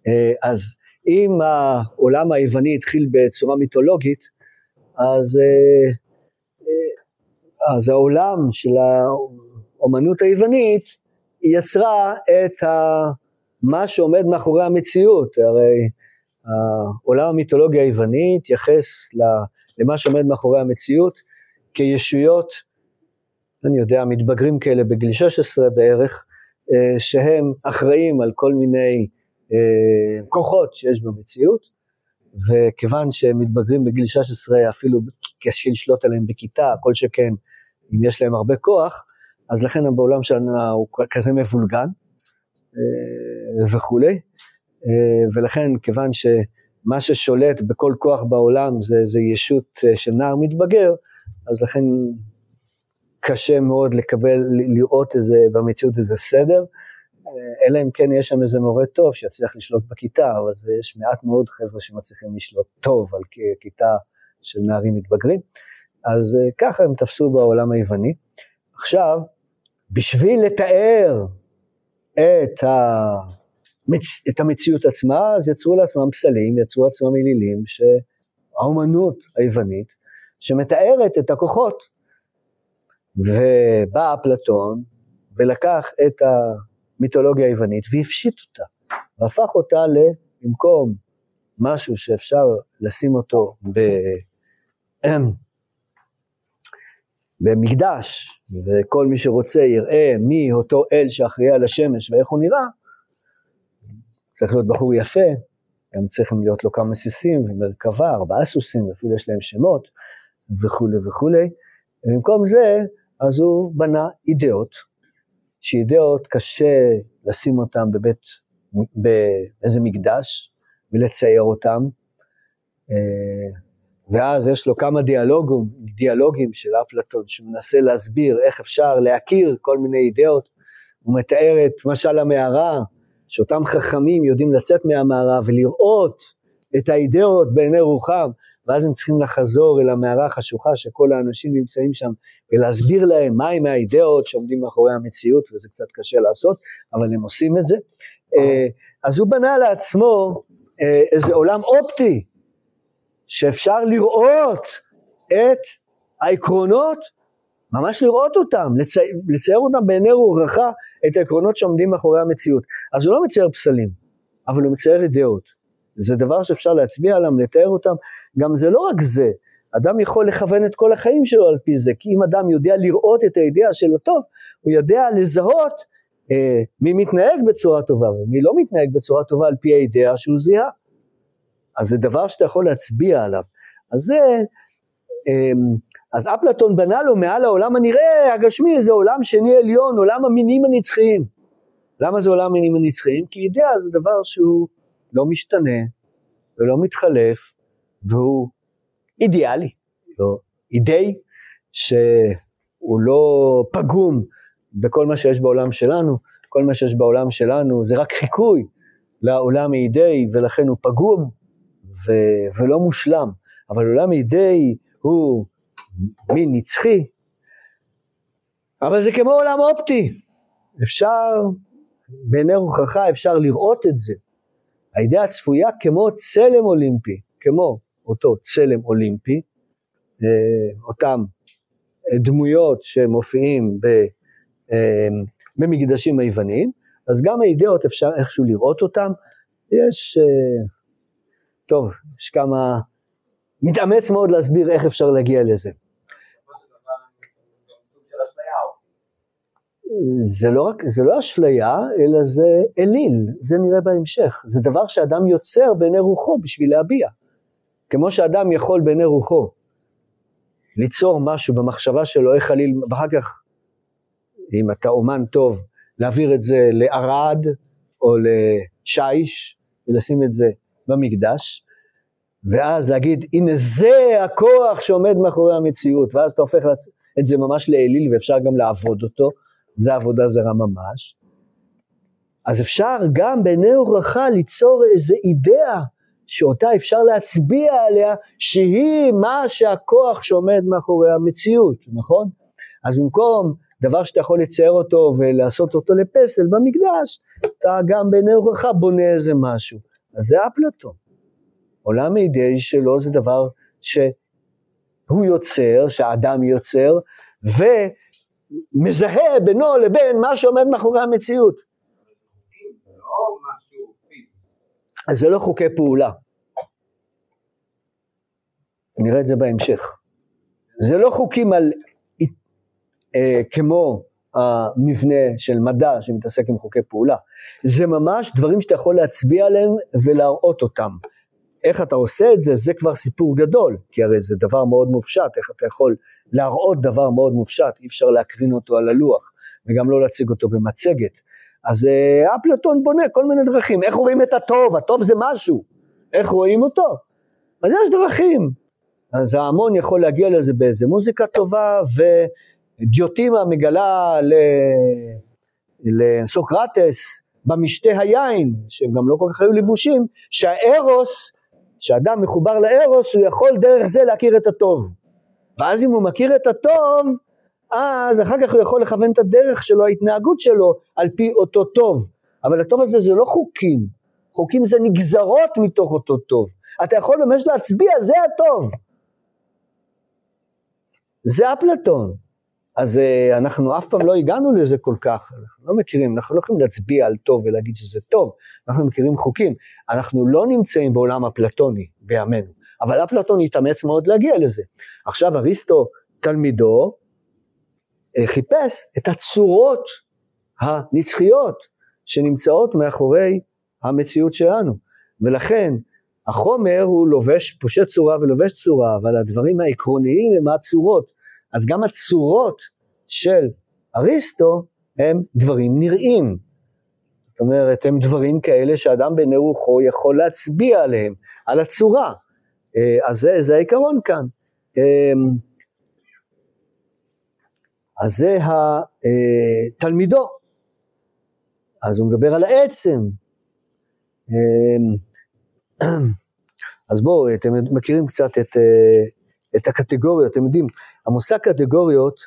אה, 0.07 0.51
אז 0.51 0.61
אם 1.07 1.41
העולם 1.41 2.33
היווני 2.33 2.77
התחיל 2.77 3.09
בצורה 3.11 3.57
מיתולוגית, 3.57 4.21
אז, 4.99 5.39
אה, 5.39 5.91
אה, 6.63 7.77
אז 7.77 7.89
העולם 7.89 8.37
של 8.51 8.71
האומנות 9.79 10.23
היוונית 10.23 10.85
יצרה 11.43 12.15
את 12.15 12.63
ה, 12.63 13.05
מה 13.63 13.87
שעומד 13.87 14.27
מאחורי 14.27 14.65
המציאות. 14.65 15.39
הרי 15.39 15.89
העולם 16.45 17.29
המיתולוגי 17.29 17.81
היווני 17.81 18.37
התייחס 18.39 18.87
למה 19.79 19.99
שעומד 19.99 20.27
מאחורי 20.27 20.61
המציאות 20.61 21.19
כישויות, 21.75 22.53
אני 23.65 23.79
יודע, 23.79 24.05
מתבגרים 24.05 24.59
כאלה 24.59 24.85
בגיל 24.85 25.13
16 25.13 25.71
בערך, 25.71 26.25
שהם 26.99 27.53
אחראים 27.63 28.21
על 28.21 28.33
כל 28.35 28.55
מיני 28.55 29.07
אה, 29.07 29.20
כוחות 30.29 30.77
שיש 30.77 31.03
במציאות, 31.03 31.61
וכיוון 32.49 33.11
שהם 33.11 33.39
מתבגרים 33.39 33.85
בגיל 33.85 34.05
16 34.05 34.69
אפילו 34.71 35.01
קשה 35.43 35.71
לשלוט 35.71 36.05
עליהם 36.05 36.27
בכיתה, 36.27 36.75
כל 36.81 36.95
שכן 36.95 37.33
אם 37.95 38.05
יש 38.05 38.23
להם 38.23 38.35
הרבה 38.35 38.57
כוח, 38.57 39.05
אז 39.51 39.63
לכן 39.63 39.81
בעולם 39.97 40.23
שלנו 40.23 40.51
הוא 40.73 40.87
כזה 41.11 41.33
מבולגן 41.33 41.87
אה, 42.77 43.77
וכולי, 43.77 44.21
אה, 44.87 45.29
ולכן 45.35 45.79
כיוון 45.83 46.13
שמה 46.13 47.01
ששולט 47.01 47.61
בכל 47.61 47.95
כוח 47.99 48.23
בעולם 48.23 48.83
זה, 48.83 48.97
זה 49.05 49.21
ישות 49.21 49.81
של 49.95 50.13
נער 50.13 50.37
מתבגר, 50.37 50.95
אז 51.51 51.63
לכן 51.63 51.85
קשה 53.21 53.61
מאוד 53.61 53.95
לקבל, 53.95 54.45
לראות 54.75 55.15
איזה, 55.15 55.39
במציאות 55.53 55.99
איזה 55.99 56.17
סדר, 56.17 56.65
אלא 57.67 57.83
אם 57.83 57.91
כן 57.95 58.13
יש 58.19 58.29
שם 58.29 58.43
איזה 58.43 58.61
מורה 58.61 58.87
טוב 58.87 59.15
שיצליח 59.15 59.57
לשלוט 59.57 59.83
בכיתה, 59.89 60.31
אבל 60.39 60.55
זה 60.55 60.73
יש 60.81 60.97
מעט 60.97 61.25
מאוד 61.25 61.49
חבר'ה 61.49 61.81
שמצליחים 61.81 62.37
לשלוט 62.37 62.67
טוב 62.81 63.15
על 63.15 63.23
כיתה 63.61 63.97
של 64.43 64.61
נערים 64.67 64.95
מתבגרים. 64.95 65.41
אז 66.05 66.37
אה, 66.37 66.51
ככה 66.59 66.85
הם 66.85 66.95
תפסו 66.95 67.31
בעולם 67.31 67.73
היווני. 67.73 68.15
עכשיו, 68.75 69.19
בשביל 69.91 70.41
לתאר 70.47 71.27
את, 72.13 72.63
המצ... 72.63 74.29
את 74.29 74.41
המציאות 74.41 74.85
עצמה, 74.85 75.35
אז 75.35 75.49
יצרו 75.49 75.77
לעצמם 75.77 76.11
פסלים, 76.13 76.59
יצרו 76.59 76.85
לעצמם 76.85 77.17
אלילים, 77.17 77.63
שהאומנות 77.67 79.17
היוונית, 79.37 79.89
שמתארת 80.39 81.19
את 81.19 81.31
הכוחות. 81.31 81.83
ובא 83.17 84.15
אפלטון 84.15 84.83
ולקח 85.37 85.91
את 86.07 86.23
ה... 86.23 86.27
המיתולוגיה 87.01 87.47
היוונית 87.47 87.85
והפשיט 87.93 88.35
אותה, 88.49 88.63
והפך 89.19 89.55
אותה 89.55 89.77
למקום 89.87 90.95
משהו 91.59 91.97
שאפשר 91.97 92.45
לשים 92.81 93.15
אותו 93.15 93.57
ב... 93.73 93.81
במקדש, 97.41 98.41
וכל 98.67 99.07
מי 99.07 99.19
שרוצה 99.19 99.61
יראה 99.61 100.15
מי 100.19 100.53
אותו 100.53 100.85
אל 100.93 101.05
שאחראי 101.09 101.51
על 101.51 101.65
השמש 101.65 102.11
ואיך 102.11 102.29
הוא 102.29 102.41
נראה, 102.41 102.67
צריך 104.33 104.53
להיות 104.53 104.67
בחור 104.67 104.95
יפה, 104.95 105.31
גם 105.95 106.07
צריכים 106.07 106.41
להיות 106.41 106.65
לו 106.65 106.73
כמה 106.73 106.95
סיסים 106.95 107.41
ומרכבה, 107.51 108.11
ארבעה 108.11 108.45
סוסים, 108.45 108.91
אפילו 108.93 109.15
יש 109.15 109.29
להם 109.29 109.41
שמות 109.41 109.89
וכולי 110.63 110.97
וכולי. 111.09 111.51
ובמקום 112.05 112.45
זה, 112.45 112.79
אז 113.21 113.41
הוא 113.41 113.73
בנה 113.75 114.09
אידאות, 114.29 114.90
שאידאות 115.61 116.27
קשה 116.27 116.89
לשים 117.27 117.59
אותם 117.59 117.91
בבית, 117.93 118.21
באיזה 118.73 119.81
מקדש 119.81 120.53
ולצייר 120.93 121.43
אותם, 121.43 121.83
אה, 122.91 123.61
ואז 124.11 124.49
יש 124.49 124.67
לו 124.67 124.77
כמה 124.77 125.03
דיאלוגים, 125.03 125.65
דיאלוגים 125.97 126.53
של 126.53 126.71
אפלטון 126.83 127.23
שמנסה 127.27 127.81
להסביר 127.81 128.39
איך 128.45 128.61
אפשר 128.61 129.01
להכיר 129.01 129.57
כל 129.61 129.79
מיני 129.79 129.99
אידאות, 129.99 130.49
הוא 131.03 131.19
מתאר 131.19 131.67
את 131.67 131.73
משל 131.85 132.19
המערה, 132.19 132.81
שאותם 133.29 133.65
חכמים 133.65 134.25
יודעים 134.25 134.53
לצאת 134.53 134.81
מהמערה 134.85 135.41
ולראות 135.45 136.23
את 136.77 136.89
האידאות 136.89 137.55
בעיני 137.55 137.81
רוחם, 137.81 138.31
ואז 138.69 138.85
הם 138.85 138.93
צריכים 138.93 139.23
לחזור 139.23 139.81
אל 139.81 139.89
המערה 139.89 140.27
החשוכה 140.27 140.71
שכל 140.75 141.13
האנשים 141.13 141.55
נמצאים 141.55 141.93
שם 141.93 142.11
ולהסביר 142.53 143.05
להם 143.05 143.37
מהם 143.37 143.67
האידאות 143.67 144.27
שעומדים 144.27 144.61
מאחורי 144.61 144.93
המציאות 144.93 145.45
וזה 145.53 145.69
קצת 145.69 145.87
קשה 145.93 146.21
לעשות 146.21 146.57
אבל 146.95 147.15
הם 147.15 147.23
עושים 147.23 147.59
את 147.59 147.67
זה 147.67 147.77
אה, 148.39 148.67
אז 149.05 149.19
הוא 149.19 149.31
בנה 149.31 149.59
לעצמו 149.59 150.43
אה, 150.83 151.03
איזה 151.13 151.35
עולם 151.35 151.61
אופטי 151.65 152.25
שאפשר 153.27 153.85
לראות 153.85 154.67
את 155.27 155.59
העקרונות 156.23 156.99
ממש 157.73 158.03
לראות 158.03 158.37
אותם, 158.37 158.73
לצייר, 158.77 159.07
לצייר 159.29 159.59
אותם 159.59 159.87
בעיני 159.87 160.13
רוחך 160.13 160.59
את 161.07 161.17
העקרונות 161.17 161.57
שעומדים 161.57 161.91
מאחורי 161.91 162.21
המציאות. 162.21 162.63
אז 162.93 163.07
הוא 163.07 163.15
לא 163.15 163.23
מצייר 163.25 163.49
פסלים, 163.53 163.89
אבל 164.49 164.63
הוא 164.63 164.73
מצייר 164.73 165.03
אידאות. 165.03 165.60
זה 165.97 166.17
דבר 166.17 166.43
שאפשר 166.43 166.73
להצביע 166.73 167.17
עליו, 167.17 167.39
לתאר 167.39 167.69
אותם, 167.69 167.95
גם 168.39 168.55
זה 168.55 168.71
לא 168.71 168.79
רק 168.79 169.01
זה, 169.01 169.31
אדם 169.77 170.01
יכול 170.01 170.29
לכוון 170.29 170.65
את 170.65 170.75
כל 170.75 170.93
החיים 170.93 171.25
שלו 171.25 171.49
על 171.49 171.59
פי 171.65 171.77
זה, 171.77 171.93
כי 171.99 172.09
אם 172.09 172.23
אדם 172.23 172.51
יודע 172.51 172.77
לראות 172.77 173.25
את 173.25 173.37
הידיעה 173.37 173.73
של 173.73 173.95
הטוב, 173.95 174.23
הוא 174.61 174.73
יודע 174.73 175.03
לזהות 175.17 175.81
אה, 176.31 176.63
מי 176.81 176.93
מתנהג 176.93 177.41
בצורה 177.47 177.83
טובה 177.83 178.11
ומי 178.11 178.41
לא 178.41 178.53
מתנהג 178.57 178.93
בצורה 178.93 179.25
טובה 179.25 179.47
על 179.47 179.55
פי 179.61 179.75
הידיעה 179.75 180.17
שהוא 180.17 180.39
זיהה. 180.39 180.69
אז 181.79 181.87
זה 181.87 181.97
דבר 181.97 182.27
שאתה 182.27 182.45
יכול 182.45 182.65
להצביע 182.65 183.25
עליו. 183.25 183.43
אז 183.93 184.01
זה, 184.01 184.19
אה, 185.29 185.53
אז 186.13 186.29
אפלטון 186.35 186.77
בנה 186.77 187.03
לו 187.03 187.17
מעל 187.17 187.45
העולם 187.45 187.77
הנראה, 187.77 188.35
הגשמי, 188.35 188.83
זה 188.83 188.93
עולם 188.93 189.23
שני 189.23 189.57
עליון, 189.57 189.99
עולם 189.99 190.25
המינים 190.25 190.65
הנצחיים. 190.65 191.25
למה 192.01 192.21
זה 192.21 192.31
עולם 192.31 192.47
המינים 192.47 192.77
הנצחיים? 192.77 193.27
כי 193.31 193.41
ידיעה 193.41 193.79
זה 193.79 193.91
דבר 193.93 194.23
שהוא 194.23 194.69
לא 195.13 195.27
משתנה 195.27 195.81
ולא 196.59 196.83
מתחלף, 196.83 197.39
והוא 198.03 198.49
אידיאלי, 199.21 199.71
לא 200.19 200.39
אידיי, 200.73 201.15
שהוא 201.73 203.01
לא 203.01 203.65
פגום 203.73 204.25
בכל 204.73 205.07
מה 205.07 205.17
שיש 205.17 205.41
בעולם 205.41 205.73
שלנו, 205.73 206.19
כל 206.49 206.65
מה 206.65 206.75
שיש 206.75 206.95
בעולם 206.95 207.31
שלנו 207.31 207.85
זה 207.85 207.97
רק 207.97 208.13
חיקוי 208.13 208.67
לעולם 209.23 209.73
האידיי, 209.73 210.27
ולכן 210.33 210.69
הוא 210.69 210.77
פגום 210.81 211.31
ו- 211.85 212.61
ולא 212.63 212.79
מושלם, 212.79 213.31
אבל 213.71 213.87
עולם 213.87 214.11
האידיי 214.11 214.77
הוא 215.01 215.47
מין 216.33 216.49
נצחי, 216.53 217.07
אבל 218.83 219.03
זה 219.03 219.13
כמו 219.13 219.31
עולם 219.33 219.59
אופטי, 219.61 220.21
אפשר, 220.83 221.31
בעיני 222.09 222.55
רוחך 222.55 222.97
אפשר 222.97 223.39
לראות 223.39 223.87
את 223.87 223.99
זה, 223.99 224.15
הידיעה 224.95 225.25
הצפויה 225.25 225.69
כמו 225.81 226.09
צלם 226.15 226.65
אולימפי, 226.65 227.21
כמו 227.41 227.79
אותו 228.07 228.37
צלם 228.37 228.85
אולימפי, 228.85 229.41
אה, 230.23 230.87
אותם 230.89 231.25
דמויות 232.23 232.83
שמופיעים 232.83 233.79
אה, 234.73 235.09
במקדשים 235.57 236.19
היווניים, 236.19 236.71
אז 237.09 237.23
גם 237.23 237.41
האידאות 237.41 237.85
אפשר 237.85 238.11
איכשהו 238.19 238.45
לראות 238.45 238.83
אותם, 238.83 239.13
יש, 239.73 240.19
אה, 240.19 240.67
טוב, 241.67 241.93
יש 242.19 242.31
כמה, 242.31 242.81
מתאמץ 243.63 244.11
מאוד 244.11 244.31
להסביר 244.31 244.71
איך 244.71 244.87
אפשר 244.87 245.11
להגיע 245.11 245.43
לזה. 245.43 245.71
זה 250.23 250.51
לא, 250.51 250.63
רק, 250.63 250.83
זה 250.87 251.03
לא 251.05 251.19
אשליה, 251.19 251.79
אלא 251.99 252.19
זה 252.23 252.63
אליל, 252.79 253.27
זה 253.41 253.59
נראה 253.59 253.81
בהמשך. 253.81 254.43
זה 254.47 254.61
דבר 254.61 254.87
שאדם 254.87 255.27
יוצר 255.27 255.75
בעיני 255.75 255.99
רוחו 255.99 256.39
בשביל 256.39 256.71
להביע. 256.71 257.09
כמו 257.91 258.11
שאדם 258.11 258.53
יכול 258.53 258.81
בעיני 258.81 259.05
רוחו 259.05 259.51
ליצור 260.77 261.21
משהו 261.21 261.55
במחשבה 261.55 262.05
שלו, 262.05 262.35
איך 262.35 262.45
חליל, 262.45 262.75
ואחר 262.91 263.09
כך, 263.13 263.41
אם 264.53 264.71
אתה 264.71 264.89
אומן 264.89 265.25
טוב, 265.27 265.59
להעביר 265.99 266.35
את 266.35 266.43
זה 266.43 266.69
לערד 266.73 267.47
או 268.03 268.17
לשיש, 268.17 269.59
ולשים 269.89 270.23
את 270.23 270.33
זה 270.33 270.51
במקדש, 270.89 271.67
ואז 272.45 272.91
להגיד, 272.91 273.25
הנה 273.33 273.53
זה 273.55 274.25
הכוח 274.25 274.81
שעומד 274.81 275.17
מאחורי 275.17 275.57
המציאות, 275.57 276.15
ואז 276.15 276.33
אתה 276.33 276.43
הופך 276.43 276.65
את 277.21 277.27
זה 277.27 277.37
ממש 277.37 277.71
לאליל 277.71 278.13
ואפשר 278.13 278.39
גם 278.39 278.57
לעבוד 278.57 279.03
אותו. 279.03 279.31
זה 279.81 279.95
עבודה 279.95 280.29
זרה 280.29 280.53
ממש, 280.55 281.17
אז 282.47 282.61
אפשר 282.61 282.99
גם 283.13 283.45
בעיני 283.45 283.73
הורחה 283.73 284.31
ליצור 284.31 284.83
איזה 284.95 285.15
אידאה 285.25 285.81
שאותה 286.27 286.69
אפשר 286.77 287.03
להצביע 287.03 287.73
עליה 287.89 288.15
שהיא 288.39 289.13
מה 289.13 289.43
שהכוח 289.47 290.23
שעומד 290.23 290.63
מאחורי 290.69 291.13
המציאות, 291.13 291.77
נכון? 291.93 292.29
אז 292.85 292.99
במקום 292.99 293.55
דבר 293.83 294.05
שאתה 294.05 294.21
יכול 294.21 294.43
לצייר 294.43 294.71
אותו 294.71 295.17
ולעשות 295.19 295.75
אותו 295.75 295.95
לפסל 295.95 296.43
במקדש, 296.51 297.21
אתה 297.39 297.79
גם 297.87 298.11
בעיני 298.11 298.35
רוחך 298.35 298.65
בונה 298.81 299.13
איזה 299.13 299.33
משהו. 299.35 299.79
אז 300.17 300.25
זה 300.25 300.37
אפלטון. 300.47 300.93
עולם 301.83 302.17
האידאי 302.17 302.59
שלו 302.59 303.01
זה 303.01 303.11
דבר 303.11 303.49
שהוא 303.81 305.25
יוצר, 305.25 305.89
שהאדם 305.89 306.43
יוצר, 306.43 306.99
ומזהה 308.75 309.41
בינו 309.45 309.79
לבין 309.79 310.21
מה 310.21 310.37
שעומד 310.37 310.67
מאחורי 310.71 311.01
המציאות. 311.01 311.55
אז 315.09 315.19
זה 315.19 315.29
לא 315.29 315.39
חוקי 315.39 315.65
פעולה. 315.77 316.11
נראה 318.99 319.21
את 319.21 319.27
זה 319.27 319.37
בהמשך. 319.37 319.81
זה 320.79 320.99
לא 320.99 321.11
חוקים 321.11 321.53
על, 321.53 321.73
אה, 323.17 323.41
כמו 323.51 324.03
המבנה 324.35 325.39
של 325.39 325.59
מדע 325.59 326.01
שמתעסק 326.01 326.49
עם 326.49 326.59
חוקי 326.59 326.83
פעולה. 326.89 327.17
זה 327.65 327.87
ממש 327.87 328.33
דברים 328.37 328.61
שאתה 328.61 328.75
יכול 328.75 328.97
להצביע 328.97 329.47
עליהם 329.47 329.71
ולהראות 330.05 330.63
אותם. 330.63 330.91
איך 331.65 331.81
אתה 331.81 331.95
עושה 331.95 332.33
את 332.33 332.43
זה, 332.43 332.55
זה 332.55 332.73
כבר 332.75 332.95
סיפור 332.95 333.37
גדול, 333.37 333.77
כי 333.93 334.03
הרי 334.03 334.21
זה 334.21 334.37
דבר 334.39 334.65
מאוד 334.65 334.89
מופשט, 334.89 335.37
איך 335.37 335.51
אתה 335.57 335.67
יכול 335.67 335.97
להראות 336.33 336.81
דבר 336.81 337.11
מאוד 337.11 337.33
מופשט, 337.33 337.81
אי 337.81 337.87
אפשר 337.87 338.07
להקרין 338.07 338.53
אותו 338.53 338.77
על 338.77 338.89
הלוח, 338.89 339.33
וגם 339.67 339.91
לא 339.91 340.01
להציג 340.01 340.31
אותו 340.31 340.49
במצגת. 340.49 341.21
אז 341.65 341.87
אה, 341.87 342.37
אפלטון 342.37 342.83
בונה 342.83 343.03
כל 343.13 343.25
מיני 343.25 343.41
דרכים, 343.45 343.83
איך 343.83 343.95
רואים 343.95 344.23
את 344.23 344.35
הטוב, 344.35 344.77
הטוב 344.77 345.03
זה 345.03 345.15
משהו, 345.17 345.65
איך 346.13 346.29
רואים 346.29 346.63
אותו? 346.63 346.97
אז 347.63 347.73
יש 347.73 347.91
דרכים. 347.91 348.51
אז 349.13 349.35
ההמון 349.35 349.77
יכול 349.77 350.01
להגיע 350.01 350.29
לזה 350.31 350.53
באיזה 350.53 350.87
מוזיקה 350.87 351.27
טובה, 351.27 351.81
ודיוטימה 352.81 353.45
מגלה 353.45 354.21
ל... 354.23 354.33
לסוקרטס 355.85 357.31
במשתה 357.45 357.91
היין, 357.99 358.55
שהם 358.69 358.91
גם 358.93 359.09
לא 359.09 359.17
כל 359.19 359.27
כך 359.35 359.41
היו 359.41 359.53
לבושים, 359.53 360.07
שהארוס, 360.31 361.37
שאדם 361.81 362.23
מחובר 362.23 362.59
לארוס, 362.59 363.15
הוא 363.15 363.25
יכול 363.27 363.51
דרך 363.61 363.87
זה 363.87 364.05
להכיר 364.05 364.37
את 364.37 364.47
הטוב. 364.47 364.91
ואז 365.59 365.85
אם 365.85 365.91
הוא 365.91 366.03
מכיר 366.03 366.37
את 366.37 366.47
הטוב, 366.47 367.07
אז 367.73 368.21
אחר 368.21 368.37
כך 368.43 368.53
הוא 368.53 368.63
יכול 368.63 368.83
לכוון 368.83 369.13
את 369.13 369.19
הדרך 369.19 369.63
שלו, 369.63 369.87
ההתנהגות 369.87 370.41
שלו, 370.41 370.75
על 370.97 371.09
פי 371.17 371.33
אותו 371.33 371.65
טוב. 371.65 372.07
אבל 372.45 372.61
הטוב 372.61 372.81
הזה 372.81 373.01
זה 373.01 373.15
לא 373.15 373.25
חוקים, 373.25 373.87
חוקים 374.33 374.65
זה 374.65 374.77
נגזרות 374.83 375.51
מתוך 375.57 375.93
אותו 375.93 376.17
טוב. 376.17 376.49
אתה 376.85 376.97
יכול 376.97 377.25
ממש 377.25 377.47
להצביע, 377.47 377.91
זה 378.01 378.13
הטוב. 378.25 378.71
זה 381.25 381.53
אפלטון. 381.53 382.15
אז 382.77 382.99
uh, 382.99 383.39
אנחנו 383.39 383.79
אף 383.79 383.87
פעם 383.87 384.07
לא 384.07 384.15
הגענו 384.15 384.53
לזה 384.53 384.79
כל 384.79 384.95
כך, 385.01 385.33
אנחנו 385.33 385.67
לא 385.67 385.75
מכירים, 385.77 386.17
אנחנו 386.17 386.35
לא 386.37 386.41
יכולים 386.41 386.61
להצביע 386.61 387.07
על 387.07 387.17
טוב 387.17 387.47
ולהגיד 387.47 387.75
שזה 387.75 388.01
טוב, 388.11 388.33
אנחנו 388.69 388.87
מכירים 388.87 389.17
חוקים, 389.17 389.55
אנחנו 389.91 390.29
לא 390.29 390.47
נמצאים 390.47 390.93
בעולם 390.93 391.25
אפלטוני 391.25 391.87
בימינו, 392.01 392.53
אבל 392.83 393.05
אפלטון 393.05 393.41
התאמץ 393.41 393.85
מאוד 393.85 394.07
להגיע 394.07 394.39
לזה. 394.39 394.63
עכשיו 395.07 395.37
אריסטו, 395.37 395.87
תלמידו, 396.21 396.97
uh, 398.19 398.27
חיפש 398.27 398.87
את 398.99 399.09
הצורות 399.09 399.85
הנצחיות 400.61 401.57
שנמצאות 402.07 402.75
מאחורי 402.75 403.41
המציאות 403.83 404.33
שלנו, 404.33 404.77
ולכן 405.21 405.75
החומר 406.27 406.83
הוא 406.83 407.09
לובש, 407.09 407.59
פושט 407.61 407.87
צורה 407.87 408.19
ולובש 408.21 408.53
צורה, 408.53 408.97
אבל 408.97 409.17
הדברים 409.17 409.61
העקרוניים 409.61 410.33
הם 410.39 410.49
הצורות. 410.49 411.20
אז 411.55 411.67
גם 411.67 411.85
הצורות 411.85 412.63
של 413.07 413.49
אריסטו 413.97 414.65
הם 414.99 415.23
דברים 415.37 415.79
נראים. 415.79 416.37
זאת 417.31 417.41
אומרת, 417.41 417.87
הם 417.87 417.99
דברים 417.99 418.41
כאלה 418.41 418.77
שאדם 418.77 419.17
בעיני 419.17 419.37
רוחו 419.37 419.83
יכול 419.83 420.19
להצביע 420.19 420.83
עליהם, 420.83 421.15
על 421.47 421.61
הצורה. 421.61 422.13
אה, 422.77 423.09
אז 423.09 423.17
זה, 423.21 423.37
זה 423.41 423.55
העיקרון 423.55 424.01
כאן. 424.05 424.25
אה, 424.79 425.13
אז 428.03 428.11
זה 428.11 428.39
התלמידו. 429.77 430.29
אז 431.89 432.01
הוא 432.01 432.09
מדבר 432.09 432.35
על 432.35 432.45
העצם. 432.45 433.01
אה, 434.31 435.87
אז 436.91 437.03
בואו, 437.03 437.35
אתם 437.35 437.53
מכירים 437.71 438.07
קצת 438.07 438.39
את, 438.39 438.57
את 439.57 439.67
הקטגוריות, 439.67 440.33
אתם 440.33 440.45
יודעים, 440.45 440.67
המושג 441.07 441.39
קטגוריות, 441.39 442.21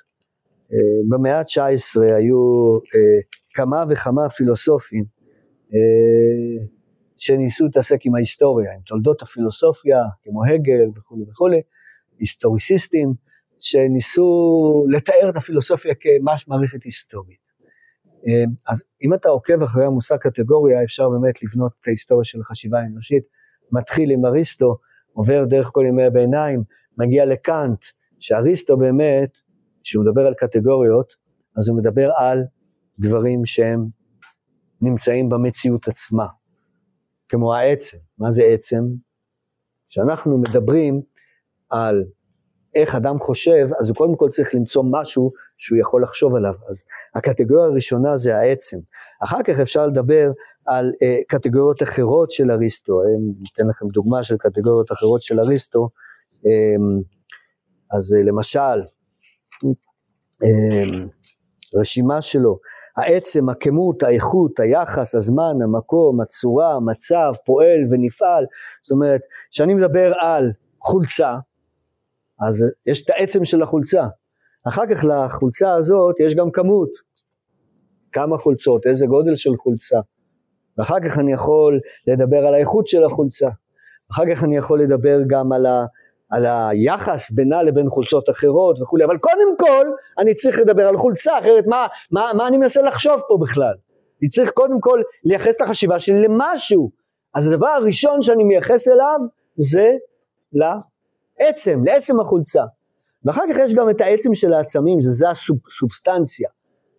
אה, 0.74 0.78
במאה 1.10 1.40
ה-19 1.40 2.02
היו 2.02 2.74
אה, 2.76 3.22
כמה 3.54 3.84
וכמה 3.90 4.30
פילוסופים 4.30 5.04
אה, 5.74 6.66
שניסו 7.18 7.66
להתעסק 7.66 8.06
עם 8.06 8.16
ההיסטוריה, 8.16 8.74
עם 8.74 8.80
תולדות 8.86 9.22
הפילוסופיה, 9.22 9.98
כמו 10.24 10.46
הגל 10.46 10.90
וכולי 10.96 11.24
וכולי, 11.30 11.62
היסטוריסיסטים, 12.20 13.14
שניסו 13.60 14.86
לתאר 14.90 15.30
את 15.30 15.36
הפילוסופיה 15.36 15.94
כמש 15.96 16.48
מערכת 16.48 16.84
היסטורית. 16.84 17.44
אז 18.68 18.84
אם 19.04 19.14
אתה 19.14 19.30
עוקב 19.30 19.64
אחרי 19.64 19.86
המושג 19.86 20.18
קטגוריה, 20.18 20.84
אפשר 20.84 21.10
באמת 21.10 21.44
לבנות 21.44 21.72
את 21.82 21.88
ההיסטוריה 21.88 22.24
של 22.24 22.42
החשיבה 22.42 22.80
האנושית. 22.80 23.24
מתחיל 23.72 24.12
עם 24.12 24.26
אריסטו, 24.26 24.78
עובר 25.14 25.46
דרך 25.46 25.70
כל 25.74 25.86
ימי 25.88 26.04
הביניים, 26.04 26.64
מגיע 26.98 27.26
לקאנט, 27.26 27.86
שאריסטו 28.24 28.78
באמת, 28.78 29.30
כשהוא 29.84 30.06
מדבר 30.06 30.22
על 30.28 30.34
קטגוריות, 30.34 31.14
אז 31.58 31.70
הוא 31.70 31.78
מדבר 31.78 32.10
על 32.18 32.44
דברים 33.00 33.46
שהם 33.46 33.86
נמצאים 34.82 35.30
במציאות 35.30 35.88
עצמה, 35.88 36.28
כמו 37.30 37.56
העצם. 37.56 37.98
מה 38.18 38.32
זה 38.32 38.44
עצם? 38.44 38.84
כשאנחנו 39.88 40.38
מדברים 40.38 41.02
על 41.70 42.04
איך 42.76 42.96
אדם 42.96 43.20
חושב, 43.20 43.68
אז 43.80 43.90
הוא 43.90 43.98
קודם 43.98 44.16
כל 44.16 44.30
צריך 44.30 44.56
למצוא 44.56 44.84
משהו 44.92 45.32
שהוא 45.58 45.80
יכול 45.80 46.04
לחשוב 46.04 46.36
עליו. 46.36 46.54
אז 46.70 46.84
הקטגוריה 47.16 47.66
הראשונה 47.66 48.18
זה 48.18 48.38
העצם. 48.38 48.78
אחר 49.24 49.44
כך 49.44 49.60
אפשר 49.60 49.88
לדבר 49.88 50.32
על 50.66 50.94
אה, 51.02 51.18
קטגוריות 51.28 51.84
אחרות 51.84 52.32
של 52.32 52.52
אריסטו. 52.52 53.02
אני 53.04 53.34
אתן 53.54 53.68
לכם 53.68 53.88
דוגמה 53.88 54.24
של 54.24 54.38
קטגוריות 54.38 54.92
אחרות 54.92 55.22
של 55.22 55.40
אריסטו. 55.40 55.90
אה, 56.46 56.76
אז 57.94 58.14
אה, 58.14 58.24
למשל, 58.24 58.82
אה, 60.44 61.06
רשימה 61.80 62.22
שלו, 62.22 62.60
העצם, 62.98 63.50
הכמות, 63.50 64.04
האיכות, 64.04 64.60
היחס, 64.60 65.16
הזמן, 65.16 65.54
המקום, 65.64 66.22
הצורה, 66.22 66.76
המצב, 66.76 67.32
פועל 67.46 67.80
ונפעל, 67.92 68.46
זאת 68.84 68.92
אומרת, 68.92 69.22
כשאני 69.52 69.74
מדבר 69.74 70.12
על 70.20 70.52
חולצה, 70.82 71.36
אז 72.48 72.66
יש 72.86 73.06
את 73.06 73.10
העצם 73.10 73.46
של 73.46 73.62
החולצה. 73.62 74.08
אחר 74.68 74.84
כך 74.92 75.04
לחולצה 75.06 75.74
הזאת 75.74 76.16
יש 76.20 76.36
גם 76.36 76.52
כמות, 76.52 76.90
כמה 78.12 78.38
חולצות, 78.38 78.86
איזה 78.86 79.06
גודל 79.06 79.36
של 79.36 79.52
חולצה. 79.58 80.00
ואחר 80.78 81.00
כך 81.06 81.18
אני 81.18 81.34
יכול 81.34 81.80
לדבר 82.08 82.38
על 82.38 82.54
האיכות 82.54 82.88
של 82.88 83.04
החולצה. 83.04 83.50
אחר 84.12 84.24
כך 84.32 84.44
אני 84.44 84.58
יכול 84.58 84.82
לדבר 84.82 85.18
גם 85.28 85.52
על 85.52 85.66
ה... 85.66 85.86
על 86.34 86.46
היחס 86.46 87.32
בינה 87.32 87.64
לבין 87.64 87.90
חולצות 87.90 88.30
אחרות 88.30 88.82
וכולי, 88.82 89.06
אבל 89.06 89.18
קודם 89.18 89.58
כל 89.58 89.88
אני 90.18 90.34
צריך 90.34 90.60
לדבר 90.60 90.88
על 90.88 90.98
חולצה, 90.98 91.40
אחרת 91.40 91.68
מה, 91.68 91.88
מה, 92.12 92.32
מה 92.38 92.48
אני 92.48 92.58
מנסה 92.58 92.82
לחשוב 92.82 93.20
פה 93.28 93.38
בכלל? 93.42 93.74
אני 94.22 94.30
צריך 94.30 94.52
קודם 94.52 94.80
כל 94.80 95.02
לייחס 95.24 95.56
את 95.56 95.62
החשיבה 95.62 96.00
שלי 96.00 96.22
למשהו. 96.22 96.92
אז 97.36 97.48
הדבר 97.48 97.68
הראשון 97.68 98.22
שאני 98.22 98.44
מייחס 98.44 98.88
אליו 98.88 99.20
זה 99.58 99.88
לעצם, 100.54 101.82
לעצם 101.86 102.20
החולצה. 102.20 102.64
ואחר 103.26 103.42
כך 103.50 103.58
יש 103.64 103.74
גם 103.74 103.90
את 103.90 104.02
העצם 104.02 104.34
של 104.34 104.54
העצמים, 104.54 105.02
זה, 105.02 105.12
זה 105.12 105.30
הסובסטנציה, 105.30 106.50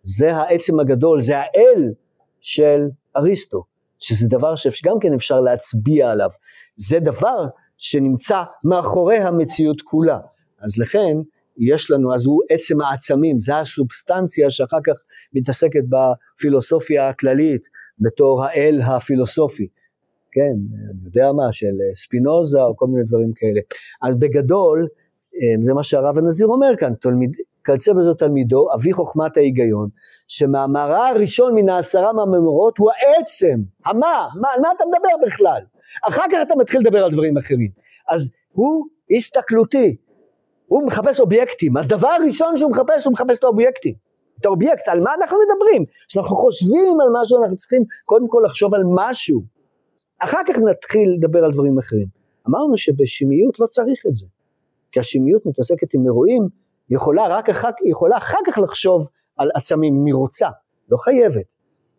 זה 0.03 0.37
העצם 0.37 0.81
הגדול, 0.81 1.21
זה 1.21 1.39
האל 1.39 1.93
של 2.41 2.89
אריסטו, 3.17 3.65
שזה 3.99 4.29
דבר 4.29 4.57
שגם 4.57 4.99
כן 5.01 5.15
אפשר 5.15 5.41
להצביע 5.41 6.11
עליו. 6.11 6.31
זה 6.77 7.01
דבר 7.01 7.47
שנמצא 7.79 8.43
מאחורי 8.65 9.17
המציאות 9.17 9.83
כולה. 9.83 10.19
אז 10.61 10.79
לכן 10.79 11.17
יש 11.59 11.91
לנו, 11.91 12.15
אז 12.15 12.27
הוא 12.27 12.43
עצם 12.51 12.81
העצמים, 12.81 13.41
זה 13.41 13.59
הסובסטנציה 13.59 14.51
שאחר 14.51 14.79
כך 14.87 14.93
מתעסקת 15.35 15.85
בפילוסופיה 15.89 17.09
הכללית 17.09 17.63
בתור 17.99 18.45
האל 18.45 18.81
הפילוסופי. 18.83 19.69
כן, 20.33 20.55
אני 20.91 21.05
יודע 21.05 21.33
מה, 21.33 21.53
של 21.53 21.75
ספינוזה 21.95 22.63
או 22.63 22.77
כל 22.77 22.87
מיני 22.87 23.05
דברים 23.05 23.33
כאלה. 23.37 23.61
אז 24.03 24.19
בגדול, 24.19 24.89
אה, 25.35 25.63
זה 25.63 25.75
מה 25.75 25.83
שהרב 25.83 26.19
הנזיר 26.19 26.47
אומר 26.47 26.73
כאן, 26.79 26.95
תלמיד, 27.01 27.31
כלצה 27.67 27.95
בזאת 27.95 28.19
תלמידו, 28.19 28.67
אבי 28.75 28.93
חוכמת 28.93 29.37
ההיגיון, 29.37 29.89
שמאמרה 30.29 31.09
הראשון 31.09 31.55
מן 31.55 31.69
העשרה 31.69 32.13
מהממורות 32.13 32.79
הוא 32.79 32.91
העצם, 32.91 33.61
המה, 33.87 34.29
מה, 34.41 34.49
מה 34.63 34.69
אתה 34.77 34.85
מדבר 34.87 35.27
בכלל? 35.27 35.61
אחר 36.03 36.25
כך 36.33 36.39
אתה 36.43 36.55
מתחיל 36.57 36.81
לדבר 36.81 37.05
על 37.05 37.13
דברים 37.13 37.37
אחרים. 37.37 37.71
אז 38.09 38.33
הוא 38.53 38.87
הסתכלותי, 39.17 39.97
הוא 40.67 40.87
מחפש 40.87 41.21
אובייקטים, 41.21 41.77
אז 41.77 41.89
דבר 41.89 42.17
ראשון 42.27 42.57
שהוא 42.57 42.71
מחפש, 42.71 43.05
הוא 43.05 43.13
מחפש 43.13 43.39
את 43.39 43.45
האובייקטים. 43.45 43.95
את 44.41 44.47
האובייקט, 44.47 44.89
על 44.89 45.01
מה 45.01 45.15
אנחנו 45.15 45.39
מדברים? 45.39 45.85
כשאנחנו 46.09 46.37
חושבים 46.37 47.01
על 47.01 47.23
משהו, 47.23 47.43
אנחנו 47.43 47.57
צריכים 47.57 47.83
קודם 48.05 48.29
כל 48.29 48.43
לחשוב 48.47 48.75
על 48.75 48.83
משהו. 48.87 49.43
אחר 50.19 50.41
כך 50.49 50.59
נתחיל 50.71 51.11
לדבר 51.19 51.45
על 51.45 51.53
דברים 51.53 51.79
אחרים. 51.79 52.07
אמרנו 52.49 52.77
שבשמיות 52.77 53.61
לא 53.61 53.67
צריך 53.67 54.03
את 54.09 54.15
זה, 54.15 54.27
כי 54.93 55.01
השמיות 55.01 55.47
מתעסקת 55.47 55.95
עם 55.95 56.05
אירועים, 56.05 56.49
יכולה 56.91 57.29
רק 57.29 57.51
אחר, 57.51 57.69
יכולה 57.85 58.17
אחר 58.17 58.39
כך 58.47 58.59
לחשוב 58.59 59.09
על 59.37 59.51
עצמים, 59.55 59.95
אם 59.95 60.07
היא 60.07 60.15
רוצה, 60.15 60.49
לא 60.89 60.97
חייבת. 60.97 61.45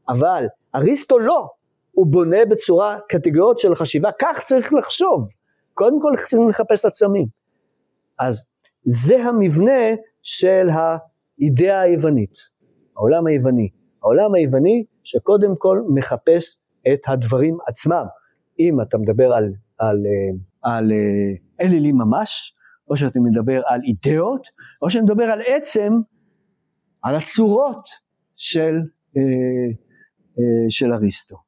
אבל 0.10 0.46
אריסטו 0.76 1.20
לא, 1.20 1.48
הוא 1.96 2.08
בונה 2.08 2.46
בצורה, 2.50 2.98
קטגוריות 3.10 3.60
של 3.60 3.76
חשיבה, 3.76 4.10
כך 4.22 4.44
צריך 4.44 4.74
לחשוב. 4.74 5.28
קודם 5.74 6.02
כל 6.02 6.12
צריכים 6.28 6.50
לחפש 6.50 6.86
עצמים. 6.86 7.26
אז 8.20 8.44
זה 8.86 9.24
המבנה 9.24 9.96
של 10.22 10.68
האידאה 10.70 11.82
היוונית, 11.82 12.38
העולם 12.98 13.28
היווני. 13.28 13.70
העולם 14.04 14.36
היווני 14.36 14.86
שקודם 15.04 15.56
כל 15.58 15.82
מחפש 15.90 16.62
את 16.94 17.00
הדברים 17.08 17.58
עצמם. 17.68 18.06
אם 18.60 18.82
אתה 18.82 18.98
מדבר 18.98 19.34
על, 19.34 19.54
על, 19.78 20.06
אה, 20.06 20.12
על, 20.62 20.84
על 20.84 20.92
אה, 20.92 21.66
אלילים 21.66 21.98
ממש, 21.98 22.56
או 22.90 22.98
שאתה 22.98 23.20
מדבר 23.20 23.62
על 23.66 23.82
אידאות, 23.84 24.48
או 24.82 24.90
שאתה 24.90 25.04
מדבר 25.04 25.24
על 25.24 25.42
עצם, 25.46 25.94
על 27.04 27.16
הצורות 27.16 27.88
של, 28.36 28.76
אה, 29.18 29.74
של 30.70 30.94
אריסטו. 30.94 31.45